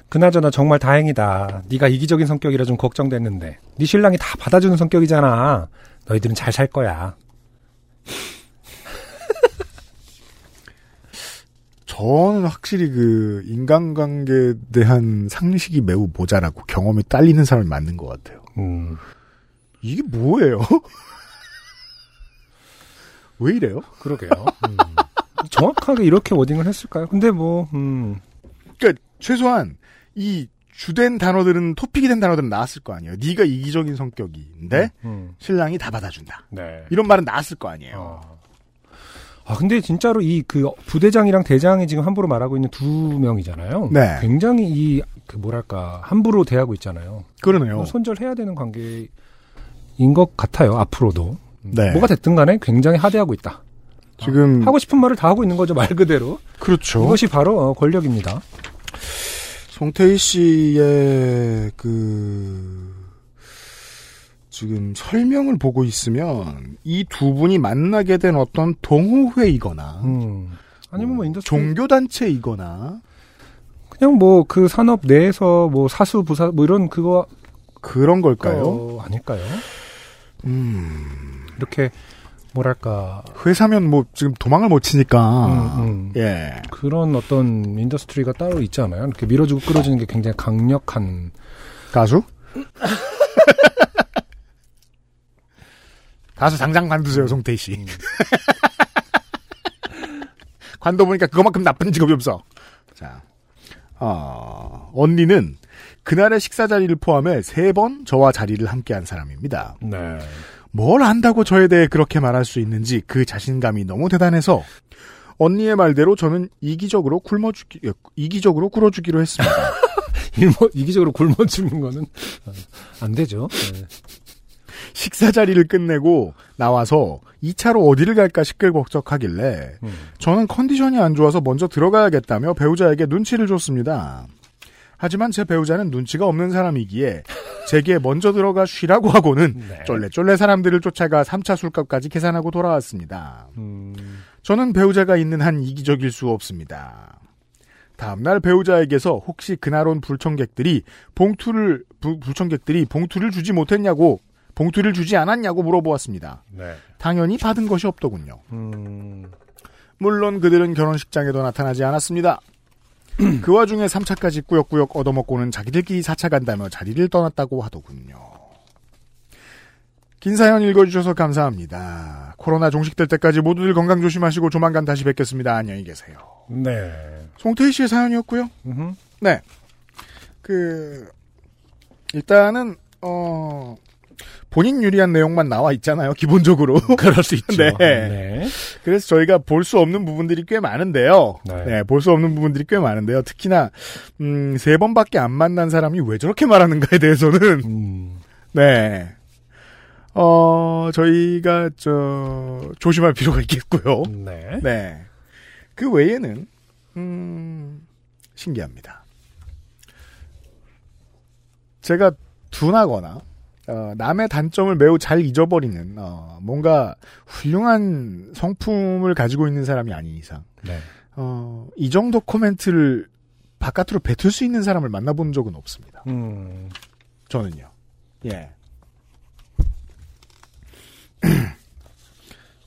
[0.08, 1.62] 그나저나 정말 다행이다.
[1.68, 3.58] 네가 이기적인 성격이라 좀 걱정됐는데.
[3.78, 5.68] 네 신랑이 다 받아주는 성격이잖아.
[6.06, 7.14] 너희들은 잘 살 거야.
[11.86, 18.42] 저는 확실히 그 인간관계에 대한 상식이 매우 모자라고 경험이 딸리는 사람이 맞는 것 같아요.
[18.58, 18.96] 음.
[19.82, 20.60] 이게 뭐예요?
[23.40, 23.80] 왜 이래요?
[24.00, 24.30] 그러게요.
[24.68, 24.76] 음.
[25.50, 27.08] 정확하게 이렇게 워딩을 했을까요?
[27.08, 28.18] 근데 뭐, 음.
[28.78, 29.76] 그러니까 최소한
[30.14, 33.14] 이 주된 단어들은 토픽이 된 단어들은 나왔을 거 아니에요.
[33.22, 35.34] 네가 이기적인 성격인데 음.
[35.38, 36.46] 신랑이 다 받아준다.
[36.50, 36.84] 네.
[36.90, 37.96] 이런 말은 나왔을 거 아니에요.
[37.98, 38.40] 어.
[39.46, 42.86] 아, 근데 진짜로 이 그 부대장이랑 대장이 지금 함부로 말하고 있는 두
[43.18, 43.90] 명이잖아요.
[43.92, 44.18] 네.
[44.20, 47.24] 굉장히 이, 그 뭐랄까, 함부로 대하고 있잖아요.
[47.42, 47.76] 그러네요.
[47.76, 49.08] 뭐 손절해야 되는 관계인
[50.14, 51.36] 것 같아요, 앞으로도.
[51.64, 51.90] 음, 네.
[51.92, 53.62] 뭐가 됐든 간에 굉장히 하대하고 있다.
[54.18, 56.38] 지금 하고 싶은 말을 다 하고 있는 거죠, 말 그대로.
[56.58, 57.04] 그렇죠.
[57.04, 58.42] 이것이 바로 어, 권력입니다.
[59.70, 62.94] 송태희 씨의 그
[64.50, 70.50] 지금 설명을 보고 있으면 이 두 분이 만나게 된 어떤 동호회이거나 음.
[70.90, 73.00] 아니면 뭐 industry 종교 단체이거나
[73.88, 77.24] 그냥 뭐 그 산업 내에서 뭐 사수 부사 뭐 이런 그거
[77.80, 78.64] 그런 걸까요?
[78.66, 79.40] 어, 아닐까요?
[80.44, 81.90] 음, 이렇게
[82.54, 86.12] 뭐랄까 회사면 뭐 지금 도망을 못 치니까 음, 음.
[86.16, 89.04] 예 그런 어떤 industry가 따로 있지 않아요?
[89.04, 91.30] 이렇게 밀어주고 끌어주는 게 굉장히 강력한
[91.92, 92.22] 가수
[96.34, 97.86] 가수 당장 관두세요 송태희 씨 음.
[100.80, 102.42] 관둬 보니까 그거만큼 나쁜 직업이 없어
[102.94, 103.22] 자
[103.98, 105.58] 어, 언니는
[106.02, 109.76] 그날의 식사 자리를 포함해 세 번 저와 자리를 함께한 사람입니다.
[109.82, 110.18] 네.
[110.72, 114.62] 뭘 안다고 저에 대해 그렇게 말할 수 있는지 그 자신감이 너무 대단해서
[115.38, 119.54] 언니의 말대로 저는 이기적으로 굶어주기 예, 이기적으로 꿇어주기로 했습니다.
[120.36, 122.02] 일모, 이기적으로 굶어주는 거는
[122.46, 122.52] 어,
[123.00, 123.48] 안 되죠.
[123.72, 123.86] 네.
[124.92, 129.92] 식사 자리를 끝내고 나와서 2차로 어디를 갈까 시끌벅적하길래 음.
[130.18, 134.26] 저는 컨디션이 안 좋아서 먼저 들어가야겠다며 배우자에게 눈치를 줬습니다.
[135.02, 137.22] 하지만 제 배우자는 눈치가 없는 사람이기에
[137.68, 139.82] 제게 먼저 들어가 쉬라고 하고는 네.
[139.86, 143.48] 쫄래쫄래 사람들을 쫓아가 3차 술값까지 계산하고 돌아왔습니다.
[143.56, 143.94] 음,
[144.42, 147.18] 저는 배우자가 있는 한 이기적일 수 없습니다.
[147.96, 150.82] 다음날 배우자에게서 혹시 그날 온 불청객들이
[151.14, 154.20] 봉투를 부- 불청객들이 봉투를 주지 못했냐고
[154.54, 156.42] 봉투를 주지 않았냐고 물어보았습니다.
[156.52, 156.74] 네.
[156.98, 158.40] 당연히 받은 것이 없더군요.
[158.52, 159.24] 음,
[159.98, 162.40] 물론 그들은 결혼식장에도 나타나지 않았습니다.
[163.42, 168.16] 그 와중에 3차까지 꾸역꾸역 얻어먹고는 자기들끼리 4차 간다며 자리를 떠났다고 하더군요.
[170.20, 172.34] 긴 사연 읽어주셔서 감사합니다.
[172.36, 175.56] 코로나 종식될 때까지 모두들 건강 조심하시고 조만간 다시 뵙겠습니다.
[175.56, 176.18] 안녕히 계세요.
[176.48, 176.92] 네.
[177.38, 178.50] 송태희 씨의 사연이었고요.
[178.66, 178.94] 음흠.
[179.22, 179.40] 네.
[180.42, 181.08] 그
[182.12, 183.76] 일단은 어
[184.50, 186.12] 본인 유리한 내용만 나와 있잖아요.
[186.14, 186.80] 기본적으로.
[186.98, 187.56] 그럴 수 있죠.
[187.56, 187.72] 네.
[187.78, 188.48] 네.
[188.84, 191.38] 그래서 저희가 볼 수 없는 부분들이 꽤 많은데요.
[191.44, 191.64] 네.
[191.64, 193.22] 네, 볼 수 없는 부분들이 꽤 많은데요.
[193.22, 193.70] 특히나
[194.20, 198.18] 음, 세 번밖에 안 만난 사람이 왜 저렇게 말하는가에 대해서는 음,
[198.52, 199.08] 네.
[200.14, 204.02] 어, 저희가 저 조심할 필요가 있겠고요.
[204.10, 204.58] 네.
[204.62, 205.02] 네.
[205.76, 206.46] 그 외에는
[206.96, 207.86] 음,
[208.34, 209.04] 신기합니다.
[211.82, 212.12] 제가
[212.50, 213.20] 둔하거나
[213.70, 216.96] 어, 남의 단점을 매우 잘 잊어버리는 어, 뭔가
[217.26, 220.76] 훌륭한 성품을 가지고 있는 사람이 아닌 이상 네.
[221.14, 223.06] 어, 이 정도 코멘트를
[223.60, 226.02] 바깥으로 뱉을 수 있는 사람을 만나본 적은 없습니다.
[226.08, 226.68] 음,
[227.28, 227.70] 저는요.
[228.26, 228.50] 예.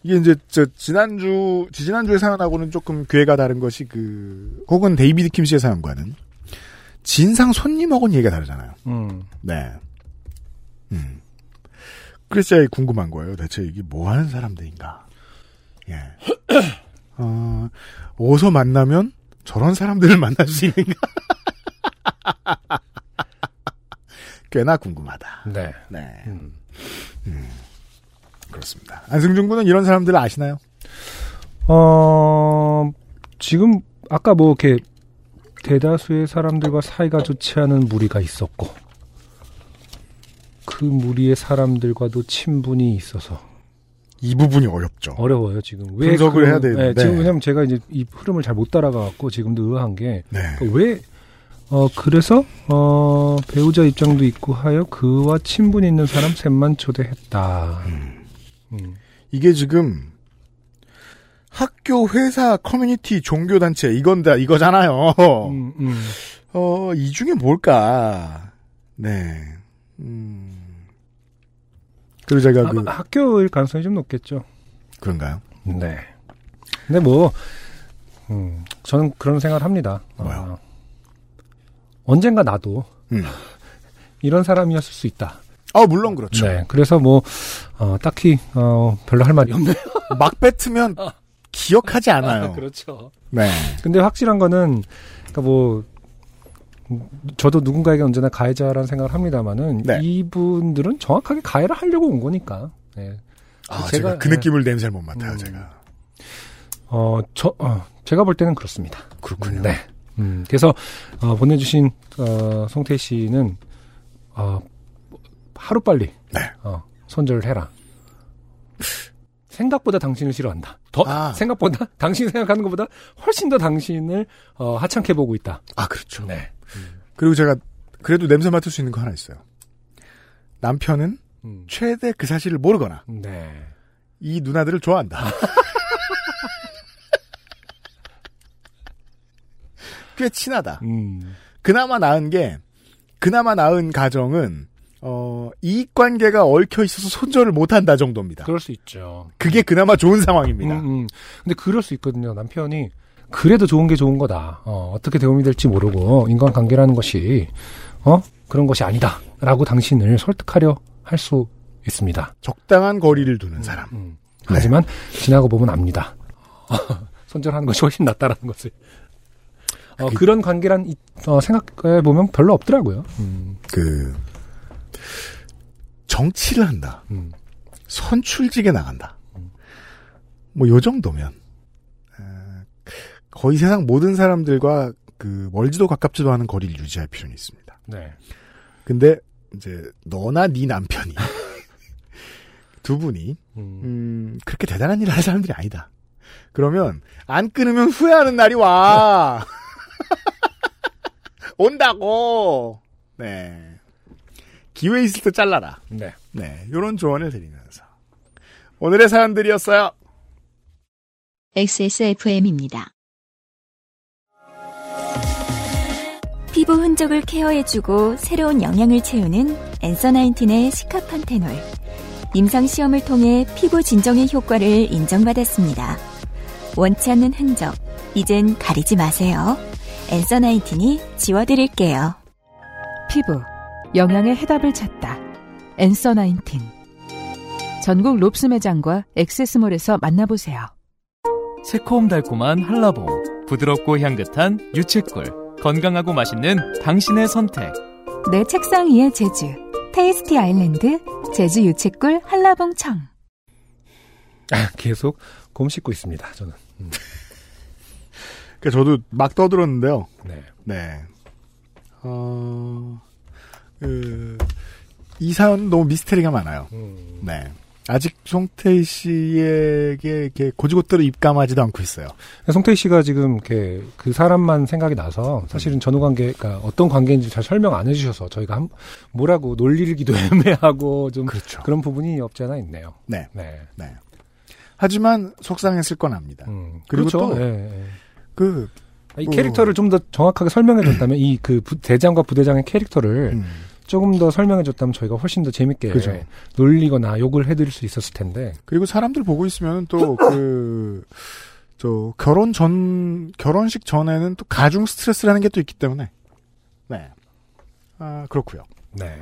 [0.03, 5.59] 이게 이제 저 지난주 지지난주의 사연하고는 조금 궤가 다른 것이 그 혹은 데이비드 킴 씨의
[5.59, 6.15] 사연과는
[7.03, 8.71] 진상 손님하고는 얘기가 다르잖아요.
[8.87, 9.23] 음.
[9.41, 9.71] 네.
[10.93, 11.21] 음.
[12.29, 13.35] 그래서 제가 궁금한 거예요.
[13.35, 15.07] 대체 이게 뭐 하는 사람들인가?
[15.89, 15.99] 예.
[17.17, 17.69] 어,
[18.17, 19.11] 어디서 만나면
[19.43, 20.93] 저런 사람들을 만날 수 있는가?
[24.49, 25.27] 꽤나 궁금하다.
[25.47, 25.73] 네.
[25.89, 26.23] 네.
[26.27, 26.53] 음.
[27.27, 27.49] 음.
[28.51, 29.01] 그렇습니다.
[29.09, 30.57] 안승준 군은 이런 사람들을 아시나요?
[31.67, 32.91] 어,
[33.39, 34.83] 지금, 아까 뭐, 이렇게,
[35.63, 38.67] 대다수의 사람들과 사이가 좋지 않은 무리가 있었고,
[40.65, 43.39] 그 무리의 사람들과도 친분이 있어서.
[44.21, 45.13] 이 부분이 어렵죠.
[45.17, 45.85] 어려워요, 지금.
[45.97, 46.93] 왜 분석을 그- 해야 되는데.
[46.93, 50.39] 네, 지금 왜냐면 제가 이제 이 흐름을 잘 못 따라가갖고 지금도 의아한 게, 네.
[50.59, 50.99] 그 왜,
[51.69, 57.83] 어, 그래서, 어, 배우자 입장도 있고 하여 그와 친분이 있는 사람 셋만 초대했다.
[58.71, 58.93] 음.
[59.31, 60.11] 이게 지금
[61.49, 65.15] 학교, 회사, 커뮤니티, 종교 단체 이건다 이거잖아요.
[65.49, 66.01] 음, 음.
[66.53, 68.51] 어, 이 중에 뭘까?
[68.95, 69.09] 네.
[69.99, 70.52] 음.
[72.25, 74.43] 그리고 제가 그 학교일 가능성이 좀 높겠죠.
[74.99, 75.41] 그런가요?
[75.63, 75.97] 네.
[76.87, 77.31] 근데 뭐,
[78.29, 80.01] 음, 저는 그런 생각을 합니다.
[80.17, 80.57] 뭐요?
[80.57, 80.57] 어,
[82.05, 83.23] 언젠가 나도 음.
[84.21, 85.39] 이런 사람이었을 수 있다.
[85.73, 86.45] 아, 물론 그렇죠.
[86.45, 86.63] 네.
[86.67, 87.21] 그래서 뭐,
[87.79, 89.75] 어, 딱히, 어, 별로 할 말이 없네요.
[90.19, 90.95] 막 뱉으면
[91.51, 92.53] 기억하지 않아요.
[92.53, 93.11] 그렇죠.
[93.31, 93.49] 네.
[93.81, 94.83] 근데 확실한 거는,
[95.23, 95.92] 그니까 뭐, 음,
[97.37, 99.99] 저도 누군가에게 언제나 가해자라는 생각을 합니다만은, 네.
[100.01, 102.69] 이분들은 정확하게 가해를 하려고 온 거니까.
[102.95, 103.15] 네.
[103.69, 104.35] 아, 제가- 제가, 그 네.
[104.35, 105.37] 느낌을 냄새를 못 맡아요, 음.
[105.37, 105.69] 제가.
[106.87, 108.99] 어, 저, 어, 제가 볼 때는 그렇습니다.
[109.21, 109.61] 그렇군요.
[109.61, 109.75] 네.
[110.19, 110.73] 음, 그래서,
[111.21, 113.57] 어, 보내주신, 어, 송태 씨는,
[114.35, 114.59] 어,
[115.55, 116.39] 하루빨리, 네.
[116.63, 117.69] 어, 손절을 해라.
[119.49, 120.79] 생각보다 당신을 싫어한다.
[120.91, 121.31] 더, 아.
[121.33, 122.85] 생각보다, 당신이 생각하는 것보다
[123.25, 124.25] 훨씬 더 당신을,
[124.55, 125.61] 어, 하찮게 보고 있다.
[125.75, 126.25] 아, 그렇죠.
[126.25, 126.49] 네.
[127.15, 127.55] 그리고 제가
[128.01, 129.37] 그래도 냄새 맡을 수 있는 거 하나 있어요.
[130.59, 133.67] 남편은 음, 최대 그 사실을 모르거나 네.
[134.19, 135.25] 이 누나들을 좋아한다.
[140.15, 140.79] 꽤 친하다.
[140.83, 142.59] 음, 그나마 나은 게
[143.19, 144.67] 그나마 나은 가정은
[145.01, 148.45] 어, 이익 관계가 얽혀 있어서 손절을 못 한다 정도입니다.
[148.45, 149.29] 그럴 수 있죠.
[149.37, 150.79] 그게 그나마 좋은 상황입니다.
[150.79, 151.07] 음, 음.
[151.43, 152.33] 근데 그럴 수 있거든요.
[152.33, 152.89] 남편이
[153.33, 154.61] 그래도 좋은 게 좋은 거다.
[154.65, 157.47] 어, 떻게 도움이 될지 모르고 인간관계라는 것이
[158.03, 161.47] 어 그런 것이 아니다라고 당신을 설득하려 할 수
[161.87, 162.35] 있습니다.
[162.41, 163.89] 적당한 거리를 두는 사람.
[163.91, 164.17] 음.
[164.41, 164.45] 네.
[164.55, 166.15] 하지만 지나고 보면 압니다.
[167.27, 168.69] 손절하는 것이 훨씬 낫다라는 것을.
[169.99, 170.95] 어, 그게- 그런 관계란 이-
[171.27, 173.03] 어, 생각해 보면 별로 없더라고요.
[173.19, 174.15] 음, 그
[176.07, 177.03] 정치를 한다.
[177.11, 177.31] 음.
[177.87, 179.17] 선출직에 나간다.
[180.53, 181.33] 뭐 요 정도면 에,
[183.33, 187.79] 거의 세상 모든 사람들과 그 멀지도 가깝지도 않은 거리를 유지할 필요는 있습니다.
[187.87, 188.13] 네.
[188.83, 189.17] 근데
[189.55, 191.15] 이제 너나 네 남편이
[192.83, 193.81] 두 분이 음.
[193.83, 195.89] 음, 그렇게 대단한 일을 할 사람들이 아니다.
[196.51, 199.45] 그러면 안 끊으면 후회하는 날이 와.
[201.57, 202.81] 온다고.
[203.17, 203.79] 네.
[204.73, 205.79] 기회 있을 때 잘라라.
[205.89, 206.13] 네.
[206.31, 206.67] 네.
[206.71, 207.83] 요런 조언을 드리면서
[208.79, 209.91] 오늘의 사연들이었어요.
[211.55, 212.92] XSFM입니다.
[216.63, 221.49] 피부 흔적을 케어해주고 새로운 영양을 채우는 엔서 나인틴의 시카판테놀.
[222.33, 225.97] 임상 시험을 통해 피부 진정의 효과를 인정받았습니다.
[226.77, 227.75] 원치 않는 흔적,
[228.15, 229.57] 이젠 가리지 마세요.
[230.09, 232.13] 엔서 나인틴이 지워드릴게요.
[233.11, 233.41] 피부
[233.93, 235.19] 영양의 해답을 찾다.
[235.77, 236.61] 엔서 나인틴
[237.83, 240.61] 전국 롭스 매장과 액세스몰에서 만나보세요.
[241.65, 247.71] 새콤달콤한 한라봉, 부드럽고 향긋한 유채꿀, 건강하고 맛있는 당신의 선택.
[248.29, 249.45] 내 책상 위의 제주
[249.93, 250.99] 테이스티 아일랜드
[251.33, 252.99] 제주 유채꿀 한라봉청
[254.77, 255.17] 계속
[255.53, 256.33] 곰 씹고 있습니다.
[256.33, 256.53] 저는.
[256.81, 256.91] 음.
[258.59, 260.05] 그 저도 막 떠들었는데요.
[260.25, 260.43] 네.
[260.65, 261.01] 네.
[262.01, 263.01] 어,
[263.79, 264.37] 그,
[265.21, 266.67] 이 사연 너무 미스테리가 많아요.
[266.73, 267.21] 음.
[267.21, 267.49] 네.
[267.89, 272.07] 아직 송태희 씨에게 이렇게 고지고대로 입감하지도 않고 있어요.
[272.51, 277.75] 송태희 씨가 지금 이렇게 그 사람만 생각이 나서 사실은 전후 관계가 어떤 관계인지 잘 설명
[277.75, 278.69] 안 해주셔서 저희가 한,
[279.11, 281.61] 뭐라고 논리기도 애매하고 좀 그렇죠.
[281.63, 282.93] 그런 부분이 없지 않아 있네요.
[283.05, 283.27] 네.
[283.33, 283.59] 네.
[283.75, 283.85] 네.
[284.77, 286.45] 하지만 속상했을 건 압니다.
[286.47, 287.35] 음, 그리고 그렇죠.
[287.35, 287.83] 또 예, 예.
[288.35, 288.69] 그,
[289.19, 293.45] 이 뭐- 캐릭터를 좀 더 정확하게 설명해줬다면 이 그 대장과 부대장의 캐릭터를 음,
[293.93, 296.19] 조금 더 설명해 줬다면 저희가 훨씬 더 재밌게 그죠.
[296.57, 298.53] 놀리거나 욕을 해드릴 수 있었을 텐데.
[298.65, 301.03] 그리고 사람들 보고 있으면 또 그,
[301.77, 306.09] 저, 결혼 전, 결혼식 전에는 또 가중 스트레스라는 게 또 있기 때문에.
[306.87, 307.07] 네.
[307.99, 308.63] 아, 그렇고요
[308.93, 309.15] 네.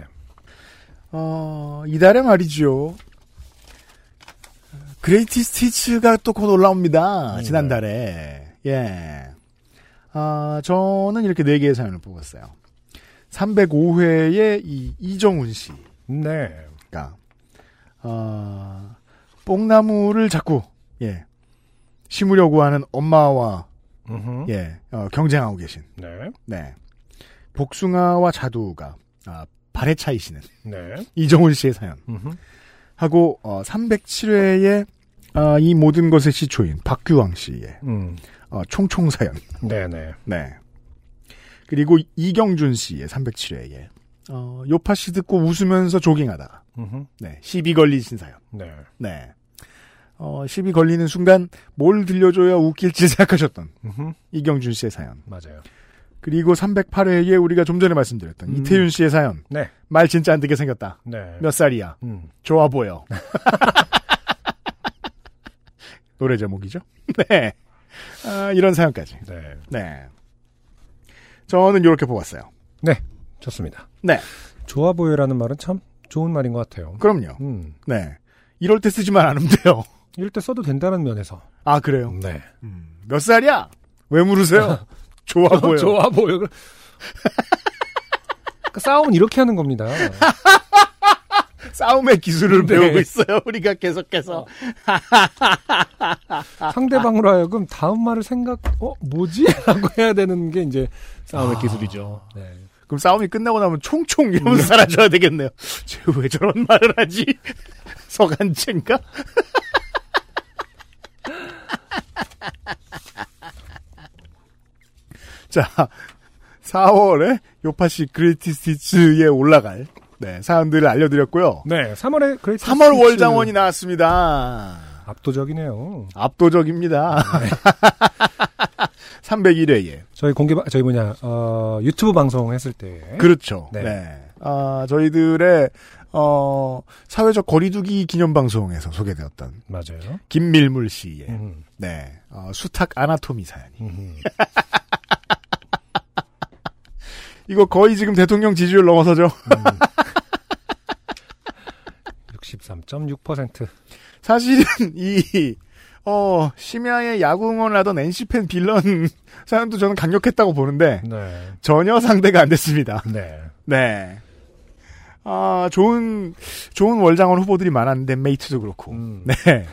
[1.12, 2.96] 어, 이달에 말이죠.
[5.02, 7.36] 그레이티 스티치가 또 곧 올라옵니다.
[7.40, 8.54] 음, 지난달에.
[8.68, 9.26] 예.
[10.14, 12.54] 아, 저는 이렇게 네 개의 사연을 뽑았어요.
[13.32, 15.72] 305회의 이 이정훈 씨.
[16.06, 16.54] 네.
[16.92, 17.16] 가,
[18.04, 18.96] 어,
[19.46, 20.62] 뽕나무를 자꾸,
[21.02, 21.26] 예,
[22.10, 23.66] 심으려고 하는 엄마와,
[24.10, 24.52] 음흠.
[24.52, 26.08] 예, 어, 경쟁하고 계신, 네.
[26.46, 26.76] 네.
[27.54, 28.96] 복숭아와 자두가,
[29.26, 30.78] 아, 발에 차이시는 네.
[31.16, 31.96] 이정훈 씨의 사연.
[32.10, 32.32] 음흠.
[32.96, 34.86] 하고, 어, 307회의,
[35.34, 38.18] 아, 이 모든 것의 시초인 박규왕 씨의, 음.
[38.50, 39.34] 어, 총총 사연.
[39.62, 40.12] 네네.
[40.26, 40.54] 네.
[41.72, 43.88] 그리고 이경준 씨의 307회에,
[44.30, 47.06] 어, 요파 씨 듣고 웃으면서 조깅하다가, 음흠.
[47.22, 48.36] 네, 시비 걸리신 사연.
[48.50, 48.70] 네.
[48.98, 49.32] 네.
[50.18, 54.12] 어, 시비 걸리는 순간 뭘 들려줘야 웃길지 생각하셨던 음흠.
[54.34, 55.24] 이경준 씨의 사연.
[55.26, 55.62] 맞아요.
[56.20, 58.58] 그리고 308회에 우리가 좀 전에 말씀드렸던 음.
[58.58, 59.46] 이태윤 씨의 사연.
[59.50, 59.70] 네.
[59.88, 61.00] 말 진짜 안 듣게 생겼다.
[61.06, 61.38] 네.
[61.40, 61.96] 몇 살이야?
[62.04, 62.28] 음.
[62.44, 63.06] 좋아 보여.
[66.20, 66.80] 노래 제목이죠?
[67.30, 67.54] 네.
[68.26, 69.20] 아, 이런 사연까지.
[69.26, 69.56] 네.
[69.70, 70.06] 네.
[71.52, 72.50] 저는 이렇게 뽑았어요.
[72.82, 73.02] 네.
[73.42, 73.90] 좋습니다.
[74.02, 74.22] 네.
[74.68, 76.94] 좋아 보여라는 말은 참 좋은 말인 것 같아요.
[76.98, 77.36] 그럼요.
[77.42, 77.76] 음.
[77.86, 78.18] 네.
[78.62, 79.84] 이럴 때 쓰지만 않으면 돼요.
[80.16, 81.42] 이럴 때 써도 된다는 면에서.
[81.66, 82.14] 아, 그래요?
[82.22, 82.42] 네.
[83.06, 83.70] 몇 살이야?
[84.10, 84.80] 왜 물으세요?
[85.26, 85.76] 좋아 보여.
[85.76, 86.38] 좋아 보여.
[86.38, 86.50] 그러니까
[88.80, 89.86] 싸움은 이렇게 하는 겁니다.
[91.74, 92.76] 싸움의 기술을 네.
[92.76, 93.42] 배우고 있어요.
[93.46, 94.46] 우리가 계속해서.
[96.74, 99.46] 상대방으로 하여금 다음 말을 생각, 어, 뭐지?
[99.66, 100.88] 라고 해야 되는 게 이제
[101.26, 102.22] 싸움의 기술이죠.
[102.36, 102.42] 네.
[102.88, 105.50] 그럼 싸움이 끝나고 나면 총총 이러면서 사라져야 되겠네요.
[105.86, 107.26] 쟤왜 저런 말을 하지?
[108.10, 109.00] 서간체인가?
[115.48, 115.70] 자,
[116.64, 119.86] 4월에 요팟시 great speech에 올라갈
[120.22, 121.64] 네, 사연들을 알려드렸고요.
[121.66, 123.04] 네, 3월에 great 3월 스피치.
[123.04, 124.78] 월장원이 나왔습니다.
[125.08, 126.10] 압도적이네요.
[126.14, 127.24] 압도적입니다.
[129.24, 130.02] 301회에.
[130.14, 133.02] 저희 공개, 방- 저희 뭐냐, 어, 유튜브 방송 했을 때.
[133.18, 133.70] 그렇죠.
[133.74, 133.82] 네.
[133.82, 134.24] 네.
[134.42, 135.70] 아, 저희들의,
[136.14, 140.20] 어, 사회적 거리두기 기념 방송에서 소개되었던 맞아요.
[140.30, 141.64] 김밀물 씨의, 음.
[141.78, 143.72] 네, 어, 수탉 아나토미 사연이.
[143.82, 144.16] 음.
[147.48, 149.30] 이거 거의 지금 대통령 지지율 넘어서죠?
[152.58, 153.68] 63.6%.
[154.22, 154.64] 사실은
[154.96, 155.56] 이,
[156.06, 158.82] 어, 심야에 야구 응원을 하던 NC팬 빌런
[159.46, 161.50] 사연도 저는 강력했다고 보는데, 네.
[161.62, 163.04] 전혀 상대가 안 됐습니다.
[163.06, 163.40] 네.
[163.66, 164.18] 네.
[165.24, 166.34] 아, 좋은,
[166.74, 168.92] 좋은 월장원 후보들이 많았는데, 메이트도 그렇고.
[168.92, 169.24] 음.
[169.26, 169.68] 네.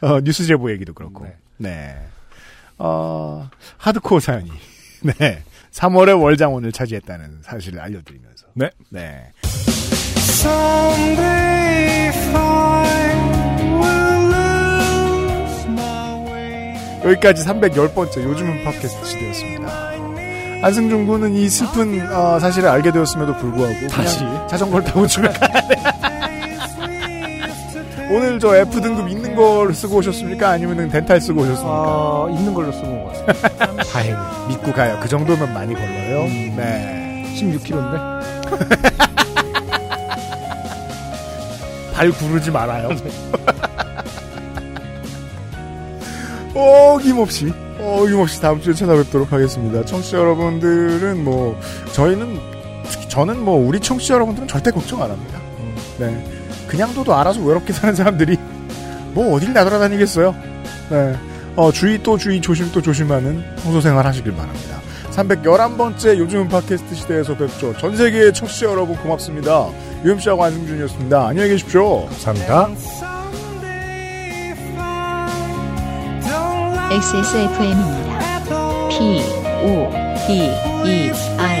[0.00, 1.24] 어, 뉴스 제보 얘기도 그렇고.
[1.24, 1.36] 네.
[1.58, 1.96] 네.
[2.78, 3.48] 어,
[3.78, 4.50] 하드코어 사연이.
[5.02, 5.42] 네.
[5.72, 8.46] 3월에 월장원을 차지했다는 사실을 알려드리면서.
[8.54, 8.70] 네.
[8.90, 9.32] 네.
[17.04, 19.92] 여기까지 310번째 요즘은 팟캐스트 시대였습니다.
[20.62, 24.20] 안승준 군은 이 슬픈 어, 사실을 알게 되었음에도 불구하고 다시?
[24.48, 25.76] 자전거를 타고 집에 가야 돼.
[28.10, 30.48] 오늘 저 F 등급 있는 걸 쓰고 오셨습니까?
[30.50, 31.72] 아니면 덴탈 쓰고 오셨습니까?
[31.72, 33.82] 어, 있는 걸로 쓰고 온 것 같습니다.
[33.92, 34.16] 다행히.
[34.48, 34.98] 믿고 가요.
[35.02, 36.22] 그 정도면 많이 걸려요.
[36.22, 36.54] 음.
[36.56, 37.24] 네.
[37.36, 39.16] 16kg인데?
[41.96, 42.90] 발 구르지 말아요.
[46.54, 49.82] 어김없이 어김없이 다음 주에 찾아뵙도록 하겠습니다.
[49.84, 51.58] 청취자 여러분들은 뭐
[51.94, 52.38] 저희는
[52.84, 55.40] 특히 저는 뭐 우리 청취자 여러분들은 절대 걱정 안 합니다.
[55.98, 56.22] 네.
[56.68, 58.36] 그냥 둬도 알아서 외롭게 사는 사람들이
[59.14, 60.34] 뭐 어딜 나돌아다니겠어요.
[60.90, 61.16] 네.
[61.56, 64.76] 어, 주의 또 주의 조심 또 조심하는 평소 생활 하시길 바랍니다.
[65.16, 67.74] 311번째 요즘 팟캐스트 시대에서 뵙죠.
[67.78, 69.68] 전 세계의 청취자 여러분 고맙습니다.
[70.04, 71.28] 유엠씨하고 안승준이었습니다.
[71.28, 72.04] 안녕히 계십시오.
[72.06, 72.68] 감사합니다.
[76.92, 78.16] XSFM입니다.
[78.90, 79.22] P,
[79.64, 79.90] O,
[80.26, 80.32] D,
[80.84, 81.55] E, R,